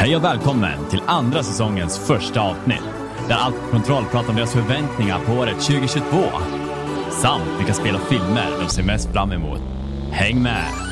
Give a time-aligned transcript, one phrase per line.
[0.00, 2.82] Hej och välkommen till andra säsongens första avsnitt.
[3.28, 6.16] Där Allt Kontroll pratar om deras förväntningar på året 2022.
[7.10, 9.60] Samt vilka spel och filmer de ser mest fram emot.
[10.10, 10.89] Häng med!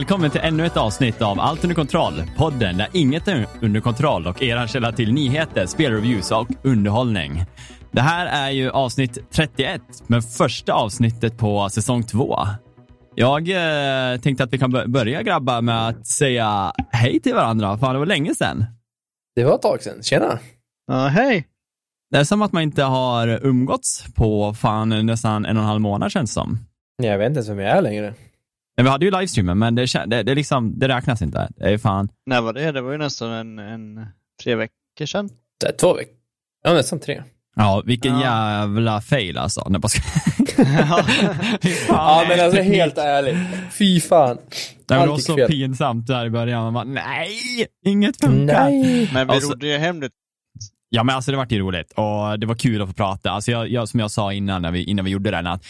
[0.00, 2.22] Välkommen till ännu ett avsnitt av Allt under kontroll.
[2.36, 7.44] Podden där inget är under kontroll och er källa till nyheter, spelreviews och underhållning.
[7.90, 12.38] Det här är ju avsnitt 31, men första avsnittet på säsong 2.
[13.14, 17.78] Jag eh, tänkte att vi kan börja grabbar med att säga hej till varandra.
[17.78, 18.64] Fan, det var länge sedan.
[19.36, 20.02] Det var ett tag sedan.
[20.02, 20.38] Tjena!
[20.86, 21.46] Ja, hej!
[22.10, 25.80] Det är som att man inte har umgåtts på fan nästan en och en halv
[25.80, 26.58] månad känns som.
[27.02, 28.14] Jag vet inte ens vem jag är längre.
[28.80, 31.48] Men vi hade ju livestreamen, men det, det, det, liksom, det räknas inte.
[31.56, 32.08] Det är fan.
[32.26, 32.72] När var det?
[32.72, 34.06] Det var ju nästan en, en
[34.42, 35.30] tre veckor sedan.
[35.60, 36.14] Det är två veckor.
[36.64, 37.22] Ja, nästan tre.
[37.56, 38.20] Ja, vilken ja.
[38.20, 39.66] jävla fail alltså.
[39.68, 39.88] Nej, bara
[40.88, 41.04] ja.
[41.88, 43.36] ja, men alltså helt ärligt.
[43.78, 44.38] Fy fan.
[44.86, 45.48] Det var så fel.
[45.48, 46.62] pinsamt där i början.
[46.62, 48.70] Man bara, nej, inget funkar.
[48.70, 49.10] Nej.
[49.12, 50.10] Men vi alltså, rodde ju hem det.
[50.88, 53.30] Ja, men alltså det var ju roligt och det var kul att få prata.
[53.30, 55.64] Alltså jag, jag som jag sa innan, när vi, innan vi gjorde den, att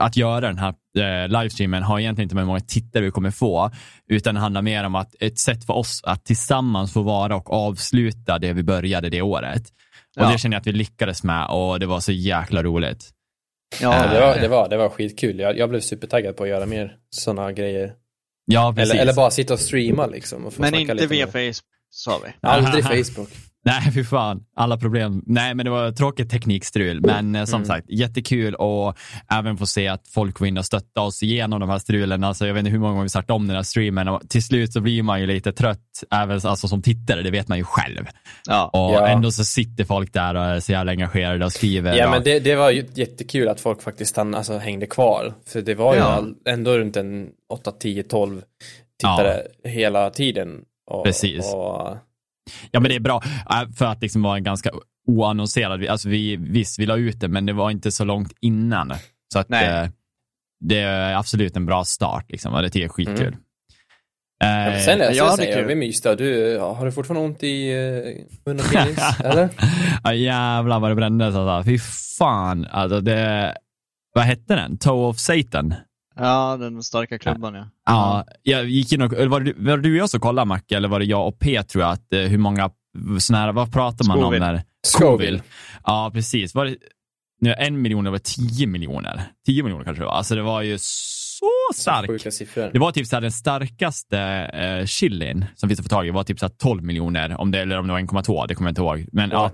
[0.00, 3.30] att göra den här eh, livestreamen har egentligen inte med hur många tittare vi kommer
[3.30, 3.70] få,
[4.08, 7.52] utan det handlar mer om att ett sätt för oss att tillsammans få vara och
[7.52, 9.62] avsluta det vi började det året.
[10.16, 10.32] Och ja.
[10.32, 13.10] det känner jag att vi lyckades med och det var så jäkla roligt.
[13.80, 15.38] Ja, det var, det var, det var skitkul.
[15.38, 17.92] Jag, jag blev supertaggad på att göra mer sådana grejer.
[18.44, 18.92] Ja, precis.
[18.92, 20.46] Eller, eller bara sitta och streama liksom.
[20.46, 21.26] Och Men inte via.
[21.26, 22.32] Facebook, sa vi.
[22.40, 23.30] Aldrig Facebook.
[23.64, 24.44] Nej, fy fan.
[24.56, 25.22] Alla problem.
[25.26, 27.00] Nej, men det var tråkigt teknikstrul.
[27.00, 27.66] Men eh, som mm.
[27.66, 28.96] sagt, jättekul och
[29.30, 32.24] även få se att folk var inne och stötta oss igenom de här strulen.
[32.24, 34.42] Alltså, jag vet inte hur många gånger vi startat om den här streamen och till
[34.42, 37.64] slut så blir man ju lite trött, även alltså, som tittare, det vet man ju
[37.64, 38.06] själv.
[38.48, 38.70] Ja.
[38.72, 39.08] Och ja.
[39.08, 41.96] ändå så sitter folk där och är så jävla engagerade och skriver.
[41.96, 42.10] Ja, och...
[42.10, 45.34] men det, det var ju jättekul att folk faktiskt stann, alltså, hängde kvar.
[45.46, 46.24] För det var ju ja.
[46.48, 48.42] ändå runt en 8, 10, 12
[49.00, 50.60] tittare hela tiden.
[50.90, 51.54] Och, Precis.
[51.54, 51.96] Och
[52.70, 54.70] Ja, men det är bra äh, för att liksom vara en ganska
[55.06, 55.86] oannonserad.
[55.86, 58.92] Alltså vi, visst, vi la ut det, men det var inte så långt innan.
[59.32, 59.86] Så att eh,
[60.60, 63.26] det är absolut en bra start liksom, och det jag är skitkul.
[63.26, 64.72] Mm.
[64.72, 66.14] Eh, sen läser jag, jag säga, vi mysta.
[66.14, 69.48] Du, har du fortfarande ont i uh, mun och penis, eller?
[70.04, 71.70] ja jävlar vad det brändes alltså.
[71.70, 71.78] Fy
[72.18, 72.66] fan.
[72.70, 73.54] Alltså det,
[74.14, 74.78] vad hette den?
[74.78, 75.74] Toe of Satan?
[76.16, 77.66] Ja, den starka klubban ja.
[77.86, 80.76] Ja, jag gick in och, var det, var det du och jag som kollade Macke,
[80.76, 82.70] eller var det jag och P tror jag, att eh, hur många
[83.18, 84.46] sådana här, vad pratar man Scoville.
[84.46, 84.62] om där?
[84.86, 85.42] Scoville.
[85.84, 86.54] Ja, precis.
[86.54, 86.76] Var det,
[87.40, 89.22] nu en miljon, det var tio miljoner.
[89.46, 90.14] Tio miljoner kanske det var.
[90.14, 92.72] Alltså det var ju så starkt.
[92.72, 96.10] Det var typ så här, den starkaste eh, chilin som finns att få tag i
[96.10, 98.68] var typ så här 12 miljoner, om det, eller om det var 1,2, det kommer
[98.68, 99.08] jag inte ihåg.
[99.12, 99.50] Men, ja.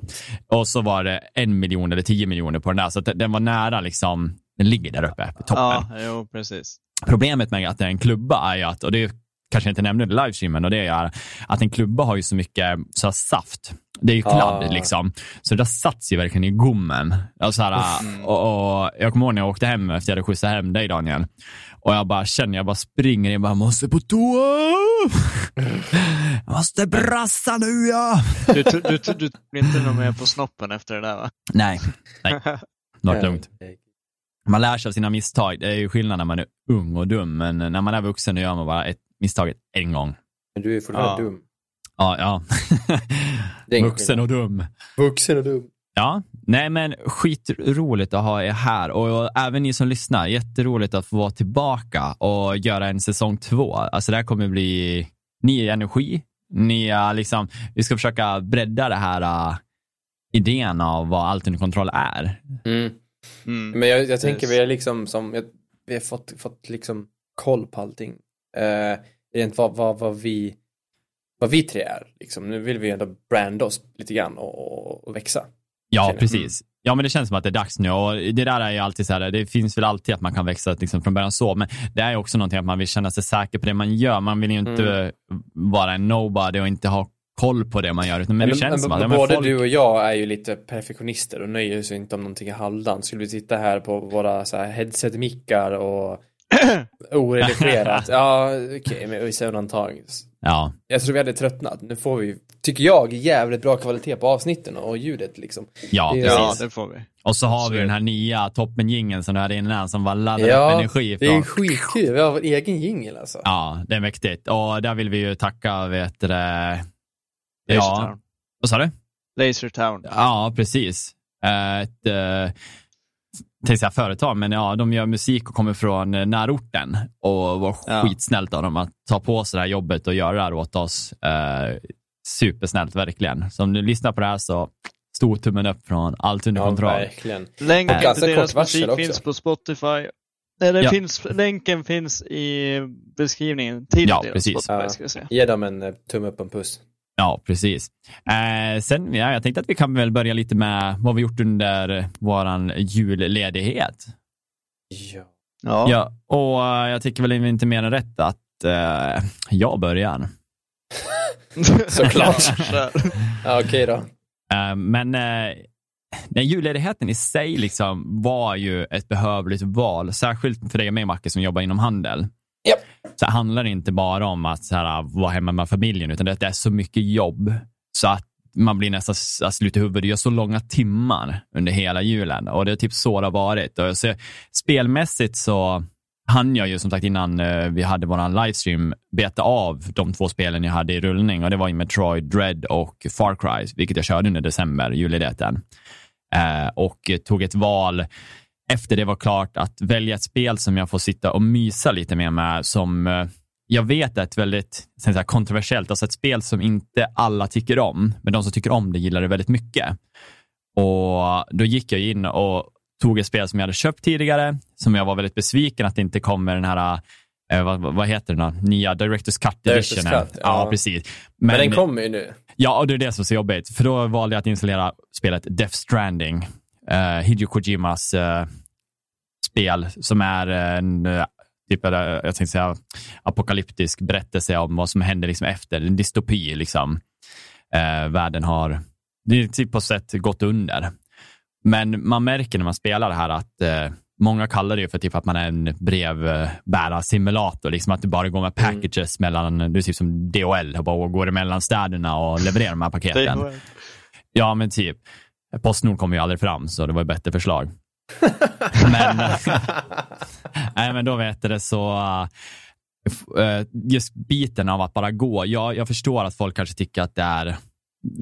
[0.53, 3.33] Och så var det en miljon eller tio miljoner på den där, så att den
[3.33, 5.57] var nära liksom den ligger där uppe på toppen.
[5.57, 6.77] Ja, jo, precis.
[7.07, 9.13] Problemet med att det är en klubba är ju att, och det
[9.51, 11.11] kanske jag inte nämnde i livestreamen, och det är
[11.49, 13.75] att en klubba har ju så mycket så saft.
[14.01, 14.71] Det är ju kladd ah.
[14.71, 15.13] liksom.
[15.43, 17.15] Så det där satt ju verkligen i gommen.
[17.41, 18.25] Alltså, här, mm.
[18.25, 18.41] och,
[18.83, 20.89] och, jag kommer ihåg när jag åkte hem efter att jag hade skjutsat hem dig
[20.89, 21.27] Daniel.
[21.81, 24.75] Och jag bara känner, jag bara springer jag bara måste på toa.
[26.47, 28.23] Jag måste brassa nu ja.
[28.47, 31.31] Du, du, du, du blir inte nog med på snoppen efter det där va?
[31.53, 31.81] Nej,
[32.25, 32.41] nej.
[33.01, 33.49] Något lugnt
[34.48, 35.60] man lär sig av sina misstag.
[35.60, 38.34] Det är ju skillnad när man är ung och dum, men när man är vuxen
[38.34, 40.14] då gör man bara ett misstag en gång.
[40.54, 41.28] Men du är fortfarande ja.
[41.28, 41.41] dum.
[41.97, 42.42] Ja, ja.
[43.82, 44.64] vuxen och dum.
[44.97, 45.62] Vuxen och dum.
[45.94, 51.06] Ja, nej men skitroligt att ha er här och även ni som lyssnar, jätteroligt att
[51.06, 53.74] få vara tillbaka och göra en säsong två.
[53.74, 55.06] Alltså det här kommer bli
[55.42, 59.56] ny energi, nya liksom, vi ska försöka bredda det här uh,
[60.33, 62.42] idén av vad allt under kontroll är.
[62.65, 62.92] Mm.
[63.47, 63.78] Mm.
[63.78, 65.45] Men jag, jag tänker vi är liksom som,
[65.86, 68.13] vi har fått, fått liksom koll på allting.
[68.59, 69.04] Uh,
[69.34, 70.57] rent vad, vad, vad vi
[71.39, 72.03] vad vi tre är.
[72.21, 72.51] Liksom.
[72.51, 75.45] Nu vill vi ändå branda oss lite grann och, och växa.
[75.89, 76.63] Ja, precis.
[76.83, 78.78] Ja, men det känns som att det är dags nu och det där är ju
[78.78, 81.54] alltid så här, det finns väl alltid att man kan växa liksom från början så,
[81.54, 84.21] men det är också någonting att man vill känna sig säker på det man gör.
[84.21, 85.13] Man vill ju inte mm.
[85.54, 88.25] vara en nobody och inte ha koll på det man gör.
[88.29, 89.11] Men, men det känns men, som att...
[89.11, 89.47] Både folk...
[89.47, 93.05] du och jag är ju lite perfektionister och nöjer oss inte om någonting är halvdant.
[93.05, 96.21] Skulle vi sitta här på våra så här headset-mickar och
[97.13, 98.05] Oredigerat.
[98.09, 100.03] ja, okej, okay, med vissa undantag.
[100.41, 100.73] Ja.
[100.87, 101.83] Jag tror vi hade tröttnat.
[101.83, 105.67] Nu får vi, tycker jag, jävligt bra kvalitet på avsnitten och ljudet liksom.
[105.91, 106.95] Ja, det, ja, det får vi.
[107.25, 110.15] Och så har så vi den här nya toppen som du hade innan som var
[110.15, 111.29] laddad ja, upp energi ifrån.
[111.29, 112.15] det är skitkul.
[112.15, 113.41] Vi har vår egen jingel alltså.
[113.45, 114.49] Ja, det är mäktigt.
[114.49, 116.27] Och där vill vi ju tacka, vet du,
[117.74, 118.18] Ja,
[118.60, 118.91] vad sa du?
[119.36, 120.03] Laser Town.
[120.04, 121.15] Ja, precis.
[121.44, 122.53] Ett, äh,
[123.66, 128.03] tänkte säga företag, men ja, de gör musik och kommer från närorten och var ja.
[128.03, 130.76] skitsnällt av dem att ta på sig det här jobbet och göra det här åt
[130.76, 131.12] oss.
[131.12, 131.78] Uh,
[132.28, 133.50] supersnällt, verkligen.
[133.50, 134.68] Så om du lyssnar på det här så
[135.16, 136.92] stor tummen upp från allt under ja, kontroll.
[136.92, 137.47] Verkligen.
[137.59, 140.06] Länken till deras musik finns på Spotify.
[140.60, 140.91] Nej, ja.
[140.91, 142.80] finns, länken finns i
[143.16, 144.65] beskrivningen till ja, deras precis.
[144.65, 144.88] Spotify.
[144.88, 145.26] Ska jag säga.
[145.30, 146.80] Ge dem en tumme upp och en puss.
[147.20, 147.88] Ja, precis.
[148.30, 151.41] Eh, sen, ja, jag tänkte att vi kan väl börja lite med vad vi gjort
[151.41, 154.06] under våran julledighet.
[155.15, 155.24] Ja.
[155.62, 156.60] Ja, ja och
[156.91, 160.28] jag tycker väl inte mer än rätt att uh, jag börjar.
[161.88, 162.42] Såklart.
[163.44, 163.94] ja, okej då.
[164.54, 165.56] Uh, men uh,
[166.28, 171.04] den julledigheten i sig liksom var ju ett behövligt val, särskilt för dig och mig
[171.04, 172.26] Macke som jobbar inom handel
[173.16, 176.27] så handlar det inte bara om att så här, uh, vara hemma med familjen, utan
[176.27, 177.53] det är så mycket jobb
[177.93, 178.25] så att
[178.57, 179.15] man blir nästan
[179.53, 180.03] slut i huvudet.
[180.03, 183.33] Det gör så långa timmar under hela julen och det är typ så det har
[183.33, 183.78] varit.
[183.78, 184.15] Och så,
[184.53, 185.84] spelmässigt så
[186.31, 190.28] hann jag ju som sagt innan uh, vi hade vår livestream beta av de två
[190.28, 193.97] spelen jag hade i rullning och det var ju Metroid Dread och Far Cry, vilket
[193.97, 195.63] jag körde under december, julledigheten.
[196.34, 198.04] Eh, och tog ett val
[198.72, 202.16] efter det var klart att välja ett spel som jag får sitta och mysa lite
[202.16, 203.26] mer med som uh,
[203.66, 208.15] jag vet är ett väldigt så kontroversiellt, alltså ett spel som inte alla tycker om,
[208.22, 209.86] men de som tycker om det gillar det väldigt mycket.
[210.76, 212.65] Och då gick jag in och
[213.03, 216.03] tog ett spel som jag hade köpt tidigare, som jag var väldigt besviken att det
[216.03, 217.00] inte kommer den här
[217.53, 218.68] eh, vad, vad, heter den då?
[218.68, 220.12] Nya Directors Cut Edition.
[220.12, 220.26] ja.
[220.41, 220.68] ja.
[220.70, 221.04] precis.
[221.41, 222.32] Men, men den kommer ju nu.
[222.56, 223.68] Ja, och det är det som är så jobbigt.
[223.68, 226.47] För då valde jag att installera spelet Death Stranding.
[226.93, 228.47] Uh, Hideo Kojimas uh,
[229.51, 231.25] spel som är en uh,
[231.71, 232.77] typ, jag tänkte säga,
[233.23, 235.81] apokalyptisk berättelse om vad som händer liksom efter.
[235.81, 237.01] En dystopi liksom.
[237.77, 238.81] Uh, världen har,
[239.25, 240.91] det är typ på sätt gått under.
[241.65, 245.15] Men man märker när man spelar det här att eh, många kallar det för typ
[245.15, 248.75] att man är en brevbärarsimulator, liksom att du bara går med mm.
[248.75, 249.33] packages mm.
[249.33, 252.91] mellan, du är typ som DHL, och bara går mellan städerna och levererar de här
[252.91, 253.39] paketen.
[254.33, 254.97] ja, men typ.
[255.62, 257.71] Postnord kommer ju aldrig fram, så det var ett bättre förslag.
[258.92, 259.16] men,
[260.76, 261.97] nej, men då vet det så,
[263.38, 265.47] uh, just biten av att bara gå.
[265.47, 267.56] Jag, jag förstår att folk kanske tycker att det är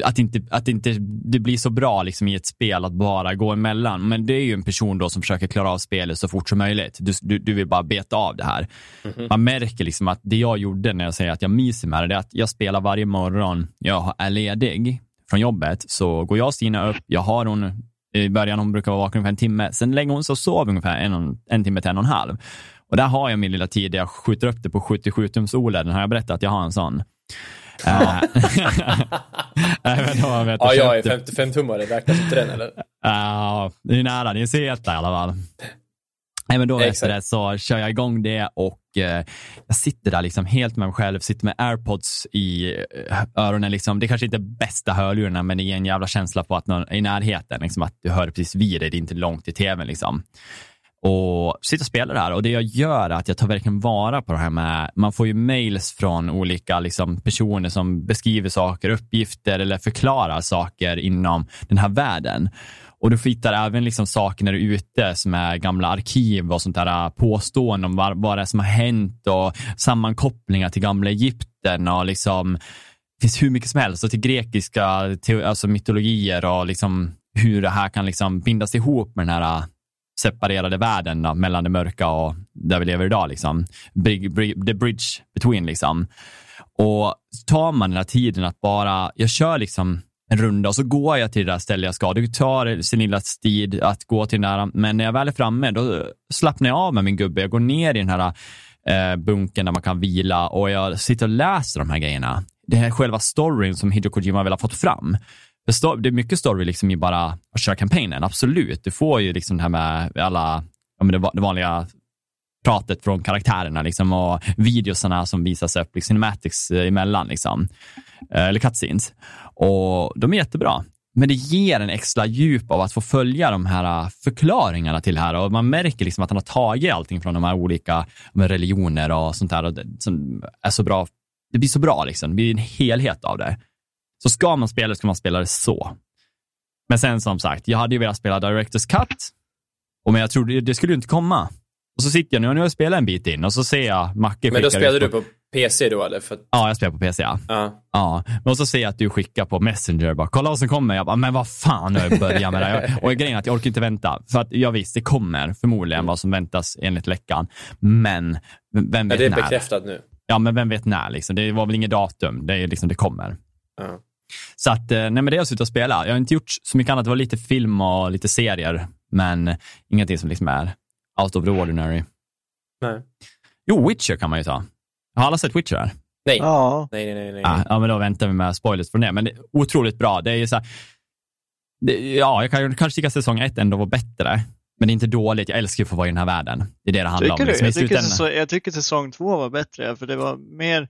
[0.05, 3.53] att inte, att inte det blir så bra liksom i ett spel att bara gå
[3.53, 4.09] emellan.
[4.09, 6.59] Men det är ju en person då som försöker klara av spelet så fort som
[6.59, 6.99] möjligt.
[7.01, 8.69] Du, du, du vill bara beta av det här.
[9.05, 9.29] Mm -hmm.
[9.29, 12.07] Man märker liksom att det jag gjorde när jag säger att jag myser med det,
[12.07, 15.85] det är att jag spelar varje morgon jag är ledig från jobbet.
[15.91, 17.73] Så går jag och Stina upp, jag har hon
[18.15, 19.73] i början, hon brukar vara vaken ungefär en timme.
[19.73, 22.37] Sen lägger hon sig och sover ungefär en, en timme till en och en halv.
[22.91, 25.55] Och där har jag min lilla tid där jag skjuter upp det på 77 tums
[25.55, 25.87] OLED.
[25.87, 27.03] Har jag berättat att jag har en sån?
[29.83, 30.57] Ja.
[30.59, 32.71] ja, jag är 55-tummare, räknas inte den eller?
[33.03, 35.35] Ja, det är nära, det är en C1 i alla fall.
[36.49, 39.25] Nej, men då efter det så kör jag igång det och eh,
[39.67, 42.75] jag sitter där liksom helt med mig själv, sitter med airpods i
[43.11, 43.71] eh, öronen.
[43.71, 43.99] Liksom.
[43.99, 46.83] Det kanske inte är bästa hörlurarna, men det ger en jävla känsla på att någon
[46.83, 49.53] är i närheten, liksom, att du hör precis vid dig, det är inte långt i
[49.53, 49.87] tvn.
[49.87, 50.23] Liksom
[51.03, 52.33] och sitter och spelar det här.
[52.33, 55.13] Och det jag gör är att jag tar verkligen vara på det här med, man
[55.13, 61.47] får ju mails från olika liksom, personer som beskriver saker, uppgifter eller förklarar saker inom
[61.69, 62.49] den här världen.
[63.01, 66.63] Och du hittar även liksom saker när du är ute som är gamla arkiv och
[66.63, 70.83] sånt där äh, påståenden om vad, vad det är som har hänt och sammankopplingar till
[70.83, 72.53] gamla Egypten och liksom
[73.19, 74.85] det finns hur mycket som helst och till grekiska
[75.45, 79.65] alltså mytologier och liksom hur det här kan liksom bindas ihop med den här äh,
[80.21, 83.29] separerade världen då, mellan det mörka och där vi lever idag.
[83.29, 83.67] Liksom.
[84.67, 85.67] The bridge between.
[85.67, 86.07] Liksom.
[86.79, 87.15] Och
[87.47, 91.19] tar man den här tiden att bara, jag kör liksom en runda och så går
[91.19, 92.15] jag till det där stället jag ska.
[92.15, 95.33] Det tar sin lilla tid att gå till den där, men när jag väl är
[95.33, 96.05] framme, då
[96.35, 97.41] slappnar jag av med min gubbe.
[97.41, 98.33] Jag går ner i den här
[98.89, 102.45] eh, bunken där man kan vila och jag sitter och läser de här grejerna.
[102.67, 105.17] Det är själva storyn som Hideo Kojima vill ha fått fram
[105.67, 108.85] det är mycket story liksom i bara att köra kampanjen, absolut.
[108.85, 110.65] Du får ju liksom det här med alla,
[110.99, 111.87] ja, men det vanliga
[112.65, 117.69] pratet från karaktärerna liksom, och videosarna som visas upp, liksom, cinematics eh, emellan, liksom.
[118.31, 119.13] Eh, eller cutscenes.
[119.57, 120.85] Och de är jättebra.
[121.15, 125.15] men det ger en extra djup av att få följa de här äh, förklaringarna till
[125.15, 128.07] det här och man märker liksom att han har tagit allting från de här olika
[128.35, 131.07] religioner och sånt där och det, som är så bra.
[131.53, 133.59] Det blir så bra liksom, det blir en helhet av det.
[134.23, 135.97] Så ska man spela, ska man spela det så.
[136.89, 139.31] Men sen som sagt, jag hade ju velat spela Directors Cut,
[140.05, 141.49] och men jag trodde det skulle inte komma.
[141.97, 143.65] Och så sitter jag nu och nu har jag spelat en bit in och så
[143.65, 145.23] ser jag Macke Men då spelade du på
[145.57, 146.21] PC då eller?
[146.21, 146.39] För...
[146.51, 147.39] Ja, jag spelar på PC ja.
[147.49, 147.83] ja.
[147.93, 148.25] ja.
[148.45, 150.97] Men så ser jag att du skickar på Messenger bara, kolla vad som kommer.
[150.97, 152.99] Jag bara, men vad fan, nu har jag börjat med det här.
[153.03, 154.23] Och grejen är att jag orkar inte vänta.
[154.33, 156.07] För att jag visst, det kommer förmodligen mm.
[156.07, 157.49] vad som väntas enligt läckan.
[157.79, 158.39] Men
[158.75, 159.15] vem vet när?
[159.15, 159.37] Ja, det är när?
[159.37, 160.01] bekräftat nu.
[160.27, 161.37] Ja, men vem vet när liksom.
[161.37, 162.47] Det var väl inget datum.
[162.47, 163.37] Det är liksom, det kommer.
[163.77, 164.01] Ja.
[164.57, 166.07] Så att, eh, nej men det har jag suttit och spelat.
[166.07, 167.05] Jag har inte gjort så mycket annat.
[167.05, 169.57] Det var lite film och lite serier, men
[169.91, 170.71] ingenting som liksom är
[171.23, 172.05] out of the ordinary.
[172.81, 173.03] Nej.
[173.67, 174.65] Jo, Witcher kan man ju ta.
[175.17, 175.91] Har alla sett Witcher?
[176.27, 176.37] Nej.
[176.39, 176.89] Ja.
[176.93, 177.43] Nej, nej, nej.
[177.43, 179.13] Ja, ja, men då väntar vi med spoilers från det.
[179.13, 180.21] Men det är otroligt bra.
[180.21, 180.67] Det är ju så här,
[181.81, 184.41] det, ja, jag kan kanske tycka säsong ett ändå var bättre.
[184.79, 185.49] Men det är inte dåligt.
[185.49, 186.65] Jag älskar ju att få vara i den här världen.
[186.85, 187.49] Det är det det handlar tycker om.
[187.49, 190.89] Liksom, jag, tycker säsong, jag tycker säsong två var bättre, för det var mer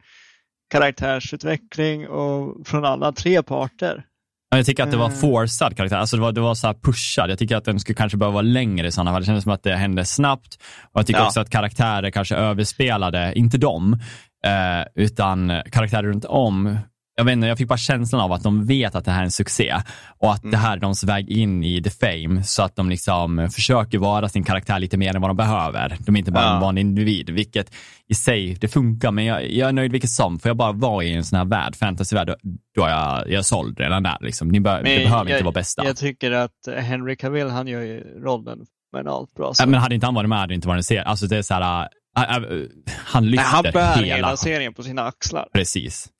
[0.70, 4.04] karaktärsutveckling och från alla tre parter.
[4.56, 5.18] Jag tycker att det var mm.
[5.18, 7.30] forcead karaktär, alltså det var, det var så pushad.
[7.30, 9.22] Jag tycker att den skulle kanske behöva vara längre i sådana fall.
[9.22, 10.58] Det kändes som att det hände snabbt
[10.92, 11.26] och jag tycker ja.
[11.26, 14.00] också att karaktärer kanske överspelade, inte dem,
[14.46, 16.78] eh, utan karaktärer runt om
[17.16, 19.24] jag vet inte, jag fick bara känslan av att de vet att det här är
[19.24, 19.74] en succé
[20.18, 20.50] och att mm.
[20.50, 24.28] det här är deras väg in i the fame så att de liksom försöker vara
[24.28, 25.96] sin karaktär lite mer än vad de behöver.
[25.98, 26.54] De är inte bara ja.
[26.54, 27.74] en vanlig individ, vilket
[28.08, 30.38] i sig, det funkar, men jag, jag är nöjd vilket som.
[30.38, 32.34] Får jag bara vara i en sån här värld, fantasyvärld,
[32.76, 34.16] då är jag, jag är såld redan där.
[34.20, 34.48] Liksom.
[34.48, 35.84] Ni be, det behöver jag, inte vara bästa.
[35.84, 38.58] Jag tycker att Henry Cavill, han gör ju rollen
[38.96, 39.54] fenomenalt bra.
[39.54, 39.66] Så.
[39.66, 41.02] men hade inte han varit med hade det inte varit en serie.
[41.02, 42.42] Alltså det är så här, äh, äh,
[43.04, 45.48] han lyfter Nej, han bär hela, hela serien på sina axlar.
[45.52, 46.10] Precis.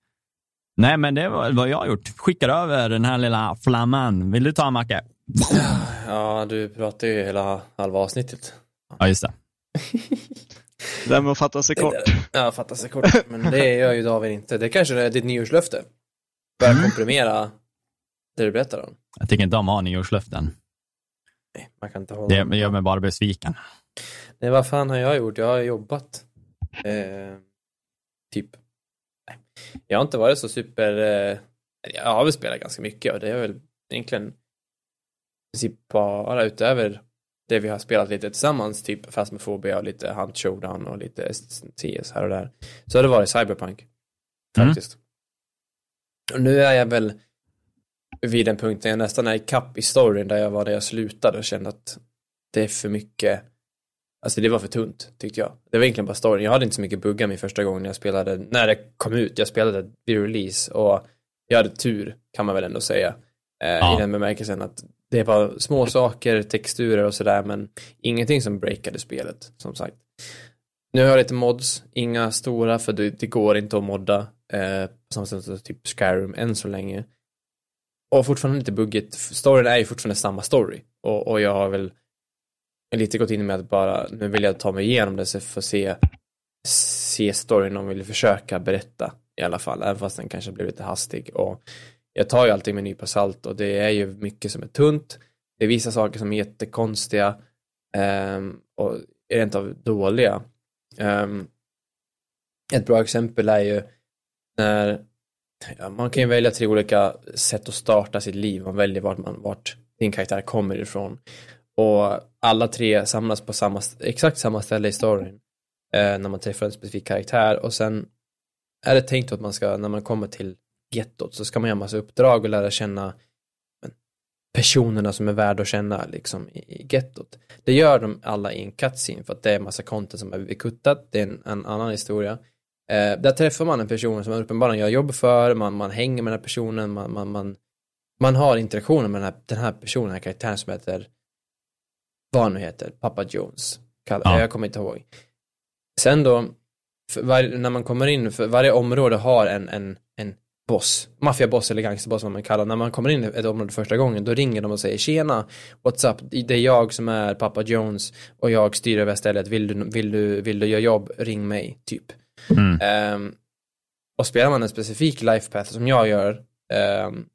[0.77, 2.09] Nej, men det var vad jag har gjort.
[2.17, 4.33] Skickar över den här lilla flamman.
[4.33, 5.05] Vill du ta Macke?
[6.07, 8.55] Ja, du pratar ju hela halva avsnittet.
[8.99, 9.33] Ja, just det.
[11.05, 11.95] det där med att fatta sig kort.
[12.33, 13.29] Ja, fatta sig kort.
[13.29, 14.59] Men det gör ju David inte.
[14.59, 15.85] Det kanske är ditt nyårslöfte.
[16.59, 16.85] Börja mm.
[16.85, 17.51] komprimera
[18.37, 18.95] det du berättar om.
[19.19, 20.51] Jag tycker inte om att ha nyårslöften.
[21.55, 23.55] Nej, man kan inte hålla Det gör mig bara besviken.
[24.39, 25.39] Nej, vad fan har jag gjort?
[25.39, 26.25] Jag har jobbat.
[26.85, 27.39] Eh,
[28.35, 28.51] typ
[29.87, 30.97] jag har inte varit så super...
[30.99, 31.39] Eh,
[31.95, 33.61] jag har väl spelat ganska mycket och det är väl
[33.93, 34.33] egentligen i
[35.53, 37.03] princip bara utöver
[37.49, 42.13] det vi har spelat lite tillsammans, typ Phasmophobia och lite Hunt Showdown och lite CS
[42.13, 42.53] här och där.
[42.87, 43.87] Så har det varit Cyberpunk.
[44.59, 44.69] Mm.
[44.69, 44.95] Faktiskt.
[44.95, 45.03] Mm.
[46.35, 47.21] Och nu är jag väl
[48.21, 50.83] vid den punkten jag nästan är i kapp i storyn där jag var där jag
[50.83, 51.99] slutade och kände att
[52.53, 53.43] det är för mycket
[54.27, 55.53] Alltså det var för tunt, tyckte jag.
[55.71, 56.45] Det var egentligen bara storyn.
[56.45, 59.39] Jag hade inte så mycket buggar min första gången jag spelade, när det kom ut.
[59.39, 61.07] Jag spelade vid release och
[61.49, 63.15] jag hade tur, kan man väl ändå säga.
[63.65, 63.97] Eh, ja.
[63.97, 67.69] I den bemärkelsen att det var små saker, texturer och sådär, men
[68.03, 69.97] ingenting som breakade spelet, som sagt.
[70.93, 74.19] Nu har jag lite mods, inga stora, för det, det går inte att modda.
[74.53, 77.05] Eh, på samma sätt som typ Skyrim än så länge.
[78.17, 79.15] Och fortfarande lite buggigt.
[79.15, 80.83] Storyn är ju fortfarande samma story.
[81.03, 81.93] Och, och jag har väl
[82.95, 85.61] lite gått in med att bara, nu vill jag ta mig igenom det så för
[85.61, 85.97] att se,
[86.67, 90.83] se storyn om vill försöka berätta i alla fall, även fast den kanske blir lite
[90.83, 91.31] hastig.
[91.35, 91.63] Och
[92.13, 94.67] jag tar ju alltid med en nypa salt och det är ju mycket som är
[94.67, 95.19] tunt.
[95.59, 97.37] Det är vissa saker som är jättekonstiga
[98.37, 98.99] um, och
[99.33, 100.43] rent av dåliga.
[101.01, 101.49] Um,
[102.73, 103.83] ett bra exempel är ju
[104.57, 105.05] när
[105.79, 108.63] ja, man kan ju välja tre olika sätt att starta sitt liv.
[108.63, 111.19] Man väljer vart, man, vart din karaktär kommer ifrån.
[111.77, 115.41] Och alla tre samlas på samma, exakt samma ställe i storyn.
[115.93, 118.09] Eh, när man träffar en specifik karaktär och sen
[118.87, 120.57] är det tänkt att man ska, när man kommer till
[120.95, 123.15] gettot så ska man göra massa uppdrag och lära känna
[124.57, 127.39] personerna som är värda att känna liksom i, i gettot.
[127.65, 130.55] Det gör de alla i en cutscene för att det är massa content som är
[130.55, 132.33] kuttat, det är en, en annan historia.
[132.93, 136.23] Eh, där träffar man en person som man uppenbarligen gör jobb för, man, man hänger
[136.23, 137.57] med den här personen, man, man, man,
[138.21, 141.09] man har interaktioner med den här, den här personen, den här karaktären som heter
[142.37, 143.81] vad han nu heter, Papa Jones.
[144.07, 144.41] Kall, ja.
[144.41, 145.05] Jag kommer inte ihåg.
[146.01, 146.45] Sen då,
[147.21, 150.35] var, när man kommer in, för varje område har en, en, en
[150.69, 153.97] boss, maffiaboss eller gangsterboss vad man kallar När man kommer in i ett område första
[153.97, 155.47] gången, då ringer de och säger tjena,
[155.83, 159.67] what's up, det är jag som är Papa Jones och jag styr över stället, vill
[159.67, 162.13] du, vill du, vill du göra jobb, ring mig, typ.
[162.51, 163.15] Mm.
[163.15, 163.35] Um,
[164.19, 166.43] och spelar man en specifik life path som jag gör,
[167.07, 167.27] um,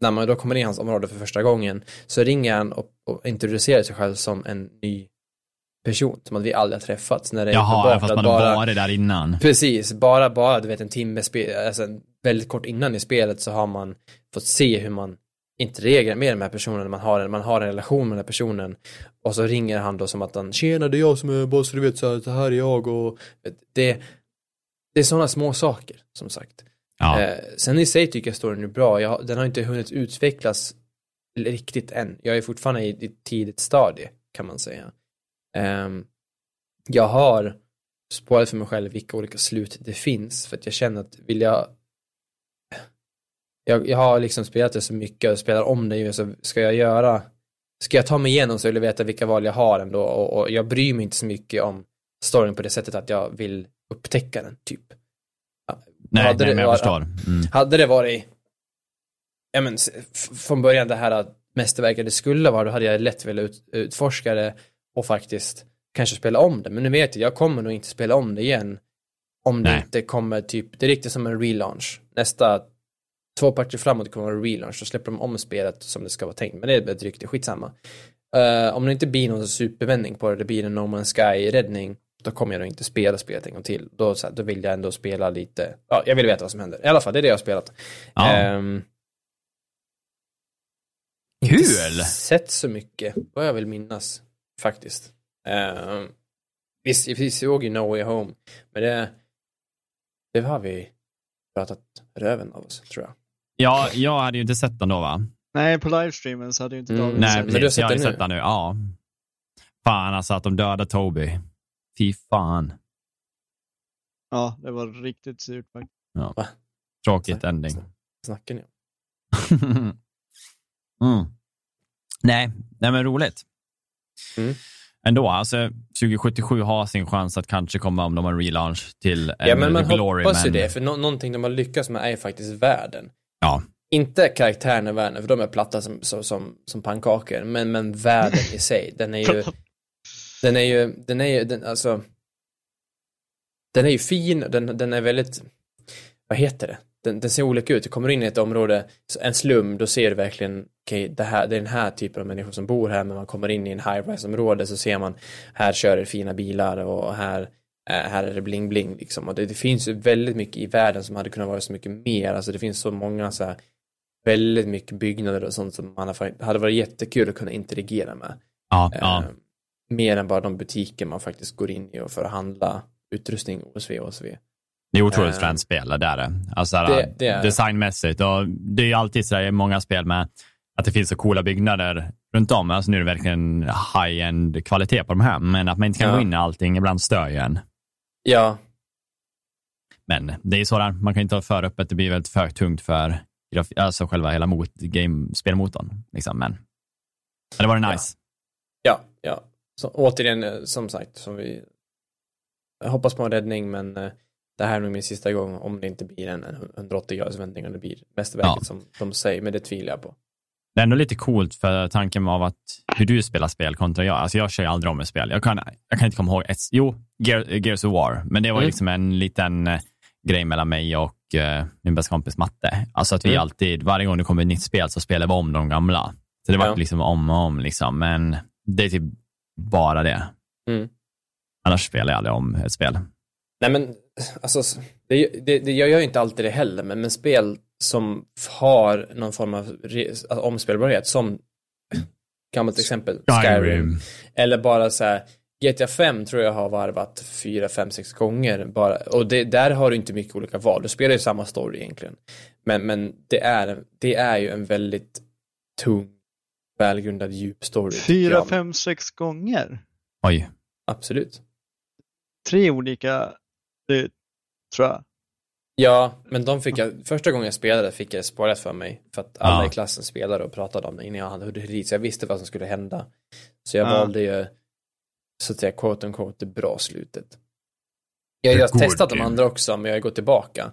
[0.00, 2.86] när man då kommer in i hans område för första gången så ringer han och,
[3.10, 5.08] och introducerar sig själv som en ny
[5.84, 7.32] person, som att vi aldrig har träffats.
[7.32, 9.38] När det är Jaha, fast man bara, har varit där innan.
[9.40, 11.22] Precis, bara, bara du vet en timme,
[11.66, 11.88] alltså
[12.22, 13.94] väldigt kort innan i spelet så har man
[14.34, 15.16] fått se hur man
[15.58, 18.76] interagera med de här personerna man har, man har en relation med den här personen
[19.24, 21.70] och så ringer han då som att han tjena det är jag som är boss,
[21.72, 23.18] du vet så här, så här är jag och
[23.74, 24.00] det,
[24.94, 26.64] det är sådana små saker som sagt.
[27.04, 27.20] Ja.
[27.20, 30.74] Eh, sen i sig tycker jag storyn är bra, jag, den har inte hunnit utvecklas
[31.38, 32.18] riktigt än.
[32.22, 34.92] Jag är fortfarande i ett tidigt stadie kan man säga.
[35.56, 35.88] Eh,
[36.88, 37.56] jag har
[38.12, 41.40] spårat för mig själv vilka olika slut det finns för att jag känner att vill
[41.40, 41.68] jag
[43.64, 46.60] jag, jag har liksom spelat det så mycket och spelar om det ju, så ska
[46.60, 47.22] jag göra
[47.84, 50.40] Ska jag ta mig igenom så vill jag veta vilka val jag har ändå och,
[50.40, 51.84] och jag bryr mig inte så mycket om
[52.24, 54.92] storyn på det sättet att jag vill upptäcka den, typ.
[56.10, 56.96] Nej, hade nej, det, men jag förstår.
[56.96, 57.46] Mm.
[57.52, 58.24] Hade det varit,
[59.52, 59.76] ja men
[60.34, 64.34] från början det här mästerverket det skulle vara, då hade jag lätt velat ut, utforska
[64.34, 64.54] det
[64.94, 66.70] och faktiskt kanske spela om det.
[66.70, 68.78] Men nu vet jag, jag kommer nog inte spela om det igen.
[69.44, 69.82] Om det nej.
[69.84, 72.00] inte kommer typ, det är riktigt som en relaunch.
[72.16, 72.62] Nästa
[73.40, 76.34] två partier framåt kommer vara relaunch, då släpper de om spelet som det ska vara
[76.34, 76.54] tänkt.
[76.54, 77.72] Men det är ett rykte, skitsamma.
[78.36, 81.96] Uh, om det inte blir någon supervändning på det, det blir en No Man's Sky-räddning,
[82.24, 83.88] då kommer jag nog inte spela spelet en gång till.
[83.92, 86.60] Då, så här, då vill jag ändå spela lite, ja, jag vill veta vad som
[86.60, 86.84] händer.
[86.84, 87.72] I alla fall, det är det jag har spelat.
[88.14, 88.54] Ja.
[88.56, 88.84] Um,
[91.46, 91.58] Kul!
[91.58, 94.22] Inte sett så mycket, vad jag vill minnas,
[94.60, 95.12] faktiskt.
[95.48, 96.08] Um,
[96.84, 98.32] visst, vi såg ju No Way Home,
[98.72, 99.10] men det,
[100.32, 100.90] det har vi
[101.54, 101.80] pratat
[102.14, 103.14] röven av oss, tror jag.
[103.56, 105.26] Ja, jag hade ju inte sett den då va?
[105.54, 107.04] Nej, på livestreamen så hade ju inte mm.
[107.04, 108.36] David Nej, sett men du har sett jag har sett den nu.
[108.36, 108.76] Ja.
[109.84, 111.38] Fan alltså att de dödade Toby.
[111.98, 112.72] Fy fan.
[114.30, 115.94] Ja, det var riktigt surt faktiskt.
[116.12, 116.32] Ja.
[116.36, 116.46] Va?
[117.04, 117.72] Tråkigt Snack, ending.
[118.26, 118.62] Snackar ni
[121.00, 121.26] mm.
[122.22, 123.42] Nej, nej men roligt.
[124.36, 124.54] Mm.
[125.06, 125.68] Ändå, alltså
[126.00, 129.72] 2077 har sin chans att kanske komma om de har en relaunch till Ja, men
[129.72, 130.54] man Glory, hoppas men...
[130.54, 133.10] ju det, för no någonting de har lyckats med är faktiskt världen.
[133.40, 133.62] Ja.
[133.90, 137.92] Inte karaktärerna i världen, för de är platta som, som, som, som pannkakor, men, men
[137.92, 139.42] världen i sig, den är ju
[140.44, 142.00] den är ju, den är ju, den, alltså
[143.74, 145.42] den är ju fin, den, den är väldigt,
[146.28, 146.78] vad heter det?
[147.04, 147.82] Den, den ser olika ut.
[147.82, 148.84] Du kommer in i ett område,
[149.20, 152.20] en slum, då ser du verkligen, okej, okay, det, här, det är den här typen
[152.20, 155.14] av människor som bor här, men man kommer in i en high-rise-område så ser man,
[155.54, 157.42] här kör det fina bilar och här,
[157.90, 159.28] eh, här är det bling-bling liksom.
[159.28, 161.92] Och det, det, finns ju väldigt mycket i världen som hade kunnat vara så mycket
[161.92, 163.56] mer, alltså det finns så många så här,
[164.24, 168.38] väldigt mycket byggnader och sånt som man hade varit jättekul att kunna interagera med.
[168.70, 169.24] Ja, ja.
[169.26, 169.43] Uh,
[169.90, 172.82] mer än bara de butiker man faktiskt går in i och för att handla
[173.14, 174.26] utrustning, OSV, OSV.
[174.92, 176.32] Det är otroligt uh, fränt spel, det är det.
[176.56, 177.42] Alltså, det, det är...
[177.42, 178.20] Designmässigt.
[178.20, 180.28] Och det är ju alltid så i många spel med
[180.78, 182.70] att det finns så coola byggnader runt om.
[182.70, 183.62] Alltså nu är det verkligen
[183.94, 186.14] high-end kvalitet på de här, men att man inte kan ja.
[186.14, 187.58] gå in i allting ibland stör ju en.
[188.22, 188.58] Ja.
[190.06, 192.80] Men det är sådär, man kan inte ha för öppet, det blir väldigt för tungt
[192.80, 193.18] för
[193.76, 196.04] alltså själva hela mot, game, spelmotorn.
[196.12, 196.38] Liksom.
[196.38, 196.56] Men
[197.58, 198.16] det var nice.
[198.82, 199.30] Ja, ja.
[199.30, 199.42] ja.
[199.80, 201.62] Så, återigen, eh, som sagt, som vi
[202.84, 204.10] jag hoppas på en räddning, men eh,
[204.58, 206.44] det här är nog min sista gång om det inte blir en
[206.76, 208.64] 180 graders vändning och det blir mästerverket ja.
[208.64, 210.14] som de säger, men det tvivlar jag på.
[210.74, 212.58] Det är ändå lite coolt för tanken av att
[212.96, 214.16] hur du spelar spel kontra jag.
[214.16, 215.30] Alltså jag kör ju aldrig om ett spel.
[215.30, 218.58] Jag kan, jag kan inte komma ihåg ett, jo, Gears of War, men det var
[218.58, 218.66] mm.
[218.66, 219.80] liksom en liten eh,
[220.28, 222.86] grej mellan mig och uh, min bästa kompis Matte.
[222.92, 223.40] Alltså att vi mm.
[223.40, 226.14] alltid, varje gång det kommer ett nytt spel så spelar vi om de gamla.
[226.46, 226.74] Så det var ja.
[226.74, 229.02] liksom om och om liksom, men det är typ
[229.56, 230.28] bara det.
[230.70, 230.88] Mm.
[231.68, 232.98] Annars spelar jag aldrig om ett spel.
[233.60, 233.94] Nej men,
[234.42, 238.24] alltså, det, det, det, jag gör ju inte alltid det heller, men, men spel som
[238.50, 241.38] har någon form av alltså, omspelbarhet, som
[242.54, 243.62] gammalt exempel, Skyrim.
[243.62, 243.98] Skyrim.
[244.34, 245.22] Eller bara så här,
[245.64, 248.96] GTA 5 tror jag har varvat 4, 5, 6 gånger bara.
[248.96, 250.82] Och det, där har du inte mycket olika val.
[250.82, 252.16] Du spelar ju samma story egentligen.
[252.66, 255.20] Men, men det, är, det är ju en väldigt
[255.82, 256.13] tung
[256.78, 257.96] välgrundad djup story.
[257.96, 259.78] Fyra, fem, sex gånger?
[260.26, 260.50] Oj.
[260.86, 261.42] Absolut.
[262.48, 263.32] Tre olika,
[263.88, 264.10] det
[264.76, 265.04] tror jag.
[265.76, 269.02] Ja, men de fick jag, första gången jag spelade fick jag det spoilat för mig.
[269.14, 269.66] För att alla ja.
[269.66, 271.88] i klassen spelade och pratade om det innan jag hade hunnit dit.
[271.88, 273.06] Så jag visste vad som skulle hända.
[273.68, 273.92] Så jag ja.
[273.92, 274.46] valde ju,
[275.42, 277.38] så att säga, quote unquote, det bra slutet.
[278.40, 280.72] Jag, har testat de andra också, men jag har gått tillbaka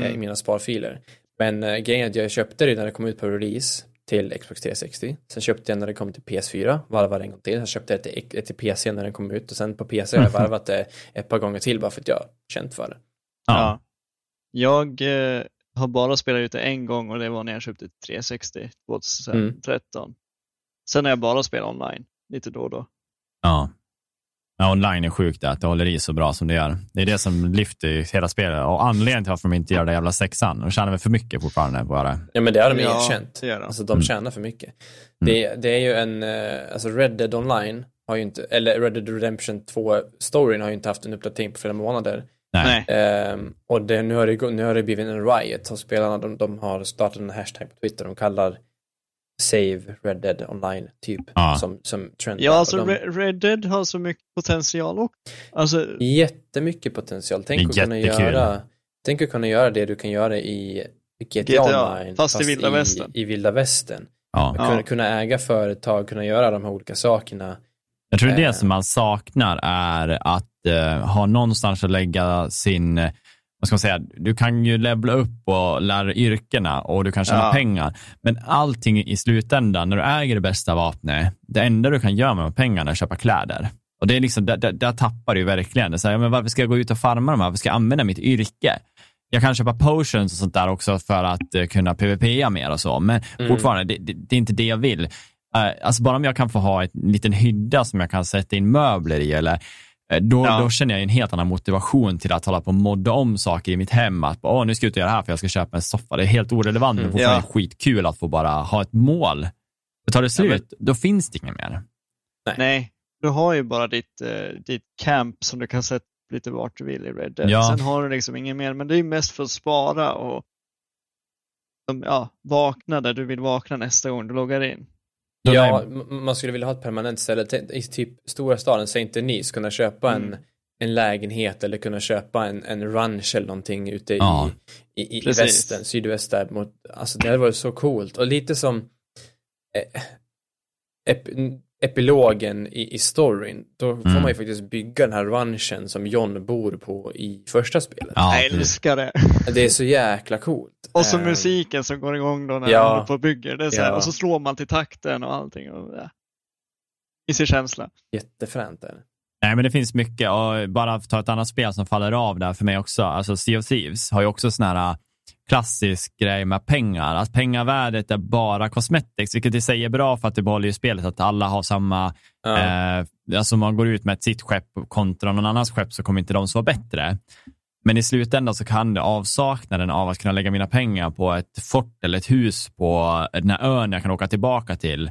[0.00, 0.14] eh, mm.
[0.14, 1.00] i mina sparfiler.
[1.38, 4.38] Men äh, grejen är att jag köpte det när det kom ut på release till
[4.40, 5.16] Xbox 360.
[5.28, 7.56] Sen köpte jag när det kom till PS4, varvade en gång till.
[7.56, 10.24] Sen köpte jag till, till PC när den kom ut och sen på PC har
[10.24, 12.96] jag varvat det ett par gånger till bara för att jag känt för det.
[13.46, 13.80] Ja.
[14.50, 15.42] Jag eh,
[15.74, 20.04] har bara spelat ut det en gång och det var när jag köpte 360 2013.
[20.04, 20.14] Mm.
[20.90, 22.86] Sen har jag bara spelat online lite då och då.
[23.42, 23.70] Ja.
[24.60, 26.76] Ja, online är sjukt att det håller i så bra som det gör.
[26.92, 29.92] Det är det som lyfter hela spelet och anledningen till varför de inte gör det
[29.92, 30.60] jävla sexan.
[30.60, 32.18] De tjänar väl för mycket fortfarande på det.
[32.32, 33.42] Ja, men det har de ja, erkänt.
[33.64, 34.02] Alltså de mm.
[34.02, 34.74] tjänar för mycket.
[35.22, 35.34] Mm.
[35.34, 38.92] Det, det, är ju en, eh, alltså Red Dead Online har ju inte, eller Red
[38.92, 42.24] Dead Redemption 2-storyn har ju inte haft en uppdatering på flera månader.
[42.52, 43.32] Nej.
[43.32, 45.70] Um, och det, nu, har det, nu har det blivit en riot.
[45.70, 48.04] Och spelarna de, de har startat en hashtag på Twitter.
[48.04, 48.58] De kallar
[49.40, 51.56] Save Red Dead Online typ ja.
[51.60, 52.40] som, som trend.
[52.40, 52.94] Ja, alltså de...
[52.94, 55.18] Red Dead har så mycket potential också.
[55.52, 55.86] Alltså...
[56.00, 57.44] Jättemycket potential.
[57.44, 58.60] Tänk att kunna göra
[59.04, 60.86] Tänk att kunna göra det du kan göra i
[61.24, 62.16] GTA, GTA Online.
[62.16, 63.10] Fast, fast i vilda västern.
[63.14, 64.06] I, i vilda västern.
[64.32, 64.54] Ja.
[64.58, 67.56] Kunna, kunna äga företag, kunna göra de här olika sakerna.
[68.10, 68.52] Jag tror det eh.
[68.52, 72.98] som man saknar är att uh, ha någonstans att lägga sin
[73.60, 77.24] vad ska man säga, du kan ju levla upp och lära yrkena och du kan
[77.24, 77.52] tjäna ja.
[77.52, 77.96] pengar.
[78.22, 82.34] Men allting i slutändan, när du äger det bästa vapnet, det enda du kan göra
[82.34, 83.68] med pengarna är att köpa kläder.
[84.00, 85.90] Och det är liksom, där, där, där tappar du verkligen.
[85.90, 87.48] Det så här, men varför ska jag gå ut och farma de här?
[87.48, 88.78] Varför ska jag använda mitt yrke?
[89.30, 92.80] Jag kan köpa potions och sånt där också för att uh, kunna PVPa mer och
[92.80, 93.48] så, men mm.
[93.48, 95.00] fortfarande, det, det, det, är inte det jag vill.
[95.00, 98.56] Uh, alltså bara om jag kan få ha en liten hydda som jag kan sätta
[98.56, 99.58] in möbler i eller Eh,
[100.18, 100.60] då, ja.
[100.60, 103.72] då känner jag en helt annan motivation till att hålla på och modda om saker
[103.72, 104.24] i mitt hem.
[104.24, 105.82] Att Åh, nu ska jag ut och göra det här för jag ska köpa en
[105.82, 106.16] soffa.
[106.16, 107.04] Det är helt orelevant, mm.
[107.04, 107.52] men fortfarande ja.
[107.52, 109.48] skitkul att få bara ha ett mål.
[110.04, 110.86] För tar det slut, ja, men...
[110.86, 111.82] då finns det inget mer.
[112.46, 112.54] Nej.
[112.58, 112.92] Nej.
[113.22, 116.84] du har ju bara ditt, uh, ditt camp som du kan sätta lite vart du
[116.84, 117.50] vill i Red Dead.
[117.50, 117.74] Ja.
[117.76, 120.44] Sen har du liksom inget mer, men det är mest för att spara och
[122.04, 124.86] ja, vakna där du vill vakna nästa gång du loggar in.
[125.42, 127.46] Ja, man skulle vilja ha ett permanent ställe.
[127.70, 130.32] I typ stora staden, säg inte Nice, kunna köpa mm.
[130.32, 130.38] en,
[130.80, 134.50] en lägenhet eller kunna köpa en, en ranch eller någonting ute ja.
[134.96, 136.48] i, i, i västern, sydväst där.
[136.50, 138.16] Mot, alltså det hade varit så coolt.
[138.16, 138.78] Och lite som
[139.76, 140.02] eh,
[141.10, 141.28] ep,
[141.80, 144.22] epilogen i, i storyn, då får mm.
[144.22, 148.12] man ju faktiskt bygga den här ranchen som John bor på i första spelet.
[148.16, 149.12] Ja, jag älskar det.
[149.54, 150.72] Det är så jäkla coolt.
[150.92, 153.56] Och så um, musiken som går igång då när ja, man på och bygger.
[153.56, 153.96] Det är så här, ja.
[153.96, 155.70] Och så slår man till takten och allting.
[155.70, 156.10] Och, ja.
[157.30, 157.90] I sin känsla.
[158.16, 159.02] Jättefränt är det.
[159.42, 162.12] Nej, men det finns mycket och bara för att ta ett annat spel som faller
[162.12, 163.02] av där för mig också.
[163.02, 164.96] Alltså Sea of Thieves har ju också sån här
[165.50, 167.14] klassisk grej med pengar.
[167.14, 170.72] Att pengavärdet är bara cosmetics, vilket i sig är bra för att det behåller ju
[170.72, 172.58] spelet att alla har samma, ja.
[172.58, 173.04] eh,
[173.36, 176.20] alltså om man går ut med ett sitt skepp kontra någon annans skepp så kommer
[176.20, 177.18] inte de så vara bättre.
[177.84, 181.58] Men i slutändan så kan det avsaknaden av att kunna lägga mina pengar på ett
[181.58, 185.06] fort eller ett hus på den här ön jag kan åka tillbaka till,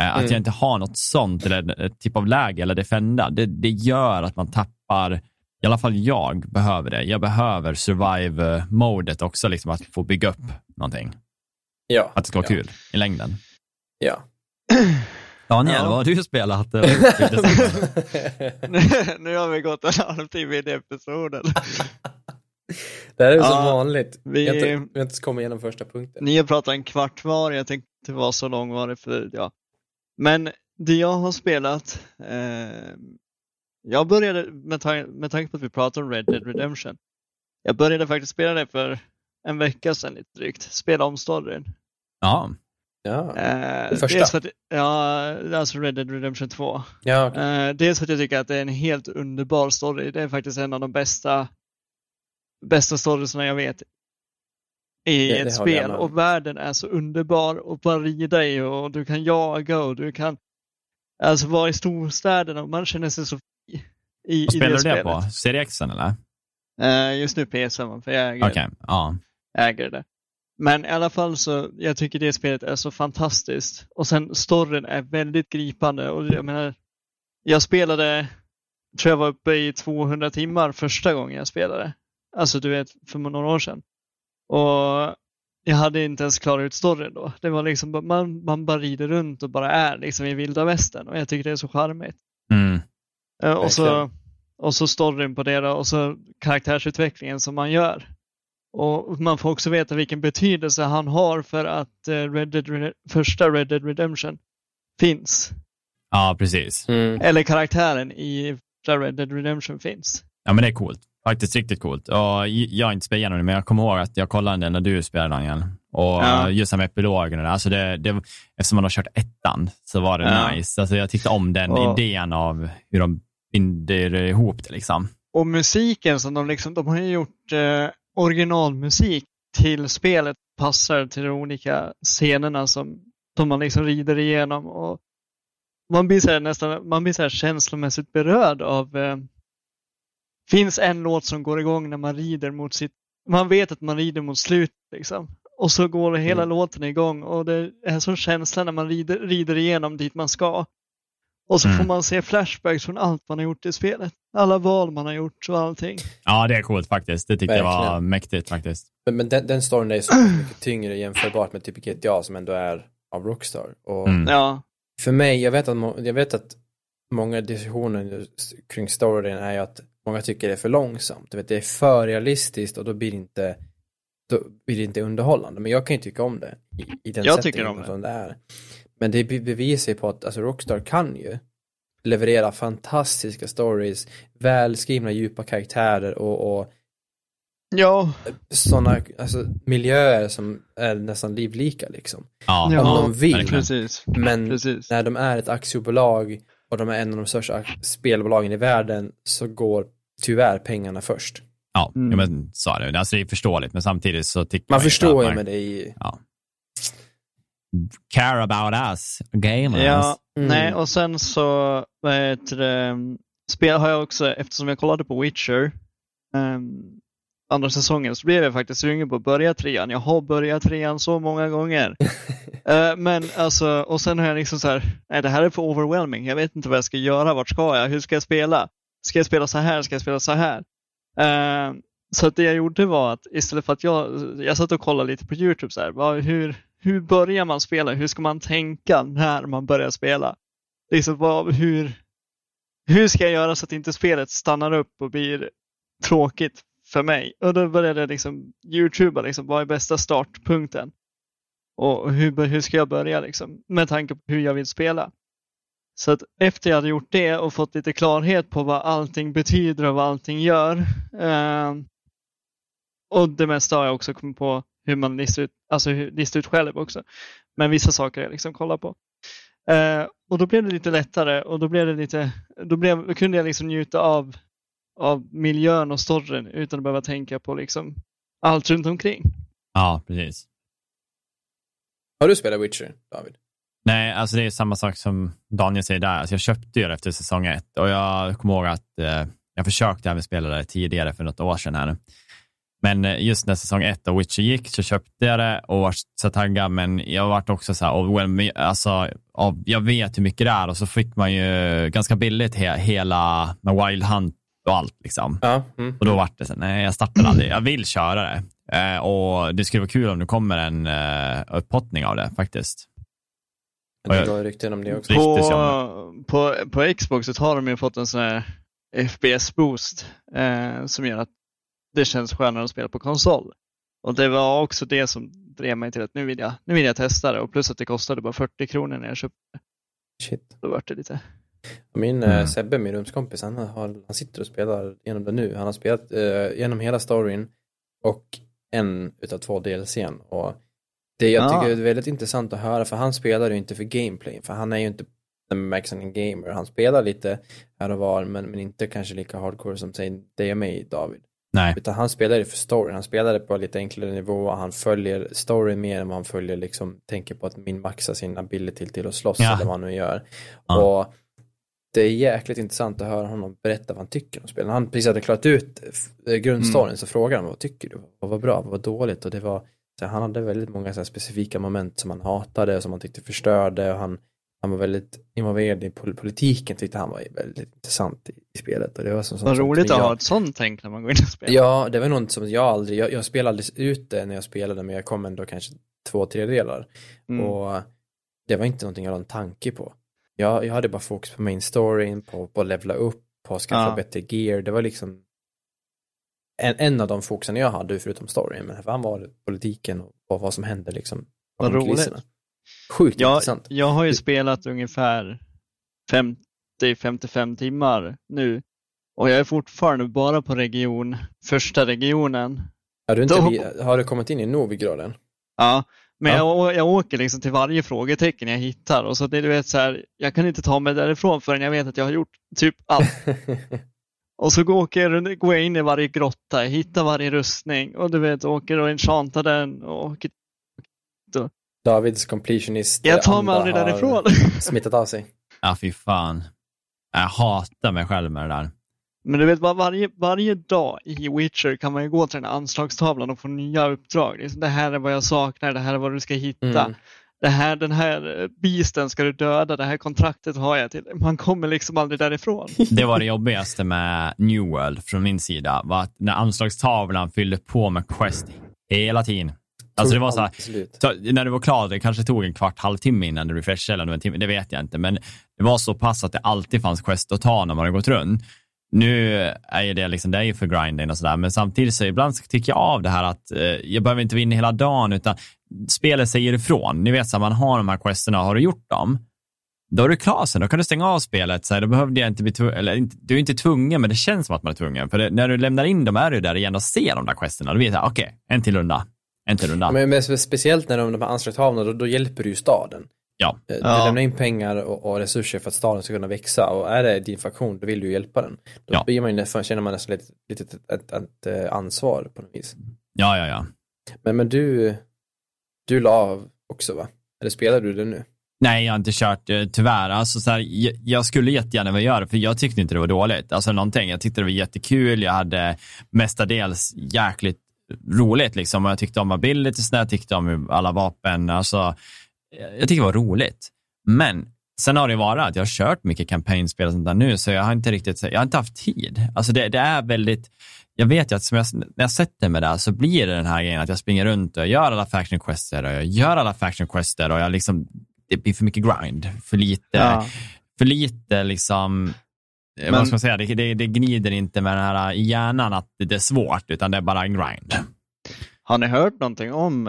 [0.00, 0.30] eh, att mm.
[0.30, 4.22] jag inte har något sånt eller ett typ av läge eller defenda, det, det gör
[4.22, 5.20] att man tappar
[5.62, 7.02] i alla fall jag behöver det.
[7.02, 11.12] Jag behöver survive-modet också, liksom att få bygga upp någonting.
[11.86, 12.12] Ja.
[12.14, 12.56] Att det ska vara ja.
[12.56, 13.36] kul i längden.
[13.98, 14.22] Ja.
[15.48, 15.88] Daniel, ja.
[15.88, 16.72] vad har du spelat?
[19.18, 21.42] nu, har vi gått en halvtimme in i episoden.
[23.16, 24.20] det här är ja, som vanligt.
[24.24, 26.24] Vi, jag har inte, inte ens kommit igenom första punkten.
[26.24, 29.50] Ni har pratat en kvart var, jag tänkte inte vara så långvarig för, ja.
[30.16, 32.68] Men det jag har spelat, eh,
[33.90, 36.96] jag började, med, ta med tanke på att vi pratar om Red Dead Redemption,
[37.62, 38.98] jag började faktiskt spela det för
[39.48, 40.62] en vecka sedan lite drygt.
[40.62, 41.64] Spela om storyn.
[42.20, 42.50] Ja.
[43.02, 44.38] Ja, eh, första?
[44.38, 46.82] Att, ja, alltså Red Dead Redemption 2.
[47.02, 47.68] Ja, okay.
[47.68, 50.10] eh, dels för att jag tycker att det är en helt underbar story.
[50.10, 51.48] Det är faktiskt en av de bästa,
[52.66, 53.82] bästa storiesna jag vet
[55.08, 55.90] i det, ett det spel.
[55.90, 60.12] Och världen är så underbar och bara rida i och du kan jaga och du
[60.12, 60.36] kan
[61.22, 63.38] alltså vara i storstäderna och man känner sig så
[64.28, 65.02] i, Vad spelar du det spelet.
[65.02, 65.22] på?
[65.22, 66.14] Serie X eller?
[66.82, 68.68] Uh, just nu PS5, för jag äger, okay.
[68.86, 69.16] ja.
[69.58, 70.04] äger det.
[70.58, 73.86] Men i alla fall så, jag tycker det spelet är så fantastiskt.
[73.94, 76.10] Och sen storyn är väldigt gripande.
[76.10, 76.74] Och jag menar,
[77.42, 78.28] jag spelade,
[78.98, 81.94] tror jag var uppe i 200 timmar första gången jag spelade.
[82.36, 83.82] Alltså du vet, för några år sedan.
[84.48, 85.16] Och
[85.64, 87.32] jag hade inte ens klarat ut storyn då.
[87.40, 91.08] Det var liksom, man, man bara rider runt och bara är liksom i vilda västern.
[91.08, 92.16] Och jag tycker det är så charmigt.
[92.52, 92.80] Mm.
[93.44, 94.10] Uh, och, så,
[94.58, 98.08] och så storyn på det då, och så karaktärsutvecklingen som man gör.
[98.72, 103.50] Och man får också veta vilken betydelse han har för att uh, Red Dead, första
[103.50, 104.38] Red Dead Redemption
[105.00, 105.50] finns.
[106.10, 106.88] Ja, precis.
[106.88, 107.20] Mm.
[107.20, 110.24] Eller karaktären i Red Dead Redemption finns.
[110.44, 111.00] Ja, men det är coolt.
[111.24, 112.08] Faktiskt riktigt coolt.
[112.08, 114.72] Och jag har inte spelat igenom det, men jag kommer ihåg att jag kollade den
[114.72, 115.64] när du spelade Daniel.
[115.92, 116.50] Och ja.
[116.50, 118.10] just med epilogen och det, alltså det, det,
[118.56, 120.50] eftersom man har kört ettan så var det ja.
[120.50, 120.80] nice.
[120.80, 123.20] Alltså jag tyckte om den och, idén av hur de
[123.52, 125.08] binder ihop det liksom.
[125.32, 129.24] Och musiken som de liksom, de har ju gjort eh, originalmusik
[129.56, 133.00] till spelet passar till de olika scenerna som
[133.36, 134.66] de man liksom rider igenom.
[134.66, 134.98] Och
[135.92, 139.16] man blir så här, nästan man blir så känslomässigt berörd av eh,
[140.50, 142.92] finns en låt som går igång när man rider mot sitt
[143.28, 145.28] man vet att man rider mot slutet liksom.
[145.58, 146.48] Och så går hela mm.
[146.48, 150.28] låten igång och det är en sån känsla när man rider, rider igenom dit man
[150.28, 150.64] ska.
[151.48, 151.78] Och så mm.
[151.78, 154.12] får man se flashbacks från allt man har gjort i spelet.
[154.36, 155.98] Alla val man har gjort och allting.
[156.24, 157.28] Ja, det är coolt faktiskt.
[157.28, 157.72] Det tyckte Verkligen.
[157.72, 158.86] jag var mäktigt faktiskt.
[159.06, 162.52] Men, men den, den storyn är så mycket tyngre jämförbart med typ GTA som ändå
[162.52, 163.74] är av Rockstar.
[163.86, 164.28] Och mm.
[164.28, 164.62] ja.
[165.00, 166.56] För mig, jag vet, att, jag vet att
[167.14, 168.26] många diskussioner
[168.74, 171.34] kring storyn är ju att många tycker det är för långsamt.
[171.34, 173.56] vet, det är för realistiskt och då blir det inte
[174.28, 175.60] då blir det inte underhållande.
[175.60, 177.86] Men jag kan ju tycka om det i, i den jag tycker om det.
[177.86, 178.36] som det är.
[178.98, 181.38] Men det bevisar ju på att alltså, Rockstar kan ju
[182.04, 184.06] leverera fantastiska stories,
[184.38, 186.72] välskrivna djupa karaktärer och, och
[187.76, 188.12] ja.
[188.50, 192.26] sådana alltså, miljöer som är nästan livlika liksom.
[192.46, 193.48] Ja, Om ja, de vill.
[193.48, 194.04] Precis.
[194.06, 194.90] Men precis.
[194.90, 199.12] när de är ett aktiebolag och de är en av de största spelbolagen i världen
[199.24, 199.86] så går
[200.22, 201.42] tyvärr pengarna först.
[201.72, 202.16] Ja, mm.
[202.16, 202.98] men så är det.
[202.98, 204.76] Alltså det är förståligt, men samtidigt så tycker man...
[204.76, 205.94] Man förstår ju med det i...
[206.00, 206.18] Ja.
[208.14, 209.82] Care about us, gamers.
[209.82, 210.48] Ja, mm.
[210.48, 212.96] nej, och sen så, vad heter det,
[213.52, 215.72] spel har jag också, eftersom jag kollade på Witcher,
[216.34, 217.00] um,
[217.50, 219.90] andra säsongen, så blev jag faktiskt sugen på att börja trean.
[219.90, 221.96] Jag har börjat trean så många gånger.
[222.70, 225.62] uh, men alltså, och sen har jag liksom så här, nej det här är för
[225.62, 226.26] overwhelming.
[226.26, 228.68] Jag vet inte vad jag ska göra, vart ska jag, hur ska jag spela?
[229.06, 230.58] Ska jag spela så här, ska jag spela så här?
[231.20, 231.74] Uh,
[232.10, 235.10] så att det jag gjorde var att istället för att jag, jag satt och kollade
[235.10, 237.92] lite på Youtube så här, vad, hur, hur börjar man spela?
[237.92, 240.36] Hur ska man tänka när man börjar spela?
[240.90, 241.92] Liksom, vad, hur,
[242.86, 245.50] hur ska jag göra så att inte spelet stannar upp och blir
[246.04, 247.32] tråkigt för mig?
[247.40, 250.92] Och då började jag liksom youtuba, liksom, vad är bästa startpunkten?
[251.76, 255.10] Och hur, hur ska jag börja liksom, med tanke på hur jag vill spela?
[255.94, 259.84] Så att efter jag hade gjort det och fått lite klarhet på vad allting betyder
[259.84, 260.76] och vad allting gör.
[261.20, 261.74] Eh,
[263.10, 266.46] och det mesta har jag också kommit på hur man listar ut, alltså listar ut
[266.46, 267.02] själv också.
[267.56, 268.94] Men vissa saker jag liksom kollar på.
[269.70, 272.32] Eh, och då blev det lite lättare och då blev det lite,
[272.64, 274.36] då, blev, då kunde jag liksom njuta av,
[275.00, 277.94] av miljön och storyn utan att behöva tänka på liksom
[278.42, 279.22] allt runt omkring.
[279.74, 280.46] Ja, precis.
[282.20, 283.34] Har du spelat Witcher, David?
[283.84, 286.18] Nej, alltså det är samma sak som Daniel säger där.
[286.18, 289.64] Alltså jag köpte ju det efter säsong ett och jag kommer ihåg att eh, jag
[289.64, 291.96] försökte även spela det tidigare för något år sedan här.
[292.82, 295.94] Men eh, just när säsong ett av Witcher gick så köpte jag det och var
[296.20, 300.46] så taggad, men jag vart också så här, oh, alltså, oh, jag vet hur mycket
[300.46, 304.34] det är och så fick man ju ganska billigt he hela med Wild Hunt
[304.68, 305.38] och allt liksom.
[305.42, 305.96] Ja, mm.
[306.00, 308.42] Och då vart det så nej jag startar aldrig, jag vill köra det.
[308.72, 312.88] Eh, och det skulle vara kul om det kommer en eh, upphottning av det faktiskt.
[314.08, 315.14] Det går rykten om det också.
[315.14, 318.42] På, på, på Xbox har de ju fått en sån här
[318.96, 321.28] FPS-boost eh, som gör att
[321.94, 323.52] det känns skönare att spela på konsol.
[324.02, 326.84] Och det var också det som drev mig till att nu vill jag, nu vill
[326.84, 329.60] jag testa det och plus att det kostade bara 40 kronor när jag köpte det.
[330.24, 330.56] Shit.
[330.60, 331.20] Då vart det lite...
[331.94, 332.46] Min eh, mm.
[332.46, 335.54] Sebbe, min rumskompis, han, har, han sitter och spelar genom det nu.
[335.54, 337.48] Han har spelat eh, genom hela storyn
[338.04, 338.24] och
[338.70, 340.20] en utav två DLCn.
[340.28, 340.54] Och
[341.18, 344.40] det jag tycker är väldigt intressant att höra, för han spelar ju inte för gameplay,
[344.42, 345.04] för han är ju inte
[345.54, 346.50] märks en gamer.
[346.50, 347.38] Han spelar lite
[347.78, 351.22] här och var, men, men inte kanske lika hardcore som säg dig och mig, David.
[351.58, 351.74] Nej.
[351.76, 352.92] Utan han spelade för story.
[352.92, 354.50] Han spelade på lite enklare nivå.
[354.50, 358.38] Han följer story mer än vad han följer liksom, tänker på att min maxa sin
[358.38, 359.54] ability till att slåss ja.
[359.54, 360.24] eller vad han nu gör.
[360.66, 361.00] Ja.
[361.00, 361.14] Och
[361.94, 364.72] det är jäkligt intressant att höra honom berätta vad han tycker om spelet.
[364.72, 365.82] Han precis hade klarat ut
[366.26, 366.96] eh, grundstoryn mm.
[366.96, 368.00] så frågade han vad tycker du?
[368.18, 368.60] Vad var bra?
[368.60, 369.24] Vad var dåligt?
[369.24, 369.66] Och det var,
[369.98, 373.20] så han hade väldigt många så specifika moment som han hatade och som han tyckte
[373.20, 374.18] förstörde och han
[374.60, 378.98] han var väldigt involverad i politiken tyckte han var väldigt intressant i, i spelet.
[378.98, 381.16] Och det var som, Vad roligt att ha ett sånt tänk när man går in
[381.22, 381.54] och spelar.
[381.54, 384.44] Ja, det var något som jag aldrig, jag, jag spelade aldrig ut det när jag
[384.44, 385.74] spelade men jag kom ändå kanske
[386.10, 386.86] två tredjedelar.
[387.28, 387.44] Mm.
[387.44, 387.82] Och
[388.48, 389.94] det var inte någonting jag hade en tanke på.
[390.36, 393.62] Jag, jag hade bara fokus på main storyn, på, på att levla upp, på att
[393.62, 393.96] skaffa ja.
[393.96, 394.62] bättre gear.
[394.62, 395.22] Det var liksom
[396.62, 398.66] en, en av de fokusen jag hade förutom storyn.
[398.66, 401.26] Men han var politiken och, och vad som hände liksom.
[401.56, 401.86] Vad roligt.
[401.86, 402.22] Kulisserna.
[402.90, 403.66] Sjukt jag, intressant.
[403.68, 405.38] Jag har ju spelat ungefär
[406.82, 408.62] 50-55 timmar nu
[409.16, 412.62] och jag är fortfarande bara på region, första regionen.
[413.08, 415.14] Har du, inte, Då, har du kommit in i Novigraden?
[415.56, 415.84] Ja,
[416.20, 416.38] men ja.
[416.38, 419.78] Jag, jag åker liksom till varje frågetecken jag hittar och så det, du vet så
[419.78, 422.74] här, jag kan inte ta mig därifrån förrän jag vet att jag har gjort typ
[422.86, 423.24] allt.
[424.42, 428.18] och så går jag, går jag in i varje grotta, hittar varje rustning och du
[428.18, 430.30] vet åker och enchantar den och åker
[431.88, 434.24] Davids completionist Jag tar mig aldrig därifrån.
[434.60, 435.26] smittat av sig.
[435.60, 436.44] Ja, fy fan.
[437.12, 438.70] Jag hatar mig själv med det där.
[439.24, 442.56] Men du vet, varje, varje dag i Witcher kan man ju gå till den här
[442.56, 444.38] anslagstavlan och få nya uppdrag.
[444.38, 446.84] Det, det här är vad jag saknar, det här är vad du ska hitta.
[446.84, 446.94] Mm.
[447.40, 451.36] Det här, den här bisten ska du döda, det här kontraktet har jag till Man
[451.36, 452.68] kommer liksom aldrig därifrån.
[452.90, 457.56] Det var det jobbigaste med New World från min sida, var att när anslagstavlan fyllde
[457.56, 458.46] på med quest
[458.90, 459.52] hela tiden.
[459.98, 460.50] Alltså det var så, här,
[461.00, 464.12] så när du var klar, det kanske tog en kvart, halvtimme innan du refreshade eller
[464.12, 465.14] en timme, det vet jag inte, men
[465.58, 468.08] det var så pass att det alltid fanns quest att ta när man har gått
[468.08, 468.42] runt.
[468.92, 472.04] Nu är ju det, liksom, det är ju för grinding och sådär, men samtidigt så
[472.04, 475.12] ibland så tycker jag av det här att eh, jag behöver inte vinna hela dagen,
[475.12, 475.36] utan
[475.88, 477.04] spelet säger ifrån.
[477.04, 479.18] Ni vet, så här, man har de här questerna, har du gjort dem?
[479.90, 481.64] Då är du klar sen, då kan du stänga av spelet.
[481.64, 484.46] Så här, då behövde jag inte bli eller du är inte tvungen, men det känns
[484.46, 485.10] som att man är tvungen.
[485.10, 487.34] För det, när du lämnar in dem är du där igen och ser de där
[487.34, 487.72] questerna.
[487.72, 489.06] Då vet jag, okej, okay, en till runda,
[489.48, 489.92] en till runda.
[489.92, 493.08] Men, men speciellt när de, de här anslagstavlorna, då, då hjälper du ju staden.
[493.36, 493.58] Ja.
[493.68, 494.04] Eh, du ja.
[494.04, 497.20] lämnar in pengar och, och, resurser för att staden ska kunna växa och är det
[497.20, 498.56] din faktion, då vill du hjälpa den.
[498.86, 499.04] Då ja.
[499.04, 502.42] blir man ju nästan, känner man nästan lite, lite ett, ett, ett, ett, ansvar på
[502.42, 502.76] något vis.
[503.12, 503.66] Ja, ja, ja.
[504.22, 504.94] Men, men du,
[505.88, 507.08] du la av också va?
[507.40, 508.24] Eller spelar du det nu?
[508.60, 510.10] Nej, jag har inte kört eh, tyvärr.
[510.10, 513.00] Alltså, så här, jag, jag, skulle jättegärna vilja göra det, för jag tyckte inte det
[513.00, 513.52] var dåligt.
[513.52, 514.10] Alltså någonting.
[514.10, 515.22] Jag tyckte det var jättekul.
[515.22, 515.76] Jag hade
[516.10, 517.58] mestadels jäkligt
[518.10, 518.84] roligt liksom.
[518.84, 521.50] Jag tyckte om abilities, jag tyckte om alla vapen.
[521.50, 521.94] Alltså,
[522.78, 523.68] jag tycker det var roligt.
[524.06, 524.46] Men
[524.80, 527.50] sen har det varit att jag har kört mycket kampanjspel och sånt där nu, så
[527.50, 529.28] jag har inte riktigt, jag har inte haft tid.
[529.34, 530.50] Alltså det, det är väldigt,
[530.94, 533.62] jag vet ju att jag, när jag sätter mig där så blir det den här
[533.62, 536.88] grejen att jag springer runt och gör alla faction quester och jag gör alla faction
[536.88, 537.86] quester och jag liksom,
[538.28, 540.26] det blir för mycket grind, för lite, ja.
[540.78, 542.14] för lite liksom,
[542.82, 545.72] Men, vad ska man säga, det, det, det, gnider inte med den här i hjärnan
[545.72, 547.74] att det är svårt, utan det är bara en grind.
[548.62, 549.84] Har ni hört någonting om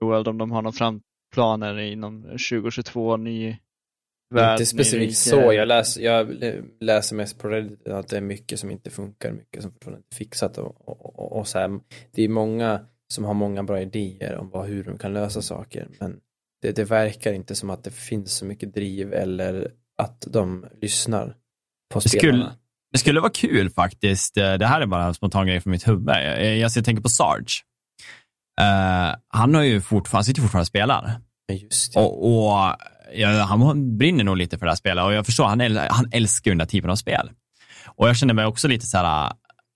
[0.00, 3.56] World, om de har några framplaner inom 2022, ny
[4.34, 4.52] värld?
[4.52, 6.44] Inte specifikt så, jag läser, jag
[6.80, 10.14] läser mest på Reddit att det är mycket som inte funkar, mycket som fortfarande inte
[10.14, 11.80] är fixat och, och, och, och så här,
[12.12, 15.88] det är många som har många bra idéer om vad, hur de kan lösa saker,
[16.00, 16.20] men
[16.62, 21.36] det, det verkar inte som att det finns så mycket driv eller att de lyssnar
[21.90, 22.38] på spelarna.
[22.38, 22.52] Det skulle,
[22.92, 24.34] det skulle vara kul faktiskt.
[24.34, 26.08] Det här är bara en spontan grej från mitt huvud.
[26.08, 27.62] Jag, jag, jag tänker på Sarge.
[28.60, 31.20] Uh, han har ju fortfarande, sitter fortfarande och spelar.
[31.52, 32.00] Just det.
[32.00, 32.76] Och, och
[33.14, 36.08] ja, han brinner nog lite för det här spelet och jag förstår, han, äl, han
[36.12, 37.30] älskar ju den här typen av spel.
[37.86, 39.32] Och jag känner mig också lite så här,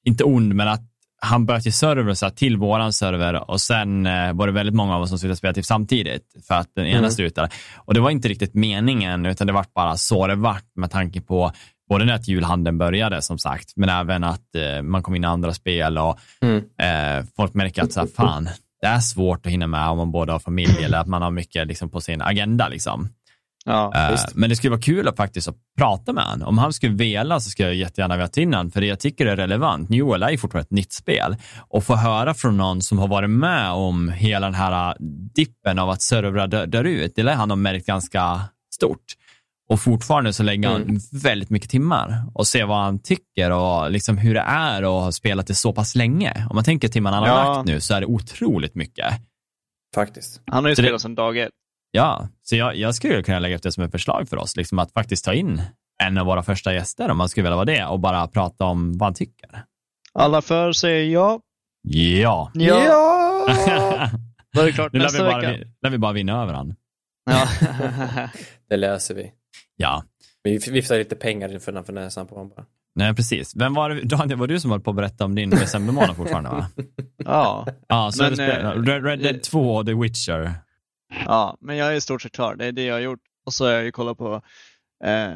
[0.06, 0.82] inte ond, men att
[1.22, 5.02] han böt ju server till våran server och sen eh, var det väldigt många av
[5.02, 7.10] oss som skulle spela till samtidigt för att den ena mm.
[7.10, 7.48] slutade.
[7.76, 11.20] Och det var inte riktigt meningen, utan det var bara så det vart med tanke
[11.20, 11.52] på
[11.88, 15.26] både när att julhandeln började som sagt, men även att eh, man kom in i
[15.26, 16.56] andra spel och mm.
[16.56, 18.48] eh, folk märker att så här, fan,
[18.80, 21.30] det är svårt att hinna med om man både har familj eller att man har
[21.30, 22.68] mycket liksom, på sin agenda.
[22.68, 23.08] Liksom.
[23.66, 26.48] Ja, uh, men det skulle vara kul att faktiskt att prata med honom.
[26.48, 29.26] Om han skulle vilja så skulle jag jättegärna vilja till honom, för det jag tycker
[29.26, 29.88] är relevant.
[29.88, 31.36] New World är fortfarande ett nytt spel.
[31.68, 34.94] Och få höra från någon som har varit med om hela den här äh,
[35.34, 38.40] dippen av att servrar dör, dör ut, det lär han ha märkt ganska
[38.74, 39.04] stort.
[39.68, 40.96] Och fortfarande så lägger han mm.
[41.12, 45.12] väldigt mycket timmar och ser vad han tycker och liksom hur det är att ha
[45.12, 46.46] spelat det så pass länge.
[46.50, 47.54] Om man tänker timmarna han har ja.
[47.54, 49.06] lagt nu så är det otroligt mycket.
[49.94, 50.42] Faktiskt.
[50.46, 51.50] Han har ju spelat sedan dag ett.
[51.90, 54.78] Ja, så jag, jag skulle kunna lägga upp det som ett förslag för oss, liksom
[54.78, 55.62] att faktiskt ta in
[56.02, 58.98] en av våra första gäster om man skulle vilja vara det och bara prata om
[58.98, 59.64] vad han tycker.
[60.18, 61.40] Alla för säger ja.
[61.82, 62.50] Ja.
[62.54, 64.10] Ja!
[64.52, 65.70] Då är det klart nu nästa lär vi bara, vecka.
[65.82, 66.76] lär vi bara vinna över honom.
[67.30, 67.48] Ja.
[68.68, 69.32] det löser vi.
[69.76, 70.04] Ja.
[70.42, 72.66] Vi viftar lite pengar framför näsan på honom bara.
[72.94, 73.56] Nej, precis.
[73.56, 76.50] Vem var det, Daniel, var du som höll på att berätta om din decembermånad fortfarande
[76.50, 76.66] va?
[77.16, 77.66] ja.
[77.88, 78.36] Ja, så men,
[78.86, 80.54] Red, Red Dead 2 och The Witcher.
[81.26, 82.56] Ja, men jag är i stort sett klar.
[82.56, 83.20] Det är det jag har gjort.
[83.46, 84.42] Och så har jag ju kollat på
[85.04, 85.30] eh,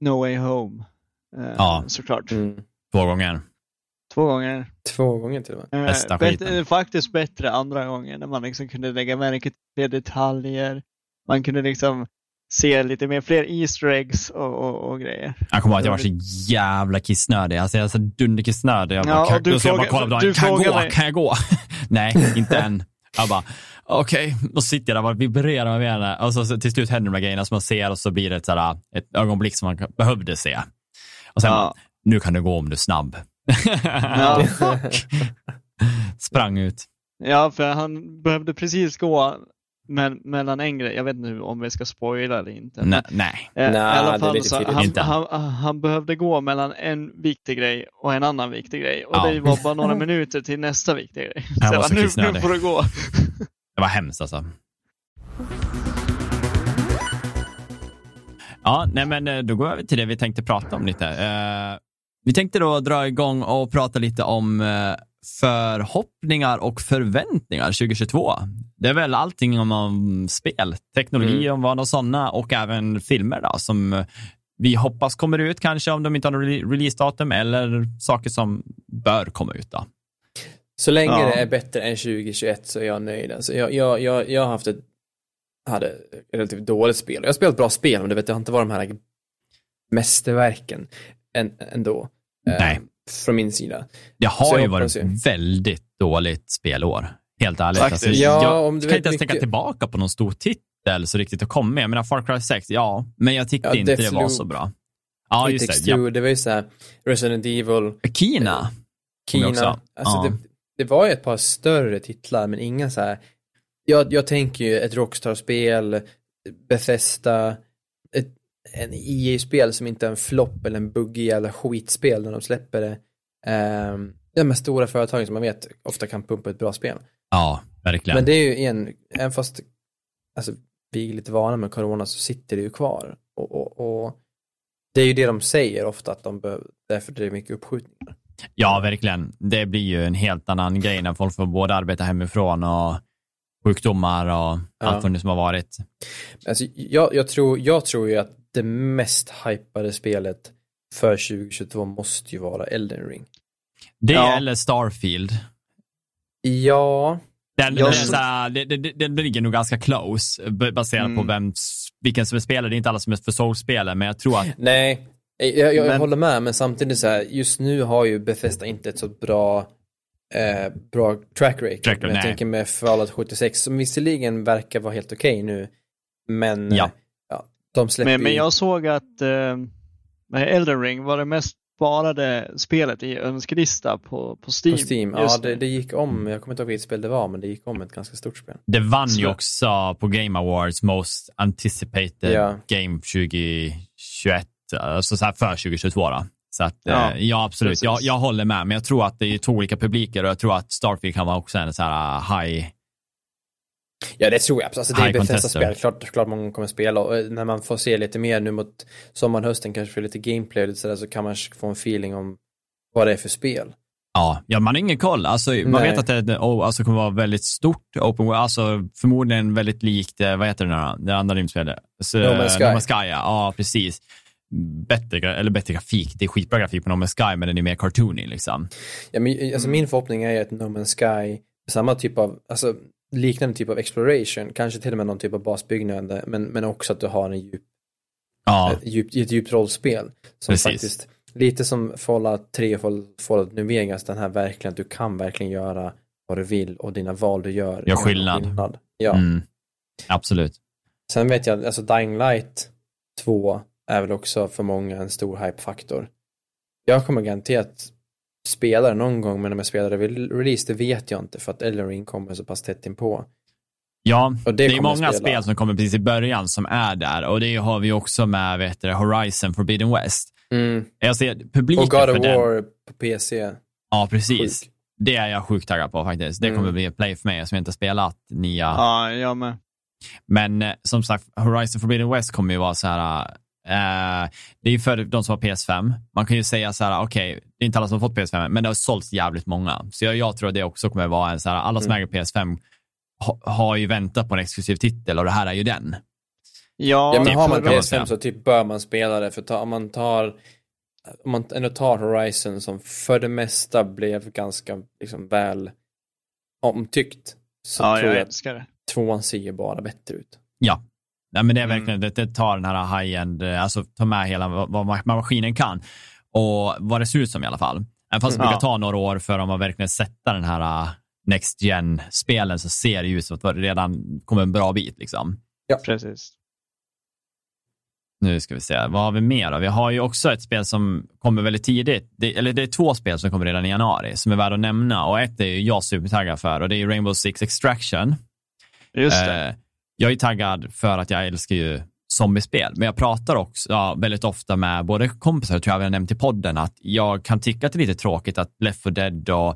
[0.00, 0.84] No Way Home.
[1.36, 2.30] Eh, ja, såklart.
[2.30, 2.62] Mm.
[2.92, 3.40] Två gånger.
[4.14, 4.66] Två gånger.
[4.96, 5.80] Två gånger till och med.
[5.80, 6.64] Eh, Bästa skiten.
[6.64, 10.82] Faktiskt bättre andra gången när man liksom kunde lägga märke till fler detaljer.
[11.28, 12.06] Man kunde liksom
[12.52, 15.34] se lite mer fler Easter eggs och, och, och grejer.
[15.50, 17.56] Jag kommer ihåg att jag var så jävla kissnödig.
[17.56, 18.96] Alltså jag är så dunderkissnödig.
[18.96, 20.74] Jag bara, ja, kan, du fråga, jag bara kollade på dagen, kan jag gå?
[20.74, 20.90] Mig.
[20.90, 21.34] Kan jag gå?
[21.88, 22.84] Nej, inte än.
[23.16, 23.42] Jag bara,
[23.84, 24.48] okej, okay.
[24.54, 27.22] då sitter jag där och vibrerar med benen och så, till slut händer de här
[27.22, 30.36] grejerna som man ser och så blir det ett, sådär, ett ögonblick som man behövde
[30.36, 30.58] se.
[31.34, 31.74] Och sen, ja.
[32.04, 33.16] nu kan du gå om du är snabb.
[33.84, 34.46] Ja.
[36.18, 36.84] Sprang ut.
[37.24, 39.36] Ja, för han behövde precis gå
[39.88, 42.82] men, mellan en grej, jag vet inte om vi ska spoila eller inte.
[42.82, 43.72] Men, nej, eh, nej.
[43.72, 48.22] I alla fall så han, han, han, behövde gå mellan en viktig grej och en
[48.22, 49.04] annan viktig grej.
[49.04, 49.30] Och ja.
[49.30, 51.42] det var bara några minuter till nästa viktiga grej.
[51.60, 52.82] Så jag bara, nu, nu får du gå.
[53.74, 54.44] Det var hemskt alltså.
[58.64, 61.04] Ja, nej men eh, då går vi över till det vi tänkte prata om lite.
[61.04, 61.78] Uh,
[62.24, 64.94] vi tänkte då dra igång och prata lite om uh,
[65.40, 68.32] förhoppningar och förväntningar 2022.
[68.78, 71.54] Det är väl allting om, om spel, teknologi, mm.
[71.54, 74.04] om vad och sådana och även filmer då, som
[74.58, 78.62] vi hoppas kommer ut kanske om de inte har något releasedatum eller saker som
[78.92, 79.70] bör komma ut.
[79.70, 79.84] Då.
[80.76, 81.26] Så länge ja.
[81.26, 83.32] det är bättre än 2021 så är jag nöjd.
[83.32, 84.84] Alltså jag, jag, jag, jag har haft ett
[85.68, 85.94] hade
[86.32, 87.18] relativt dåligt spel.
[87.22, 88.96] Jag har spelat bra spel, men det, vet, jag har inte varit de här
[89.90, 90.88] mästerverken
[91.72, 92.08] ändå.
[92.46, 92.76] Eh, Nej.
[92.76, 92.82] Eh,
[93.24, 93.84] från min sida.
[94.18, 97.08] Det har ju varit ett väldigt dåligt spelår.
[97.40, 97.82] Helt ärligt.
[97.82, 99.28] Alltså, ja, jag om du kan inte ens mycket...
[99.28, 101.82] tänka tillbaka på någon stor titel så riktigt att komma med.
[101.82, 104.72] Jag menar, Far Cry 6, ja, men jag tyckte ja, inte det var så bra.
[105.30, 105.90] Ja, just det.
[105.90, 105.96] Ja.
[105.96, 106.64] det var ju såhär,
[107.06, 107.92] Resident Evil.
[108.14, 108.70] Kina.
[109.30, 109.48] Kina.
[109.48, 110.26] Alltså, ja.
[110.30, 110.38] det,
[110.78, 113.18] det var ju ett par större titlar, men inga så här
[113.88, 116.00] jag, jag tänker ju ett Rockstar-spel,
[116.68, 117.56] Bethesda,
[118.16, 118.28] ett,
[118.72, 122.80] en EA-spel som inte är en flopp eller en buggig jävla skitspel när de släpper
[122.80, 122.98] det.
[123.92, 126.98] Um, de här stora företagen som man vet ofta kan pumpa ett bra spel.
[127.30, 128.16] Ja, verkligen.
[128.16, 129.60] Men det är ju igen, även fast
[130.36, 130.52] alltså,
[130.90, 133.16] vi är lite vana med corona så sitter det ju kvar.
[133.36, 134.16] Och, och, och
[134.94, 138.16] det är ju det de säger ofta att de behöver, därför det är mycket uppskjutningar.
[138.54, 139.32] Ja, verkligen.
[139.38, 142.96] Det blir ju en helt annan grej när folk får både arbeta hemifrån och
[143.64, 144.86] sjukdomar och ja.
[144.86, 145.76] allt vad det som har varit.
[146.46, 150.52] Alltså, jag, jag, tror, jag tror ju att det mest hypade spelet
[150.94, 153.26] för 2022 måste ju vara Elden Ring.
[154.00, 154.36] Det ja.
[154.36, 155.32] eller Starfield.
[156.40, 157.18] Ja.
[157.56, 161.16] Den, den, såhär, det, det ligger nog ganska close baserat mm.
[161.16, 161.52] på vem,
[162.00, 162.70] vilken som är spelare.
[162.70, 164.46] Det är inte alla som är för Souls-spelare, men jag tror att...
[164.58, 166.00] Nej, jag, jag, men...
[166.00, 169.68] håller med, men samtidigt så här, just nu har ju Bethesda inte ett så bra
[170.34, 171.84] eh, bra track record.
[171.84, 172.22] Track, jag nej.
[172.22, 175.68] tänker med Fallout 76 som visserligen verkar vara helt okej okay nu.
[176.28, 176.90] Men ja.
[177.28, 182.50] ja de släppte men, men jag såg att eh, Elden Ring var det mest sparade
[182.56, 184.76] spelet i önskelista på, på Steam.
[184.76, 187.28] På Steam, ja det, det, gick om, jag kommer inte ihåg vilket spel det var,
[187.28, 188.56] men det gick om ett ganska stort spel.
[188.66, 189.20] Det vann Så.
[189.20, 192.56] ju också på Game Awards Most Anticipated ja.
[192.66, 194.46] Game 2021,
[194.80, 196.26] alltså så här för 2022 då.
[196.50, 197.82] Så att, ja, eh, ja absolut.
[197.82, 200.38] Jag, jag håller med, men jag tror att det är två olika publiker och jag
[200.38, 202.66] tror att Starfield kan vara också en så här high
[204.18, 204.70] Ja, det tror jag.
[204.76, 205.74] Alltså, det är Bethesda-spel.
[205.74, 208.86] Klart, klart många kommer spela och eh, när man får se lite mer nu mot
[209.12, 212.14] sommaren, hösten, kanske för lite gameplay och lite sådär, så kan man få en feeling
[212.14, 212.36] om
[212.94, 213.72] vad det är för spel.
[214.14, 215.26] Ja, ja man har ingen koll.
[215.26, 219.54] Alltså, man vet att det oh, alltså, kommer vara väldigt stort open world, alltså förmodligen
[219.54, 221.04] väldigt likt, eh, vad heter det nu?
[221.04, 221.78] Det andra rymdspelet?
[222.14, 222.64] No Man's Sky.
[222.64, 224.00] No Man's Sky, ja, precis
[224.88, 226.12] bättre, eller bättre grafik.
[226.18, 228.68] Det är skitbra grafik på No Man's Sky, men den är mer cartoony liksom.
[229.10, 231.38] Ja, men, alltså, min förhoppning är att No Man's Sky,
[231.70, 232.74] samma typ av, alltså
[233.10, 236.92] liknande typ av exploration, kanske till och med någon typ av basbyggnad, men, men också
[236.92, 237.62] att du har en djup,
[238.46, 238.72] ja.
[238.72, 240.10] ett, djup, ett djupt rollspel.
[240.38, 240.62] Som Precis.
[240.62, 245.16] faktiskt, lite som Fallout 3 och Fallout New Vegas, den här verkligen, att du kan
[245.16, 245.92] verkligen göra
[246.26, 247.84] vad du vill och dina val du gör.
[247.86, 248.42] Gör skillnad.
[248.42, 248.78] skillnad.
[248.96, 249.14] Ja.
[249.14, 249.42] Mm.
[250.06, 250.56] Absolut.
[251.12, 252.70] Sen vet jag, alltså Dying Light
[253.24, 256.10] 2 är väl också för många en stor hype-faktor.
[256.84, 257.92] Jag kommer garanterat
[258.48, 261.40] spela det någon gång, men om jag spelar det vid release, det vet jag inte
[261.40, 263.24] för att Elden Ring kommer så pass tätt inpå.
[264.02, 267.40] Ja, det, det är många spel som kommer precis i början som är där och
[267.40, 270.28] det har vi också med vet du, Horizon Forbidden West.
[270.50, 270.84] Mm.
[270.98, 272.64] Jag ser publiken Och God of War den.
[272.88, 273.50] på PC.
[273.90, 274.60] Ja, precis.
[274.60, 274.72] Sjuk.
[274.98, 276.42] Det är jag sjukt taggad på faktiskt.
[276.42, 276.74] Det kommer mm.
[276.74, 278.64] bli ett play för mig som inte spelat nya.
[278.64, 279.56] Ja, jag med.
[280.26, 283.30] Men eh, som sagt, Horizon Forbidden West kommer ju vara så här
[283.68, 284.30] Uh,
[284.62, 285.92] det är ju för de som har PS5.
[286.14, 288.18] Man kan ju säga så här, okej, okay, det är inte alla som har fått
[288.18, 289.86] PS5, men det har sålts jävligt många.
[289.92, 292.02] Så jag, jag tror att det också kommer vara en så här, alla som mm.
[292.02, 292.58] äger PS5
[293.24, 295.96] ha, har ju väntat på en exklusiv titel och det här är ju den.
[296.76, 299.68] Ja, ja men har man PS5 så typ bör man spela det, för ta, om
[299.68, 300.34] man tar
[301.24, 305.70] om man ändå tar Horizon som för det mesta blev ganska liksom väl
[306.62, 310.38] omtyckt så ja, tror jag, jag att tvåan ser bara bättre ut.
[310.58, 310.82] Ja,
[311.32, 311.78] Nej, men det är mm.
[311.78, 312.12] verkligen, mm.
[312.14, 315.82] det, det tar den här high-end, eh, alltså ta med hela vad, vad maskinen kan
[316.32, 317.84] och vad det ser ut som i alla fall.
[318.12, 320.90] Även fast det brukar ta några år för dem att verkligen sätta den här uh,
[321.26, 324.98] Next Gen-spelen så ser det ju ut som att det redan kommer en bra bit.
[324.98, 325.40] Liksom.
[325.66, 326.32] Ja, precis.
[328.20, 329.58] Nu ska vi se, vad har vi mer då?
[329.58, 332.14] Vi har ju också ett spel som kommer väldigt tidigt.
[332.16, 334.60] Det, eller det är två spel som kommer redan i januari som är värda att
[334.60, 338.14] nämna och ett är ju jag supertaggad för och det är Rainbow Six Extraction.
[338.94, 339.48] Just det.
[339.48, 339.54] Eh,
[340.00, 342.72] jag är taggad för att jag älskar ju zombiespel.
[342.76, 346.14] Men jag pratar också ja, väldigt ofta med både kompisar, tror jag har nämnt i
[346.14, 349.48] podden, att jag kan tycka att det är lite tråkigt att Left 4 Dead och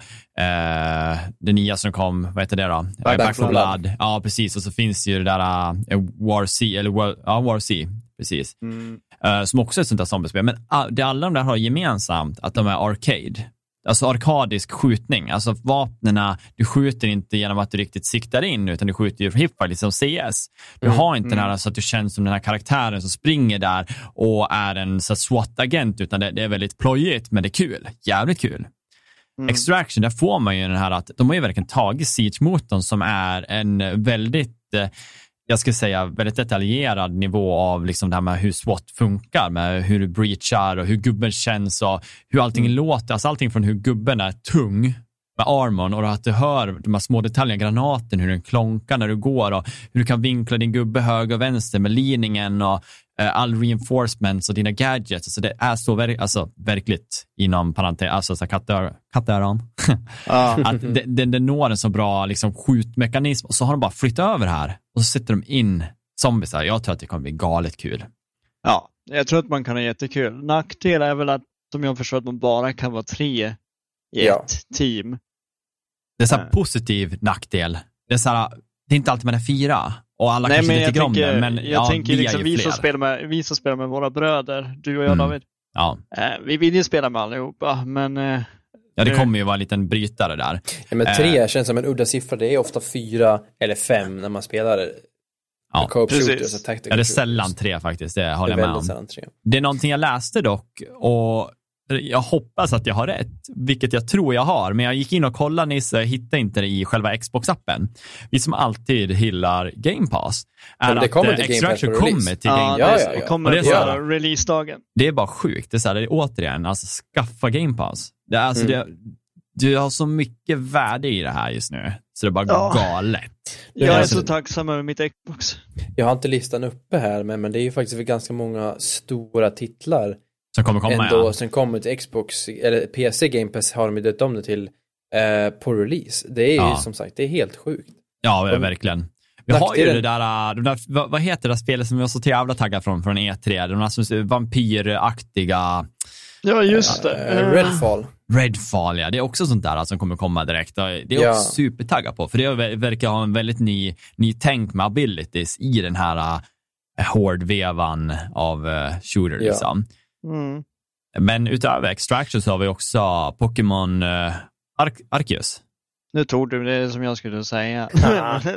[0.42, 2.86] eh, det nya som kom, vad heter det då?
[3.04, 3.80] Back, Back for Blood.
[3.80, 3.96] Blood.
[3.98, 4.56] Ja, precis.
[4.56, 7.88] Och så finns ju det där uh, War C, eller War, ja, War C,
[8.18, 8.52] precis.
[8.62, 8.98] Mm.
[9.26, 10.44] Uh, som också är ett sånt där zombiespel.
[10.44, 13.51] Men uh, det alla de där har gemensamt, att de är arcade.
[13.88, 18.86] Alltså arkadisk skjutning, alltså vapnena, du skjuter inte genom att du riktigt siktar in, utan
[18.86, 20.46] du skjuter ju hipfire, liksom CS.
[20.80, 21.38] Du mm, har inte mm.
[21.38, 24.74] den här så att du känns som den här karaktären som springer där och är
[24.74, 27.88] en SWAT-agent, utan det, det, är väldigt plojigt, men det är kul.
[28.06, 28.66] Jävligt kul.
[29.38, 29.48] Mm.
[29.48, 33.02] Extraction, där får man ju den här att de har ju verkligen tagit Siege-motorn som
[33.02, 34.88] är en väldigt eh,
[35.46, 39.82] jag skulle säga, väldigt detaljerad nivå av liksom det här med hur SWAT funkar, med
[39.82, 42.76] hur du breachar och hur gubben känns och hur allting mm.
[42.76, 43.12] låter.
[43.12, 44.94] Alltså allting från hur gubben är tung
[45.38, 49.08] med armon och att du hör de här små detaljerna, granaten, hur den klonkar när
[49.08, 52.84] du går och hur du kan vinkla din gubbe höger och vänster med linningen och
[53.18, 55.28] all reinforcements och dina gadgets.
[55.28, 59.62] Alltså det är så ver alltså, verkligt inom parentes, alltså så kattöron.
[60.26, 60.54] Ah.
[60.64, 63.90] att det, det, det når en så bra liksom, skjutmekanism och så har de bara
[63.90, 65.84] flyttat över här och så sätter de in
[66.20, 66.62] zombisar.
[66.62, 68.04] Jag tror att det kommer bli galet kul.
[68.62, 70.44] Ja, jag tror att man kan ha jättekul.
[70.44, 71.42] Nackdel är väl att,
[71.72, 73.54] som jag förstår att man bara kan vara tre
[74.16, 74.44] i ja.
[74.44, 75.18] ett team.
[76.18, 77.78] Det är så här positiv nackdel.
[78.08, 78.50] Det är, så här,
[78.88, 79.92] det är inte alltid man är fyra
[80.22, 81.40] och alla Nej, kanske inte tycker om det.
[81.40, 84.10] Men jag ja, tänker vi, liksom, vi, som spelar med, vi som spelar med våra
[84.10, 85.18] bröder, du och jag mm.
[85.18, 85.42] David.
[85.74, 85.98] Ja.
[86.16, 88.40] Eh, vi vill ju spela med allihopa, men eh,
[88.94, 90.60] Ja, det kommer ju vara en liten brytare där.
[90.88, 91.46] Ja, men tre eh.
[91.46, 92.36] känns som en udda siffra.
[92.36, 94.88] Det är ofta fyra eller fem när man spelar
[95.72, 96.64] Ja, precis.
[96.66, 99.06] Ja, det är sällan tre faktiskt, det håller jag med om.
[99.44, 101.50] Det är någonting jag läste dock och
[101.92, 105.24] jag hoppas att jag har rätt, vilket jag tror jag har, men jag gick in
[105.24, 107.88] och kollade Nisse och hittade inte det i själva Xbox-appen.
[108.30, 110.42] Vi som alltid hyllar Game Pass,
[110.78, 112.78] är det kommer att till Extraction Game Pass kommer till Game Pass.
[112.78, 113.20] Ja, ja, ja.
[113.20, 113.96] Det kommer ja.
[114.00, 114.80] releasedagen.
[114.94, 115.70] Det är bara sjukt.
[115.70, 118.10] Det är, så här, det är återigen, alltså skaffa Game Pass.
[118.26, 118.88] Det är, alltså, mm.
[118.88, 118.96] det,
[119.54, 122.72] du har så mycket värde i det här just nu, så det är bara ja.
[122.74, 123.32] galet.
[123.74, 125.56] Jag är så tacksam över mitt Xbox.
[125.96, 129.50] Jag har inte listan uppe här, men, men det är ju faktiskt ganska många stora
[129.50, 130.16] titlar
[130.54, 131.32] som kommer komma, ändå, ja.
[131.32, 134.70] Som kommer till Xbox, eller PC Game Pass har de ju döpt om det till
[135.14, 136.28] eh, på release.
[136.30, 136.76] Det är ja.
[136.76, 137.90] ju som sagt, det är helt sjukt.
[138.20, 139.08] Ja, de, verkligen.
[139.46, 141.96] Vi har ju det där, äh, de där vad, vad, heter det där spelet som
[141.96, 143.68] vi var så jävla taggade från, från E3?
[143.68, 145.86] De där vampyraktiga...
[146.42, 147.42] Ja, just det.
[147.42, 148.06] Uh, Redfall.
[148.32, 149.10] Redfall, ja.
[149.10, 150.74] Det är också sånt där som kommer komma direkt.
[150.76, 151.30] Det är jag ja.
[151.30, 155.80] också supertaggad på, för det verkar ha en väldigt ny, ny tänk med abilities i
[155.80, 156.40] den här uh,
[157.12, 159.36] hårdvevan av uh, shooter.
[159.36, 159.50] Ja.
[159.50, 159.86] Liksom.
[160.24, 160.64] Mm.
[161.18, 164.32] Men utöver Extraction så har vi också Pokémon uh,
[164.78, 165.60] Ar Arceus.
[166.14, 167.88] Nu tror du det som jag skulle säga.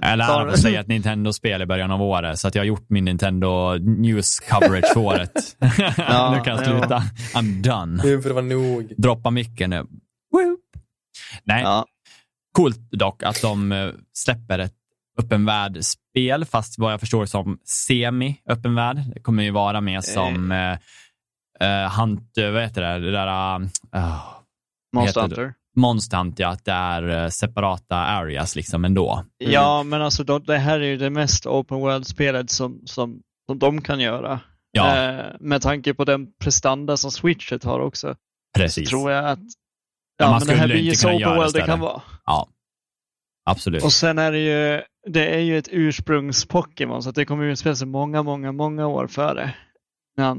[0.02, 2.90] jag lärde mig säga ett Nintendo-spel i början av året, så att jag har gjort
[2.90, 5.32] min Nintendo News coverage för året.
[5.98, 7.04] ja, nu kan jag sluta.
[7.34, 8.04] I'm done.
[8.04, 8.94] Nu får det vara nog.
[8.98, 9.86] Droppa micken nu.
[11.44, 11.86] Nej, ja.
[12.52, 14.74] coolt dock att de eh, släpper ett
[15.20, 18.98] öppen värld-spel, fast vad jag förstår som semi-öppen värld.
[19.14, 20.78] Det kommer ju vara med som eh,
[21.64, 23.60] uh, Hunt, vad heter det, det där...
[23.96, 24.24] Uh,
[24.96, 25.54] Monster Hunter.
[25.78, 29.26] Monster Hunter, ja, att det är separata areas liksom ändå.
[29.44, 29.54] Mm.
[29.54, 33.82] Ja, men alltså det här är ju det mest open world-spelet som, som, som de
[33.82, 34.40] kan göra.
[34.72, 35.12] Ja.
[35.12, 38.16] Uh, med tanke på den prestanda som Switchet har också.
[38.58, 38.90] Precis.
[38.90, 39.40] Så tror jag att
[40.18, 42.02] ja, ja men det här blir ju så open world det kan vara.
[42.26, 42.48] Ja,
[43.50, 43.84] absolut.
[43.84, 47.76] Och sen är det ju, det är ju ett ursprungs-Pokémon så det kommer ju utspela
[47.76, 49.56] sig många, många, många år före.
[50.18, 50.38] När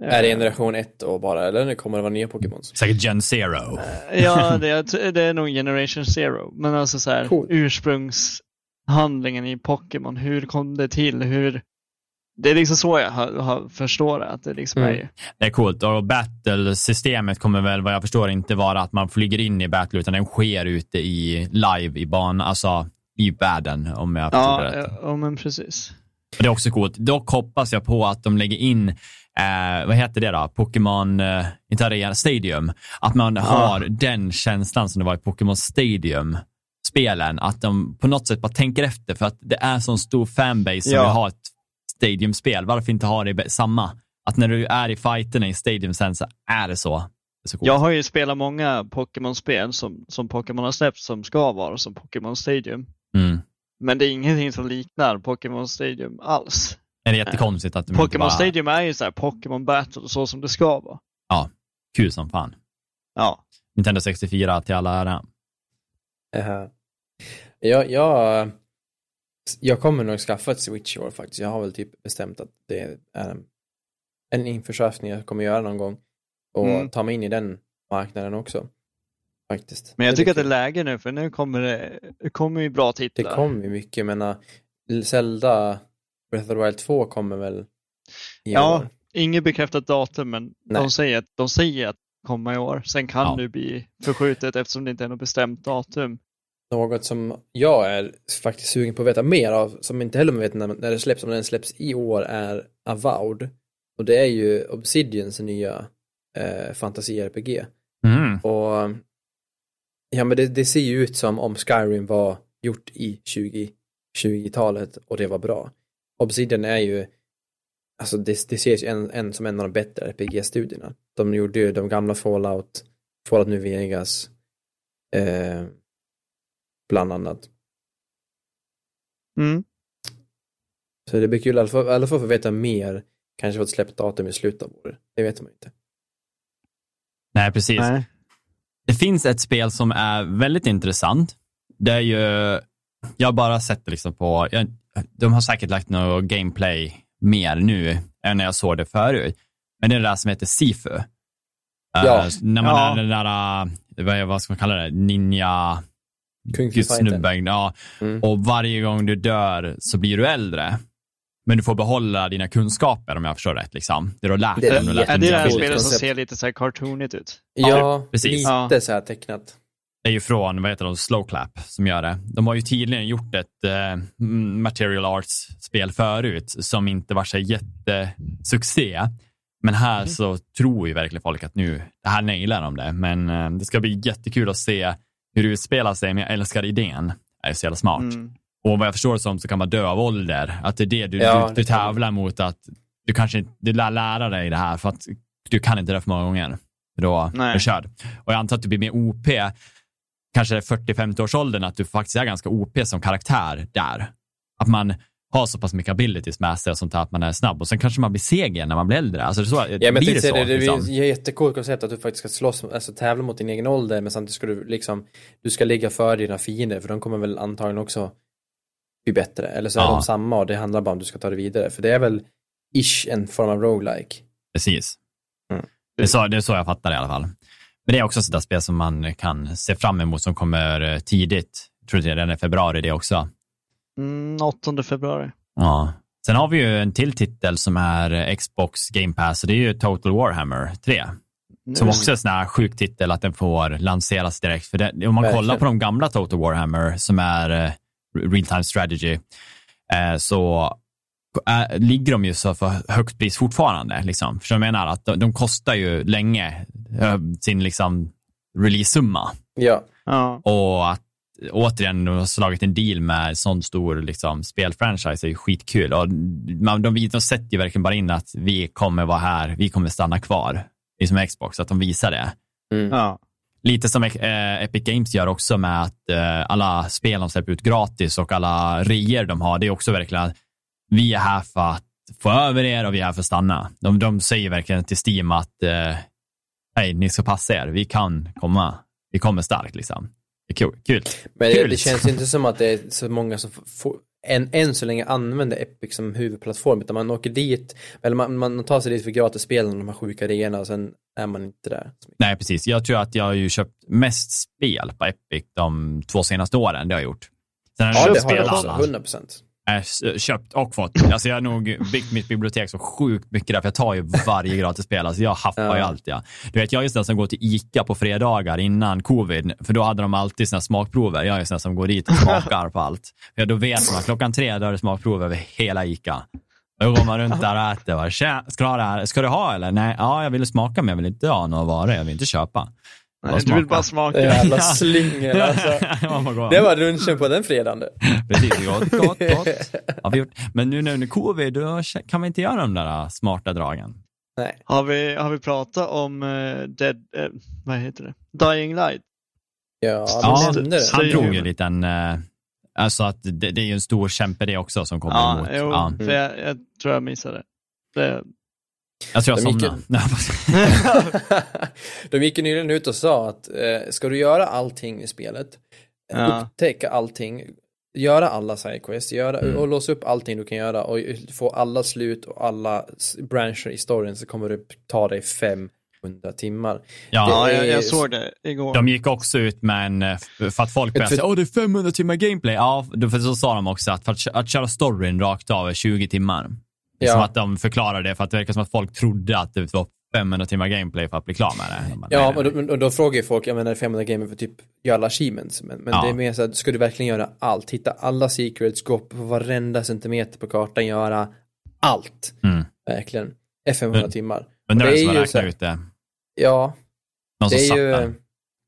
[0.00, 2.62] är det generation 1 då bara, eller kommer det vara nya Pokémon?
[2.62, 3.78] Säkert Gen Zero.
[4.10, 6.52] Eh, ja, det är, det är nog Generation Zero.
[6.54, 7.46] Men alltså så här, cool.
[7.50, 11.22] ursprungshandlingen i Pokémon, hur kom det till?
[11.22, 11.62] Hur...
[12.36, 14.94] Det är liksom så jag har, har förstår det, att det liksom mm.
[14.94, 19.08] är Det är coolt och battle-systemet kommer väl vad jag förstår inte vara att man
[19.08, 22.86] flyger in i battle utan den sker ute i live i banan, alltså
[23.16, 24.92] i världen om jag förstår ja, det rätt.
[25.02, 25.92] Ja, men precis.
[26.38, 26.96] Det är också coolt.
[26.96, 28.94] Dock hoppas jag på att de lägger in
[29.38, 30.48] eh, vad heter det då?
[30.54, 32.72] Pokémon, eh, inte Arena, Stadium.
[33.00, 33.40] Att man ah.
[33.40, 36.38] har den känslan som det var i Pokémon Stadium
[36.86, 40.26] spelen, att de på något sätt bara tänker efter för att det är så stor
[40.26, 41.02] fanbase som ja.
[41.02, 41.40] vill ha ett
[41.96, 42.66] Stadium-spel.
[42.66, 43.90] Varför inte ha det samma?
[44.24, 46.98] Att när du är i fighterna i Stadium sen så är det så.
[47.52, 51.76] Det jag har ju spelat många Pokémon-spel som, som Pokémon har släppt som ska vara
[51.76, 52.86] som Pokémon Stadium.
[53.16, 53.38] Mm.
[53.80, 56.78] Men det är ingenting som liknar Pokémon Stadium alls.
[57.10, 58.30] Är det jättekonstigt att Pokémon bara...
[58.30, 60.98] Stadium är ju så här Pokémon Battle så som det ska vara.
[61.28, 61.50] Ja,
[61.96, 62.54] kul som fan.
[63.14, 63.44] Ja.
[63.74, 65.24] Nintendo 64 till alla ära.
[66.36, 66.68] Uh,
[67.60, 68.50] ja, jag
[69.60, 71.40] jag kommer nog skaffa ett Switch i år faktiskt.
[71.40, 73.36] Jag har väl typ bestämt att det är
[74.30, 75.96] en införskaffning jag kommer göra någon gång.
[76.54, 76.90] Och mm.
[76.90, 77.58] ta mig in i den
[77.90, 78.68] marknaden också.
[79.52, 79.94] Faktiskt.
[79.96, 82.68] Men jag tycker att det är läge nu för nu kommer det, det kommer ju
[82.68, 83.30] bra titlar.
[83.30, 85.78] Det kommer ju mycket, men uh, Zelda
[86.30, 87.60] Breath of the Wild 2 kommer väl
[88.44, 88.88] i ja, år?
[89.14, 92.82] inget bekräftat datum men de säger, att, de säger att komma i år.
[92.86, 93.36] Sen kan ja.
[93.42, 96.18] det bli förskjutet eftersom det inte är något bestämt datum.
[96.70, 98.12] Något som jag är
[98.42, 101.24] faktiskt sugen på att veta mer av, som inte heller vet när, när det släpps,
[101.24, 103.48] om den släpps i år, är Avowed.
[103.98, 105.86] Och det är ju Obsidians nya
[106.38, 107.66] eh, fantasi-RPG.
[108.06, 108.38] Mm.
[108.38, 108.96] Och
[110.10, 113.20] ja, men det, det, ser ju ut som om Skyrim var gjort i
[114.16, 115.70] 2020-talet och det var bra.
[116.22, 117.06] Obsidian är ju,
[117.98, 120.94] alltså det, det ses ju en, en, som en av de bättre RPG-studierna.
[121.16, 122.84] De gjorde ju de gamla Fallout,
[123.28, 124.30] Fallout New Vegas,
[125.16, 125.64] eh,
[126.88, 127.50] bland annat.
[129.40, 129.64] Mm.
[131.10, 133.04] Så det blir kul i alla fall, i alla fall få veta mer,
[133.36, 134.98] kanske få ett släppt datum i slutet av året.
[135.16, 135.72] Det vet man inte.
[137.34, 137.78] Nej, precis.
[137.78, 138.08] Nej.
[138.86, 141.36] Det finns ett spel som är väldigt intressant.
[141.78, 142.60] Det är ju,
[143.16, 144.66] jag har bara sett det liksom på, jag,
[145.18, 149.36] de har säkert lagt något gameplay mer nu än när jag såg det förut.
[149.80, 150.98] Men det är det där som heter Sifu.
[151.92, 152.24] Ja.
[152.24, 152.92] Uh, när man ja.
[152.92, 153.08] är den
[153.96, 155.82] där, uh, vad ska man kalla det, ninja...
[156.84, 157.74] Snubben, ja.
[158.00, 158.22] Mm.
[158.22, 160.78] Och varje gång du dör så blir du äldre.
[161.46, 163.74] Men du får behålla dina kunskaper om jag förstår rätt.
[163.74, 164.14] Liksom.
[164.20, 164.70] Det du har lärt dig.
[164.70, 167.38] Det, är det det här spelet som ser lite så här cartoonigt ut?
[167.54, 168.32] Ja, ja precis.
[168.32, 168.80] lite ja.
[168.80, 169.54] så här tecknat.
[170.02, 172.18] Är ju från, vad heter de, Slowclap som gör det.
[172.24, 179.00] De har ju tydligen gjort ett eh, Material Arts-spel förut som inte var så jättesuccé.
[179.62, 180.08] Men här mm.
[180.08, 182.92] så tror ju verkligen folk att nu, det här nailar de det.
[182.92, 184.94] Men eh, det ska bli jättekul att se
[185.34, 187.12] hur det utspelar sig, men jag älskar idén.
[187.42, 188.00] Det är så jävla smart.
[188.00, 188.34] Mm.
[188.64, 190.60] Och vad jag förstår som så kan man dö av ålder.
[190.62, 192.40] Att det är det du, ja, du, du tävlar mot.
[192.40, 192.58] Att
[193.06, 195.06] du kanske du lär lära dig det här för att
[195.50, 196.58] du kan inte det för många gånger.
[196.96, 197.90] Då är du körd.
[198.24, 199.26] Och jag antar att du blir mer OP,
[200.34, 204.12] kanske 40-50 års åldern, att du faktiskt är ganska OP som karaktär där.
[204.58, 204.94] Att man
[205.32, 207.68] har så pass mycket abilities med sig och sånt här att man är snabb och
[207.68, 209.24] sen kanske man blir seger när man blir äldre.
[209.24, 210.80] Alltså, så, ja, men blir det, så, det, det liksom.
[210.80, 214.10] är jättekult koncept att du faktiskt ska slåss, alltså tävla mot din egen ålder men
[214.10, 215.06] samtidigt ska du liksom,
[215.42, 218.10] du ska ligga före dina fiender för de kommer väl antagligen också
[219.04, 219.46] bli bättre.
[219.46, 219.90] Eller så är ja.
[219.90, 221.70] de samma och det handlar bara om att du ska ta det vidare.
[221.70, 222.22] För det är väl
[222.74, 224.16] ish en form av roguelike.
[224.54, 224.94] Precis.
[225.52, 225.66] Mm.
[225.96, 227.26] Det, är så, det är så jag fattar det i alla fall.
[227.86, 230.98] Men det är också sådär spel som man kan se fram emot som kommer eh,
[230.98, 231.66] tidigt.
[231.80, 233.28] Jag tror det är redan i februari det också.
[233.98, 235.30] Mm, 8 februari.
[235.56, 235.92] Ja.
[236.26, 239.56] Sen har vi ju en till titel som är Xbox Game Pass och det är
[239.56, 241.04] ju Total Warhammer 3.
[241.74, 244.66] Som också är en sån här sjuk titel att den får lanseras direkt.
[244.66, 245.44] För det, om man Verkligen.
[245.44, 247.70] kollar på de gamla Total Warhammer som är eh,
[248.30, 249.18] real time strategy,
[249.92, 250.72] eh, så
[251.46, 254.02] är, ligger de ju så för högt pris fortfarande.
[254.02, 254.40] Liksom.
[254.40, 256.66] För jag menar att de, de kostar ju länge
[257.40, 258.12] sin liksom,
[258.58, 259.30] release-summa.
[259.54, 259.84] Ja.
[260.06, 260.40] ja.
[260.44, 261.02] Och att
[261.50, 265.92] återigen de har slagit en deal med sån stor liksom, spelfranchise är ju skitkul.
[265.92, 266.08] Och
[266.60, 269.88] man, de, de sätter ju verkligen bara in att vi kommer vara här, vi kommer
[269.88, 270.64] stanna kvar.
[270.98, 272.32] Det är som Xbox, att de visar det.
[272.74, 272.90] Mm.
[272.90, 273.18] Ja.
[273.62, 277.62] Lite som eh, Epic Games gör också med att eh, alla spel de släpper ut
[277.62, 280.32] gratis och alla reor de har, det är också verkligen
[280.90, 281.84] vi är här för att
[282.18, 283.70] få över er och vi är här för att stanna.
[283.80, 285.94] De, de säger verkligen till Steam att eh,
[286.76, 288.78] hej, ni ska passa er, vi kan komma,
[289.10, 290.08] vi kommer starkt liksom.
[290.48, 290.80] Det är kul.
[290.84, 291.02] kul.
[291.34, 291.70] Men kul.
[291.70, 295.04] det känns inte som att det är så många som får, än, än så länge
[295.04, 299.10] använder Epic som huvudplattform, utan man åker dit, eller man, man tar sig dit för
[299.10, 301.90] gratis spel de här sjuka reorna och sen är man inte där.
[302.18, 302.66] Nej, precis.
[302.66, 306.88] Jag tror att jag har ju köpt mest spel på Epic de två senaste åren,
[306.88, 307.28] det har jag gjort.
[307.76, 309.44] Sen har ja, det har jag också, 100 procent
[310.16, 311.02] köpt och fått.
[311.12, 314.02] Alltså jag har nog byggt mitt bibliotek så sjukt mycket där, för jag tar ju
[314.26, 315.06] varje gratis spel.
[315.06, 315.76] Alltså jag haffar ja.
[315.76, 316.02] ju allt.
[316.04, 316.22] Ja.
[316.52, 319.72] Du vet, jag är ju sån som går till ICA på fredagar innan covid, för
[319.72, 321.24] då hade de alltid sina smakprover.
[321.24, 323.10] Jag är ju sån som går dit och smakar på allt.
[323.34, 326.22] För då vet man klockan tre då är det smakprov över hela ICA.
[326.80, 327.94] Då går man runt där och äter.
[327.94, 329.04] Bara, ska du ha det här?
[329.04, 329.72] Ska du ha eller?
[329.72, 331.94] Nej, ja, jag vill smaka men jag vill inte ha några varor.
[331.94, 332.68] Jag vill inte köpa.
[333.22, 334.20] Nej, du vill bara smaka.
[334.20, 335.68] Jävla slyngor alltså.
[336.50, 337.84] det var lunchen på den fredagen.
[338.28, 339.74] Precis, gott, gott, gott.
[340.02, 340.28] Har vi gjort.
[340.54, 343.94] Men nu när covid, då kan vi inte göra de där smarta dragen.
[344.36, 344.58] Nej.
[344.64, 347.28] Har vi, har vi pratat om uh, Dead, uh,
[347.64, 348.14] vad heter det?
[348.46, 349.02] Dying Light?
[349.80, 350.52] Ja, ja
[350.92, 352.18] han drog ju en liten, uh,
[352.78, 355.48] alltså att det, det, är ju en stor kämpe det också som kommer ja, emot.
[355.52, 357.42] Jo, ja, för jag, jag tror jag missade
[357.94, 358.22] det.
[359.12, 359.76] Alltså jag somnade.
[362.10, 365.48] de gick ju nyligen ut och sa att eh, ska du göra allting i spelet,
[366.12, 366.40] ja.
[366.40, 367.42] upptäcka allting,
[367.98, 369.56] göra alla sidequests, göra, mm.
[369.56, 370.98] och låsa upp allting du kan göra och
[371.32, 372.84] få alla slut och alla
[373.30, 375.70] branscher i storyn så kommer det ta dig 500
[376.36, 376.80] timmar.
[377.10, 378.74] Ja, är, jag, jag, såg det igår.
[378.74, 380.18] De gick också ut med en, eh,
[380.50, 382.54] för att folk började säga åh det är 500 timmar gameplay.
[382.54, 385.74] Ja, för så sa de också att för att, att köra storyn rakt av är
[385.74, 386.50] 20 timmar.
[387.00, 387.12] Det ja.
[387.12, 389.74] som att de förklarar det för att det verkar som att folk trodde att det
[389.74, 391.96] var 500 timmar gameplay för att bli klar med det.
[391.96, 394.52] Bara, ja, och då, och då frågar ju folk, jag menar 500 gameplay för typ
[394.82, 395.62] göra alla achievements.
[395.62, 396.02] Men, men ja.
[396.02, 397.70] det är mer så att, ska du verkligen göra allt?
[397.70, 401.28] Hitta alla secrets, gå på varenda centimeter på kartan, göra
[401.80, 402.34] allt.
[402.42, 402.64] Mm.
[402.86, 403.34] Verkligen.
[403.64, 404.46] Är 500 men, timmar.
[404.68, 405.78] Men det är som att räkna ut det.
[406.34, 406.74] Ja.
[407.40, 408.14] Någon det är ju,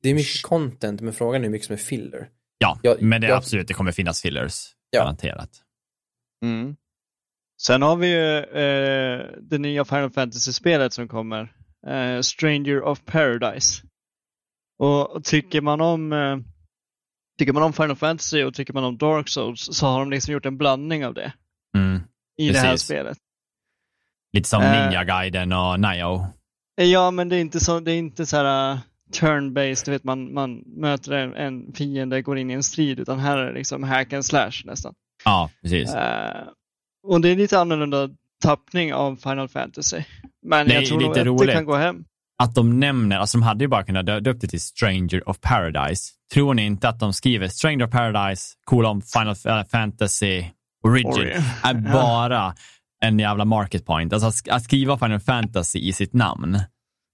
[0.03, 2.29] det är mycket content, men frågan är hur mycket som är filler.
[2.57, 4.65] Ja, jag, men det är jag, absolut, det kommer finnas fillers.
[4.89, 4.99] Ja.
[4.99, 5.49] Garanterat.
[6.45, 6.75] Mm.
[7.65, 11.53] Sen har vi ju eh, det nya Final Fantasy-spelet som kommer.
[11.87, 13.83] Eh, Stranger of Paradise.
[14.79, 16.37] Och tycker man om eh,
[17.39, 20.33] Tycker man om Final Fantasy och tycker man om Dark Souls så har de liksom
[20.33, 21.33] gjort en blandning av det.
[21.77, 22.01] Mm,
[22.37, 22.61] I precis.
[22.61, 23.17] det här spelet.
[24.33, 26.27] Lite som eh, Ninja-guiden och Nio.
[26.75, 28.79] Ja, men det är inte så, det är inte så här uh,
[29.11, 33.19] turn-based, du vet man, man möter en, en fiende, går in i en strid, utan
[33.19, 34.93] här är det liksom hack and slash nästan.
[35.25, 35.95] Ja, precis.
[35.95, 35.99] Uh,
[37.03, 38.09] och det är lite annorlunda
[38.43, 40.03] tappning av Final Fantasy.
[40.45, 42.05] Men det jag tror nog att det kan gå hem.
[42.37, 46.11] Att de nämner, alltså de hade ju bara kunnat döpa det till Stranger of Paradise.
[46.33, 50.45] Tror ni inte att de skriver Stranger of Paradise, kolon Final Fantasy
[50.83, 52.55] Origin, är bara
[53.05, 54.13] en jävla market point.
[54.13, 56.59] Alltså att skriva Final Fantasy i sitt namn.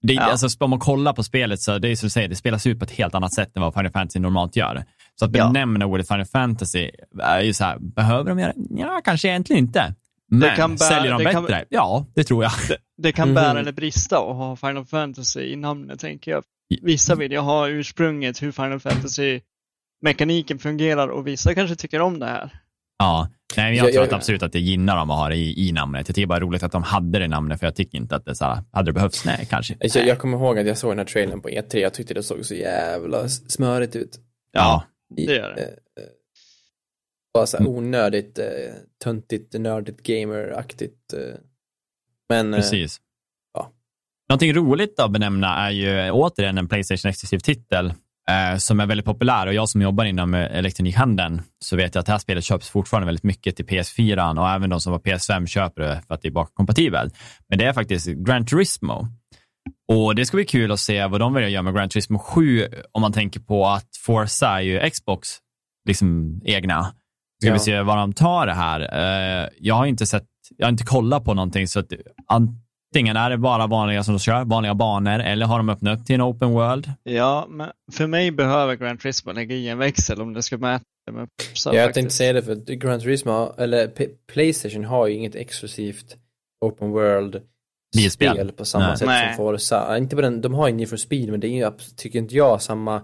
[0.02, 0.22] Det, ja.
[0.22, 2.78] alltså, om man kollar på spelet så det är som du säger, det spelas ut
[2.78, 4.84] på ett helt annat sätt än vad Final Fantasy normalt gör.
[5.14, 5.86] Så att benämna ja.
[5.86, 6.90] ordet Final Fantasy
[7.22, 8.80] är ju så här, behöver de göra det?
[8.80, 9.94] Ja, kanske egentligen inte.
[10.30, 11.58] Men det kan bära, säljer de bättre?
[11.58, 12.52] Kan, ja, det tror jag.
[12.68, 13.56] Det, det kan bära mm.
[13.56, 16.44] eller brista att ha Final Fantasy i namnet, tänker jag.
[16.82, 22.26] Vissa vill ju ha ursprunget, hur Final Fantasy-mekaniken fungerar och vissa kanske tycker om det
[22.26, 22.60] här.
[22.98, 25.68] Ja, Nej, jag, jag tror jag, absolut att det gynnar dem att ha det i,
[25.68, 26.08] i namnet.
[26.08, 28.16] Jag tycker bara det är roligt att de hade det namnet, för jag tycker inte
[28.16, 29.24] att det så här, hade det behövts.
[29.24, 29.76] Nej, kanske.
[29.80, 32.22] Jag, jag kommer ihåg att jag såg den här trailern på E3, jag tyckte det
[32.22, 34.18] såg så jävla smörigt ut.
[34.52, 34.84] Ja,
[35.16, 35.62] det gör det.
[35.62, 36.10] Eh, eh,
[37.34, 38.44] bara så här onödigt, eh,
[39.04, 41.12] töntigt, nördigt, gameraktigt.
[41.12, 41.34] Eh.
[42.28, 43.00] Men, Precis.
[43.54, 43.72] Ja.
[44.28, 47.92] Någonting roligt att benämna är ju återigen en Playstation-exklusiv titel
[48.30, 52.06] eh, som är väldigt populär och jag som jobbar inom elektronikhandeln så vet jag att
[52.06, 55.46] det här spelet köps fortfarande väldigt mycket till PS4 och även de som var PS5
[55.46, 57.14] köper det för att det är bakkompatibelt.
[57.48, 59.08] Men det är faktiskt Gran Turismo.
[59.92, 62.68] Och det ska bli kul att se vad de vill göra med Gran Turismo 7
[62.92, 65.28] om man tänker på att Forza är ju Xbox
[65.88, 66.82] liksom egna.
[67.42, 67.52] Ska ja.
[67.52, 68.80] vi se var de tar det här.
[68.80, 70.26] Uh, jag har inte sett,
[70.56, 71.92] jag har inte kollat på någonting så att
[72.26, 76.06] antingen är det bara vanliga som de kör, vanliga banor, eller har de öppnat upp
[76.06, 76.92] till en open world?
[77.02, 80.84] Ja, men för mig behöver Gran Turismo lägga i en växel om det ska mäta
[81.12, 81.28] med
[81.64, 86.16] ja, Jag tänkte säga det, för Gran Turismo, eller P Playstation har ju inget exklusivt
[86.60, 87.42] open world
[88.10, 88.96] spel på samma Nej.
[88.96, 89.28] sätt Nej.
[89.28, 89.98] som Forza.
[89.98, 92.36] Inte på den, de har ju Need for Speed, men det är ju, tycker inte
[92.36, 93.02] jag, samma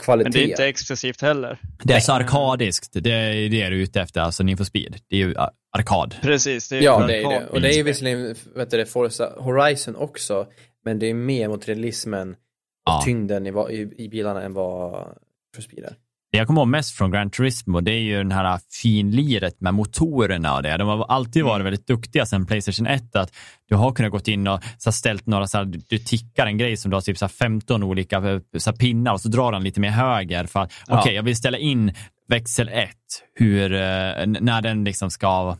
[0.00, 0.24] kvalitet.
[0.24, 1.58] Men det är inte exklusivt heller.
[1.82, 4.96] Det är så arkadiskt, det är det du är ute efter, alltså Need for Speed.
[5.08, 5.34] Det är ju
[5.72, 6.14] arkad.
[6.22, 6.68] Precis.
[6.68, 7.46] Det är ja, det är det.
[7.46, 10.46] Och det är ju visserligen, vet du, Forza Horizon också,
[10.84, 12.36] men det är mer mot realismen och
[12.84, 13.02] ja.
[13.04, 15.08] tyngden i, i, i bilarna än vad
[15.54, 15.96] for Speed är.
[16.34, 19.74] Det jag kommer ihåg mest från Gran Turismo, det är ju den här finliret med
[19.74, 20.76] motorerna och det.
[20.76, 21.64] De har alltid varit mm.
[21.64, 23.32] väldigt duktiga sedan Playstation 1, att
[23.68, 26.76] du har kunnat gått in och så ställt några, så här, du tickar en grej
[26.76, 29.80] som du har typ så 15 olika eh, så pinnar och så drar den lite
[29.80, 30.94] mer höger för att, ja.
[30.94, 31.92] okej, okay, jag vill ställa in
[32.28, 32.90] växel 1,
[33.34, 33.78] hur, eh,
[34.26, 35.56] när den liksom ska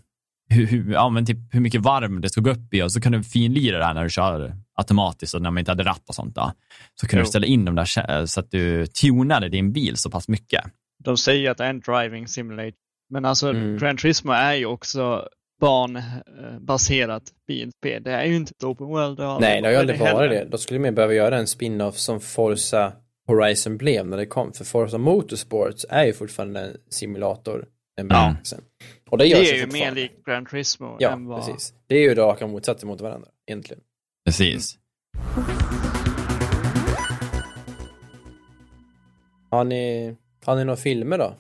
[0.55, 3.01] hur, hur, ja, men typ hur mycket varm det ska gå upp i och så
[3.01, 6.09] kan du finlira det här när du kör automatiskt och när man inte hade ratt
[6.09, 6.35] och sånt.
[6.35, 6.53] Då.
[7.01, 7.25] Så kunde jo.
[7.25, 10.65] du ställa in dem där så att du tunade din bil så pass mycket.
[11.05, 12.79] De säger att det är en driving simulator,
[13.11, 13.79] men alltså mm.
[13.79, 15.29] Gran Turismo är ju också
[15.61, 18.03] banbaserat bilspel.
[18.03, 19.17] Det är ju inte ett open world.
[19.17, 20.49] Det Nej, det har ju aldrig varit det.
[20.51, 22.93] Då skulle man behöva göra en spin-off som Forza
[23.27, 24.53] Horizon blev när det kom.
[24.53, 27.67] För Forza Motorsports är ju fortfarande en simulator.
[27.97, 28.37] En ja.
[29.11, 31.47] Och det, det är ju mer likt Gran Turismo ja, än vad...
[31.47, 31.75] precis.
[31.87, 33.83] Det är ju raka motsatser mot varandra, egentligen.
[34.27, 34.79] Precis.
[39.51, 41.35] Har ni, har ni några filmer då?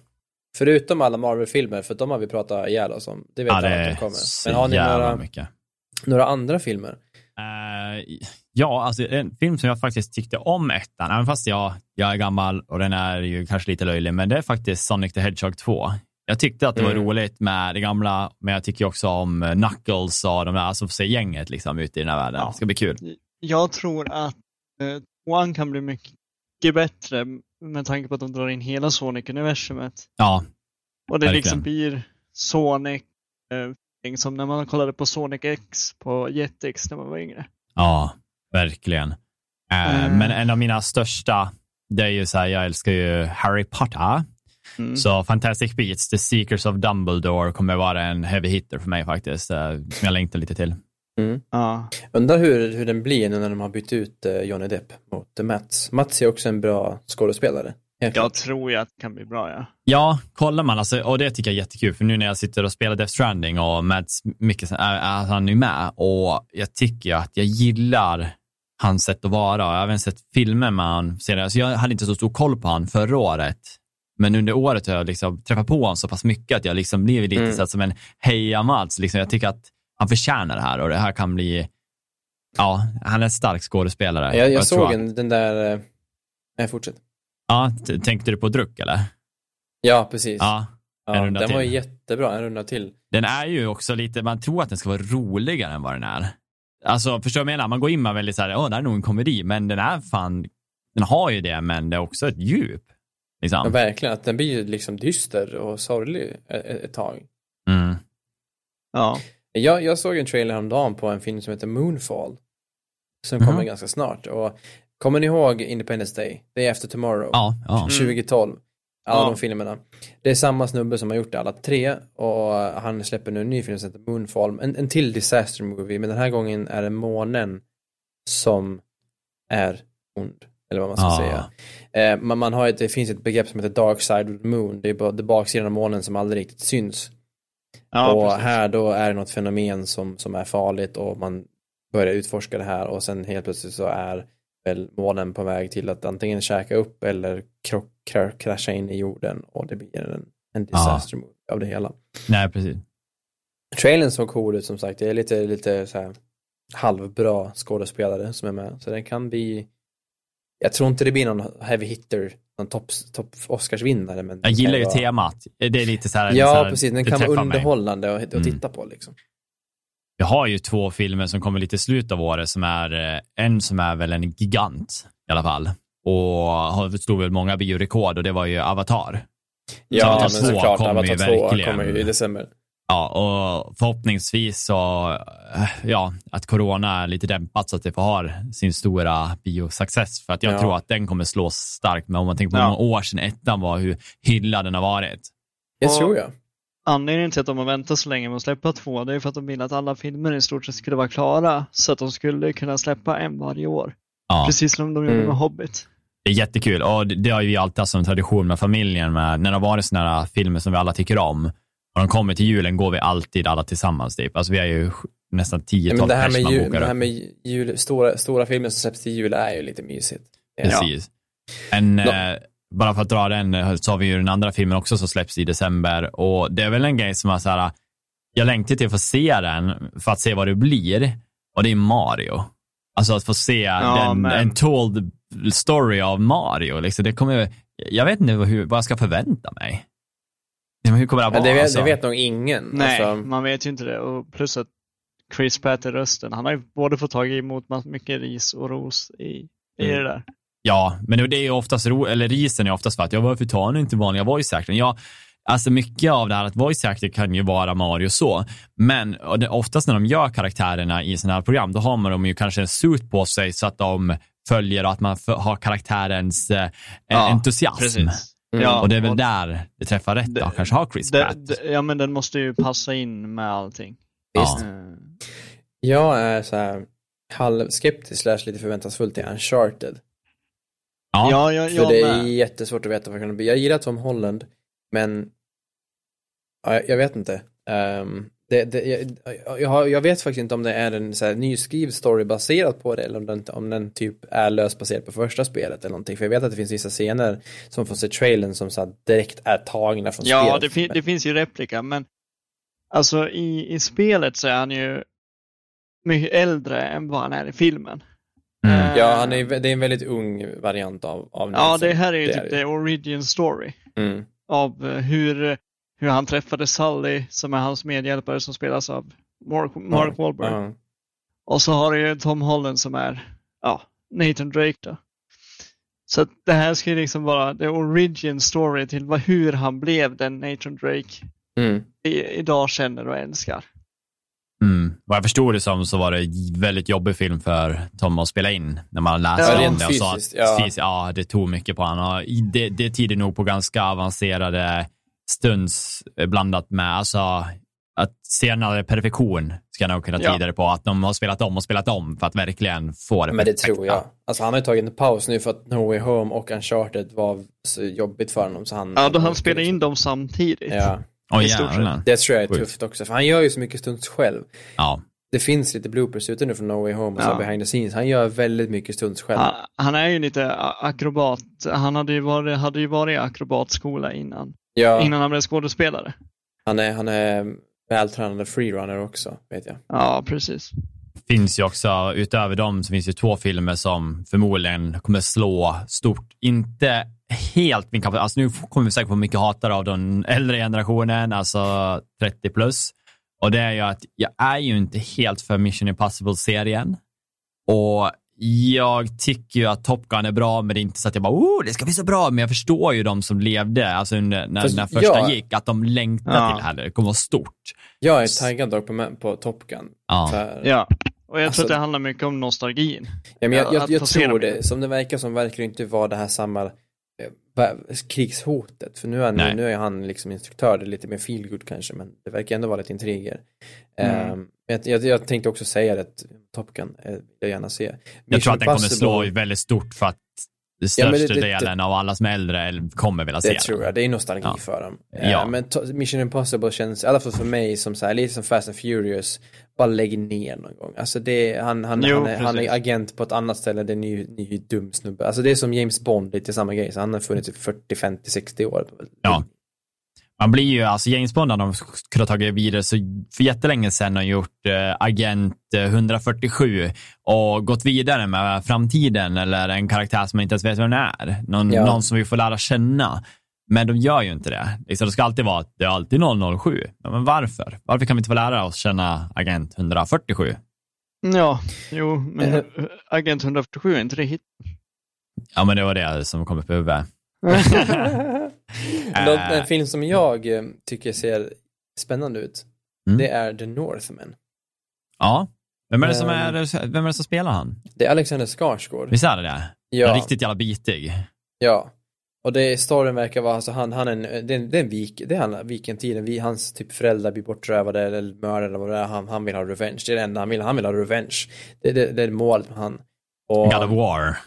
[0.57, 3.27] Förutom alla Marvel-filmer, för de har vi pratat ihjäl oss om.
[3.35, 4.17] Det vet ja, alla att de kommer.
[4.47, 5.49] Men har ni några, mycket.
[6.07, 6.99] några andra filmer?
[7.39, 8.19] Uh,
[8.53, 12.17] ja, alltså en film som jag faktiskt tyckte om ettan, även fast jag, jag är
[12.17, 15.57] gammal och den är ju kanske lite löjlig, men det är faktiskt Sonic the Hedgehog
[15.57, 15.91] 2.
[16.27, 17.05] Jag tyckte att det var mm.
[17.05, 20.87] roligt med det gamla, men jag tycker också om eh, Knuckles och de där, alltså
[20.87, 22.41] för sig gänget liksom ute i den här världen.
[22.41, 22.47] Ja.
[22.47, 23.17] Det ska bli kul.
[23.41, 24.37] Jag tror att
[24.81, 27.25] eh, One kan bli mycket bättre
[27.61, 29.93] med tanke på att de drar in hela Sonic-universumet.
[30.17, 30.45] Ja.
[31.13, 32.03] Och det liksom blir
[32.33, 33.03] Sonic,
[34.05, 37.47] eh, som när man kollade på Sonic X på Jetix när man var yngre.
[37.75, 38.15] Ja,
[38.53, 39.09] verkligen.
[39.73, 40.19] Uh, mm.
[40.19, 41.53] Men en av mina största,
[41.89, 44.23] det är ju så här, jag älskar ju Harry Potter.
[44.79, 44.97] Mm.
[44.97, 49.51] Så Fantastic Beats, The Secrets of Dumbledore kommer vara en heavy hitter för mig faktiskt,
[49.51, 50.75] uh, som jag längtar lite till.
[51.19, 51.41] Mm.
[51.51, 51.89] Ja.
[52.13, 55.41] Undrar hur, hur den blir nu när de har bytt ut uh, Johnny Depp mot
[55.43, 55.93] Mats.
[55.93, 57.75] Mats är också en bra skådespelare.
[58.15, 59.67] Jag tror ju att det kan bli bra, ja.
[59.85, 62.65] Ja, kollar man alltså, och det tycker jag är jättekul, för nu när jag sitter
[62.65, 67.31] och spelar Death Stranding och Mads Mikkelsen, är, han är med och jag tycker att
[67.35, 68.35] jag gillar
[68.83, 69.63] hans sätt att vara.
[69.63, 72.61] Jag har även sett filmer med honom senare, så jag hade inte så stor koll
[72.61, 73.59] på honom förra året.
[74.19, 77.05] Men under året har jag liksom träffat på honom så pass mycket att jag liksom
[77.05, 77.57] blivit lite mm.
[77.57, 78.99] så som en heja-Mats.
[78.99, 79.21] Liksom.
[79.21, 81.69] Jag tycker att han förtjänar det här och det här kan bli,
[82.57, 84.37] ja, han är en stark skådespelare.
[84.37, 85.81] Jag, jag, jag såg en, den där, eh,
[86.59, 86.97] nej fortsätt.
[87.49, 87.73] Ja,
[88.05, 89.01] tänkte du på Druck eller?
[89.81, 90.39] Ja, precis.
[90.41, 90.67] Ja,
[91.07, 91.55] ja den till.
[91.55, 92.93] var jättebra, en runda till.
[93.11, 96.03] Den är ju också lite, man tror att den ska vara roligare än vad den
[96.03, 96.29] är.
[96.85, 97.69] Alltså, förstår du vad jag menar?
[97.69, 99.69] Man går in med väldigt så här, åh, det här är nog en komedi, men
[99.69, 100.47] den är fan,
[100.95, 102.83] den har ju det, men det är också ett djup.
[103.45, 103.61] Liksom.
[103.65, 107.27] Ja, verkligen, att den blir ju liksom dyster och sorglig ett, ett tag.
[107.71, 107.95] Mm.
[108.93, 109.19] Ja.
[109.53, 112.37] Jag, jag såg en trailer häromdagen på en film som heter Moonfall.
[113.27, 113.67] Som kommer mm.
[113.67, 114.27] ganska snart.
[114.27, 114.59] Och
[115.05, 116.45] Kommer ni ihåg Independence Day?
[116.57, 117.31] Day After Tomorrow?
[117.33, 117.55] Ja.
[117.69, 117.89] ja.
[117.99, 118.57] 2012.
[119.07, 119.25] Alla ja.
[119.25, 119.79] de filmerna.
[120.23, 123.63] Det är samma snubbe som har gjort alla tre och han släpper nu en ny
[123.63, 124.61] film som heter Moonfall.
[124.61, 127.61] En, en till disaster movie, men den här gången är det månen
[128.31, 128.81] som
[129.53, 129.81] är
[130.19, 130.45] ond.
[130.71, 131.51] Eller vad man ska ja.
[131.93, 132.13] säga.
[132.13, 134.49] Eh, man, man har ett, det finns ett begrepp som heter dark side of the
[134.49, 134.81] moon.
[134.81, 137.11] Det är bara det baksidan av månen som aldrig riktigt syns.
[137.91, 138.43] Ja, och precis.
[138.43, 141.45] här då är det något fenomen som, som är farligt och man
[141.93, 144.27] börjar utforska det här och sen helt plötsligt så är
[144.65, 147.91] väl månen på väg till att antingen käka upp eller krock,
[148.39, 151.93] krascha in i jorden och det blir en, en disaster movie av det hela.
[152.29, 152.77] Nej, precis.
[153.83, 154.99] Trailern såg cool ut som sagt.
[154.99, 156.15] Det är lite, lite så här
[156.75, 158.83] halvbra skådespelare som är med.
[158.83, 159.69] Så den kan bli
[160.65, 164.23] jag tror inte det blir någon heavy hitter, någon topp top Oscarsvinnare.
[164.23, 164.95] Men jag gillar ju vara...
[164.95, 165.37] temat.
[165.59, 166.93] Det är lite så här, Ja, så här, precis.
[166.93, 168.45] Den kan vara underhållande att mm.
[168.45, 168.85] titta på.
[168.85, 169.15] Liksom.
[170.19, 173.21] Vi har ju två filmer som kommer lite i slutet av året som är, eh,
[173.45, 175.71] en som är väl en gigant i alla fall
[176.05, 179.27] och slog väl många biorekord och det var ju Avatar.
[179.89, 180.81] Ja, Avatar men såklart.
[180.81, 181.71] Avatar 2 verkligen...
[181.71, 182.49] kommer ju i december.
[182.89, 185.11] Ja, och förhoppningsvis så,
[185.55, 190.27] eh, ja, att corona är lite dämpat så att det får ha sin stora biosuccess.
[190.27, 190.61] För att jag ja.
[190.61, 192.09] tror att den kommer slå starkt.
[192.09, 194.83] Men om man tänker på hur många år sedan ettan var, hur hyllad den har
[194.83, 195.21] varit.
[195.81, 196.31] Det tror jag.
[196.87, 199.29] Anledningen till att de har väntat så länge med att släppa två, det är för
[199.29, 202.11] att de ville att alla filmer i stort sett skulle vara klara, så att de
[202.13, 203.95] skulle kunna släppa en varje år.
[204.29, 204.45] Ja.
[204.47, 205.27] Precis som de gjorde mm.
[205.27, 205.89] med Hobbit.
[206.25, 209.51] Det är jättekul och det har vi alltid haft som tradition med familjen, med, när
[209.51, 211.51] det har varit sådana filmer som vi alla tycker om.
[211.95, 214.17] Och de kommer till julen går vi alltid alla tillsammans.
[214.17, 214.37] Typ.
[214.37, 214.91] Alltså vi är ju
[215.33, 218.81] nästan 10-12 ja, det här med, jul, det här med jul, stora, stora filmer som
[218.81, 220.25] släpps till jul är ju lite mysigt.
[220.63, 221.11] Precis.
[221.71, 221.77] Ja.
[221.77, 222.37] En, eh,
[222.75, 225.09] bara för att dra den, eh, så har vi ju den andra filmen också som
[225.09, 226.21] släpps i december.
[226.21, 227.71] Och det är väl en grej som är så här,
[228.35, 231.19] jag längtar till att få se den för att se vad det blir.
[231.57, 232.45] Och det är Mario.
[232.97, 234.33] Alltså att få se ja, den, men...
[234.33, 235.11] en told
[235.53, 236.81] story av Mario.
[236.81, 239.85] Liksom, det kommer, jag vet inte hur, vad jag ska förvänta mig.
[240.89, 241.45] Hur kommer det att vara?
[241.45, 241.79] Det vet, alltså?
[241.79, 242.71] det vet nog ingen.
[242.73, 243.27] Nej, alltså...
[243.27, 243.99] man vet ju inte det.
[243.99, 244.67] Och plus att
[245.37, 246.33] Chris Pratt är rösten.
[246.33, 249.49] Han har ju både fått tag emot mycket ris och ros i, i
[249.85, 249.97] mm.
[249.97, 250.23] det där.
[250.63, 253.81] Ja, men det är oftast, eller risen är oftast för att, ja varför tar ni
[253.81, 254.77] inte vanliga voice acting?
[254.77, 254.97] Ja,
[255.51, 258.45] alltså mycket av det här att voice acting kan ju vara Mario så,
[258.77, 259.17] men
[259.51, 262.61] oftast när de gör karaktärerna i sådana här program, då har man dem ju kanske
[262.61, 264.17] en suit på sig så att de
[264.49, 266.71] följer och att man har karaktärens eh,
[267.09, 268.01] ja, entusiasm.
[268.01, 268.15] Mm.
[268.63, 271.37] Ja, och det är väl och där det träffar rätt då, kanske har Chris Pratt.
[271.65, 273.97] Ja, men den måste ju passa in med allting.
[274.39, 274.61] Visst.
[274.61, 274.67] Ja.
[274.67, 274.99] Mm.
[275.81, 276.87] Jag är så här
[277.33, 280.01] halvskeptisk slash lite förväntansfull till Uncharted.
[281.13, 282.29] Ja, ja jag För det är med.
[282.29, 283.47] jättesvårt att veta vad det kan bli.
[283.47, 284.47] Jag gillar Tom Holland,
[284.93, 285.31] men
[286.67, 287.43] ja, jag vet inte.
[287.71, 289.07] Um, det, det,
[289.47, 292.83] jag, jag, jag, vet faktiskt inte om det är en så här, nyskriven story baserad
[292.83, 295.91] på det eller om den, om den typ är löst baserad på första spelet eller
[295.91, 296.17] någonting.
[296.17, 297.39] För jag vet att det finns vissa scener
[297.69, 300.55] som får se trailern som så här, direkt är tagna från ja, spelet.
[300.55, 302.05] Ja, det, fin det finns ju replika, men
[302.95, 305.03] alltså i, i spelet så är han ju
[306.05, 308.03] mycket äldre än vad han är i filmen.
[308.67, 308.97] Mm.
[308.97, 312.19] Ja, han är, det är en väldigt ung variant av, av Ja, det här är
[312.19, 313.73] ju typ the origin story.
[313.97, 314.25] Mm.
[314.49, 315.59] Av eh, hur,
[316.05, 319.13] hur han träffade Sully, som är hans medhjälpare som spelas av
[319.51, 320.19] Mark, Mark.
[320.19, 320.53] Wahlberg.
[320.53, 320.73] Ja.
[321.47, 323.29] Och så har du ju Tom Holland som är
[323.63, 323.83] ja,
[324.15, 324.97] Nathan Drake då.
[326.07, 330.17] Så det här ska ju liksom vara the origin story till vad, hur han blev
[330.17, 331.27] den Nathan Drake
[331.61, 331.83] Mm.
[332.05, 333.65] i, idag känner och älskar.
[334.65, 334.95] Mm.
[335.05, 338.29] Vad jag förstod det som så var det en väldigt jobbig film för Tom att
[338.29, 339.87] spela in när man läste Ja, rent det.
[339.87, 340.59] Och sa att, fysiskt, ja.
[340.61, 342.25] fys- ja, det tog mycket på honom.
[342.53, 344.89] Det, det tyder nog på ganska avancerade
[345.31, 347.19] stunds eh, blandat med, alltså
[348.01, 350.67] att senare perfektion ska jag nog kunna tyda det på.
[350.69, 353.53] Att de har spelat om och spelat om för att verkligen få det Men det
[353.53, 353.75] perfekta.
[353.75, 354.05] tror jag.
[354.27, 357.13] Alltså han har ju tagit en paus nu för att No Way Home och Uncharted
[357.13, 358.93] var så jobbigt för honom så han...
[358.97, 360.75] Ja, då han spelade in dem samtidigt.
[360.75, 360.99] Ja,
[361.33, 361.75] Åh i stort sett.
[361.77, 362.03] jävlar.
[362.07, 363.05] det tror jag är tufft också.
[363.05, 364.43] För han gör ju så mycket stunts själv.
[364.77, 365.01] Ja.
[365.33, 367.35] Det finns lite bloopers ute nu från No Way Home och så Ja.
[367.39, 367.95] behind the scenes.
[367.95, 369.39] Han gör väldigt mycket stunts själv.
[369.41, 371.41] Han, han är ju lite akrobat.
[371.73, 374.55] Han hade ju varit, hade ju varit i akrobatskola innan.
[374.75, 376.13] Ja, Innan han blev skådespelare.
[376.65, 377.57] han är, han är
[377.89, 379.77] vältränad freerunner också, vet jag.
[379.89, 380.71] Ja, precis.
[381.29, 386.27] finns ju också, utöver dem, så finns det två filmer som förmodligen kommer slå stort.
[386.41, 387.07] Inte
[387.55, 388.23] helt min kapacitet.
[388.23, 392.91] Alltså nu kommer vi säkert få mycket hatare av den äldre generationen, alltså 30 plus.
[393.43, 396.97] Och det är ju att jag är ju inte helt för Mission Impossible-serien.
[397.67, 401.15] Och jag tycker ju att Top Gun är bra, men det är inte så att
[401.15, 402.31] jag bara oh, det ska bli så bra.
[402.31, 405.53] Men jag förstår ju de som levde, alltså under, när, Fast när första jag- gick,
[405.53, 406.49] att de längtar Ja.
[406.49, 406.75] till det här.
[406.75, 407.55] Det kommer vara stort.
[407.99, 409.85] Jag är taggad dock på, på Top Gun.
[410.09, 410.29] Ja.
[410.31, 410.89] För, Ja.
[411.29, 413.07] Och jag Alltså- tror att det handlar mycket om nostalgin.
[413.41, 414.67] Ja, men jag, Ja, jag, att jag se tror det.
[414.67, 416.71] Som det verkar som verkar det inte vara det här samma
[418.09, 418.99] krigshotet.
[418.99, 421.95] För nu är, han, nu är han liksom instruktör, det är lite mer feelgood kanske,
[421.95, 423.41] men det verkar ändå vara lite intriger.
[423.99, 424.31] Mm.
[424.33, 427.85] Ehm, jag, jag, jag tänkte också säga att Top Gun eh, vill jag gärna se.
[427.85, 427.95] Jag
[428.27, 430.17] Mission tror att den kommer slå väldigt stort för att
[430.81, 433.59] den Ja, största det- det- delen av alla som är äldre kommer vilja se Det
[433.61, 434.57] tror jag, det är nostalgi Ja.
[434.57, 434.99] för dem.
[435.11, 435.43] Ja.
[435.43, 438.43] Eh, Men Mission Impossible känns, i alla fall för mig, som så här, lite som
[438.43, 439.41] Fast and Furious,
[439.79, 440.93] bara lägg ner någon gång.
[440.99, 443.93] Alltså det, han, han, Jo, han, är, han är agent på ett annat ställe, det
[443.93, 445.27] är en ny, ny dum snubbe.
[445.27, 446.93] Alltså det är som James Bond, lite samma grej.
[446.93, 448.87] Så han har funnits i 40, 50, 60 år.
[449.23, 449.45] Ja.
[450.41, 451.73] Man blir ju, alltså James Bond hade de
[452.11, 452.97] kunnat tagit vidare så
[453.37, 456.91] för jättelänge sedan och gjort eh, Agent eh, 147
[457.25, 460.97] och gått vidare med framtiden eller en karaktär som man inte ens vet vem det
[460.97, 461.43] är.
[461.49, 461.87] Någon, Ja.
[461.87, 463.25] någon som vi får lära känna.
[463.71, 464.79] Men de gör ju inte det.
[464.87, 466.21] Liksom, det ska alltid vara att det är alltid
[466.61, 466.87] 007.
[467.03, 467.79] Ja, men varför?
[467.85, 470.57] Varför kan vi inte få lära oss känna Agent 147?
[471.35, 471.61] Ja,
[471.93, 472.65] jo, men Eh.
[473.11, 474.43] Agent 147 är inte det hit?
[475.55, 477.07] Ja, men det var det som kom upp i huvudet.
[479.17, 479.53] Eh.
[479.59, 481.53] En film som jag eh, tycker ser
[482.01, 482.65] spännande ut,
[483.09, 483.19] Mm.
[483.19, 484.35] det är The Northman.
[485.19, 485.49] Ja.
[485.91, 486.55] Vem är, det som Ehm.
[486.57, 487.83] är, vem är det som spelar han?
[487.95, 489.11] Det är Alexander Skarsgård.
[489.11, 489.63] Visst är det det?
[489.89, 490.15] Ja.
[490.17, 491.13] Riktigt jävla bitig.
[491.59, 491.91] Ja.
[492.45, 494.89] Och det, storyn verkar vara, alltså han, han är en, det är det är en
[494.89, 498.97] vik, det är vikingtiden, vi, hans typ föräldrar blir bortrövade eller mördade eller vad det
[498.97, 500.93] är, han, han vill ha revenge, det är det enda han vill, han vill ha
[500.93, 501.37] revenge.
[501.83, 503.01] Det, det, det är målet med han.
[503.49, 504.39] Och, God of War.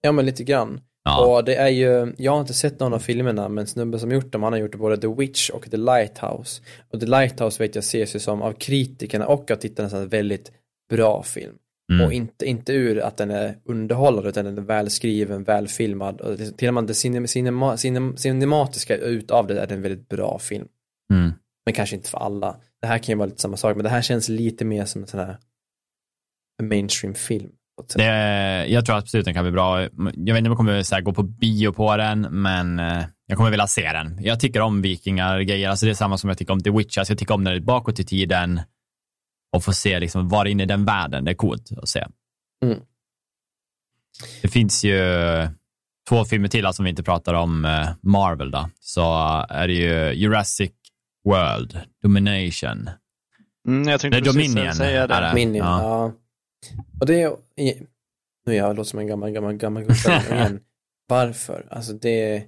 [0.00, 0.80] Ja men lite grann.
[1.04, 1.26] Ja.
[1.26, 4.32] Och det är ju, jag har inte sett någon av filmerna, men snubben som gjort
[4.32, 6.62] dem, han har gjort både The Witch och The Lighthouse.
[6.92, 10.08] Och The Lighthouse vet jag ses ju som av kritikerna och av tittarna som en
[10.08, 10.52] väldigt
[10.90, 11.54] bra film.
[11.92, 12.06] Mm.
[12.06, 16.56] Och inte, inte ur att den är underhållande utan den är välskriven, välfilmad och det-
[16.58, 20.68] till och med det cinem, cinema, cinem, cinematiska utav det är en väldigt bra film.
[21.12, 21.32] Mm.
[21.66, 22.56] Men kanske inte för alla.
[22.80, 25.00] Det här kan ju vara lite samma sak, men det här känns lite mer som
[25.02, 25.36] en sån här
[26.62, 27.50] mainstream film.
[27.76, 27.98] på ett sätt.
[27.98, 29.82] Det, jag tror absolut den kan bli bra.
[29.82, 33.36] Jag vet inte om jag kommer så gå på bio på den, men eh, jag
[33.38, 34.18] kommer vilja se den.
[34.22, 35.68] Jag tycker om vikingar grejer.
[35.68, 36.98] Alltså det är samma som jag tycker om The Witch.
[36.98, 38.60] Alltså jag tycker om när det är bakåt i tiden
[39.56, 41.24] och få se liksom, vara inne i den världen.
[41.24, 42.06] Det är coolt att se.
[42.64, 42.78] Mm.
[44.42, 45.00] Det finns ju
[46.08, 48.70] två filmer till som vi inte pratar om eh, Marvel då.
[48.80, 49.02] Så
[49.48, 50.72] är det ju Jurassic
[51.24, 52.90] World, Domination.
[53.68, 55.14] Mm, jag tänkte Det är precis Dominion, säga det.
[55.14, 55.34] är det?
[55.34, 55.80] Minion, Ja.
[55.82, 56.12] ja.
[57.00, 57.36] Och det är,
[58.46, 60.60] nu är jag låter som en gammal, gammal, gammal gubbe igen.
[61.08, 61.68] Varför?
[61.70, 62.44] Alltså det,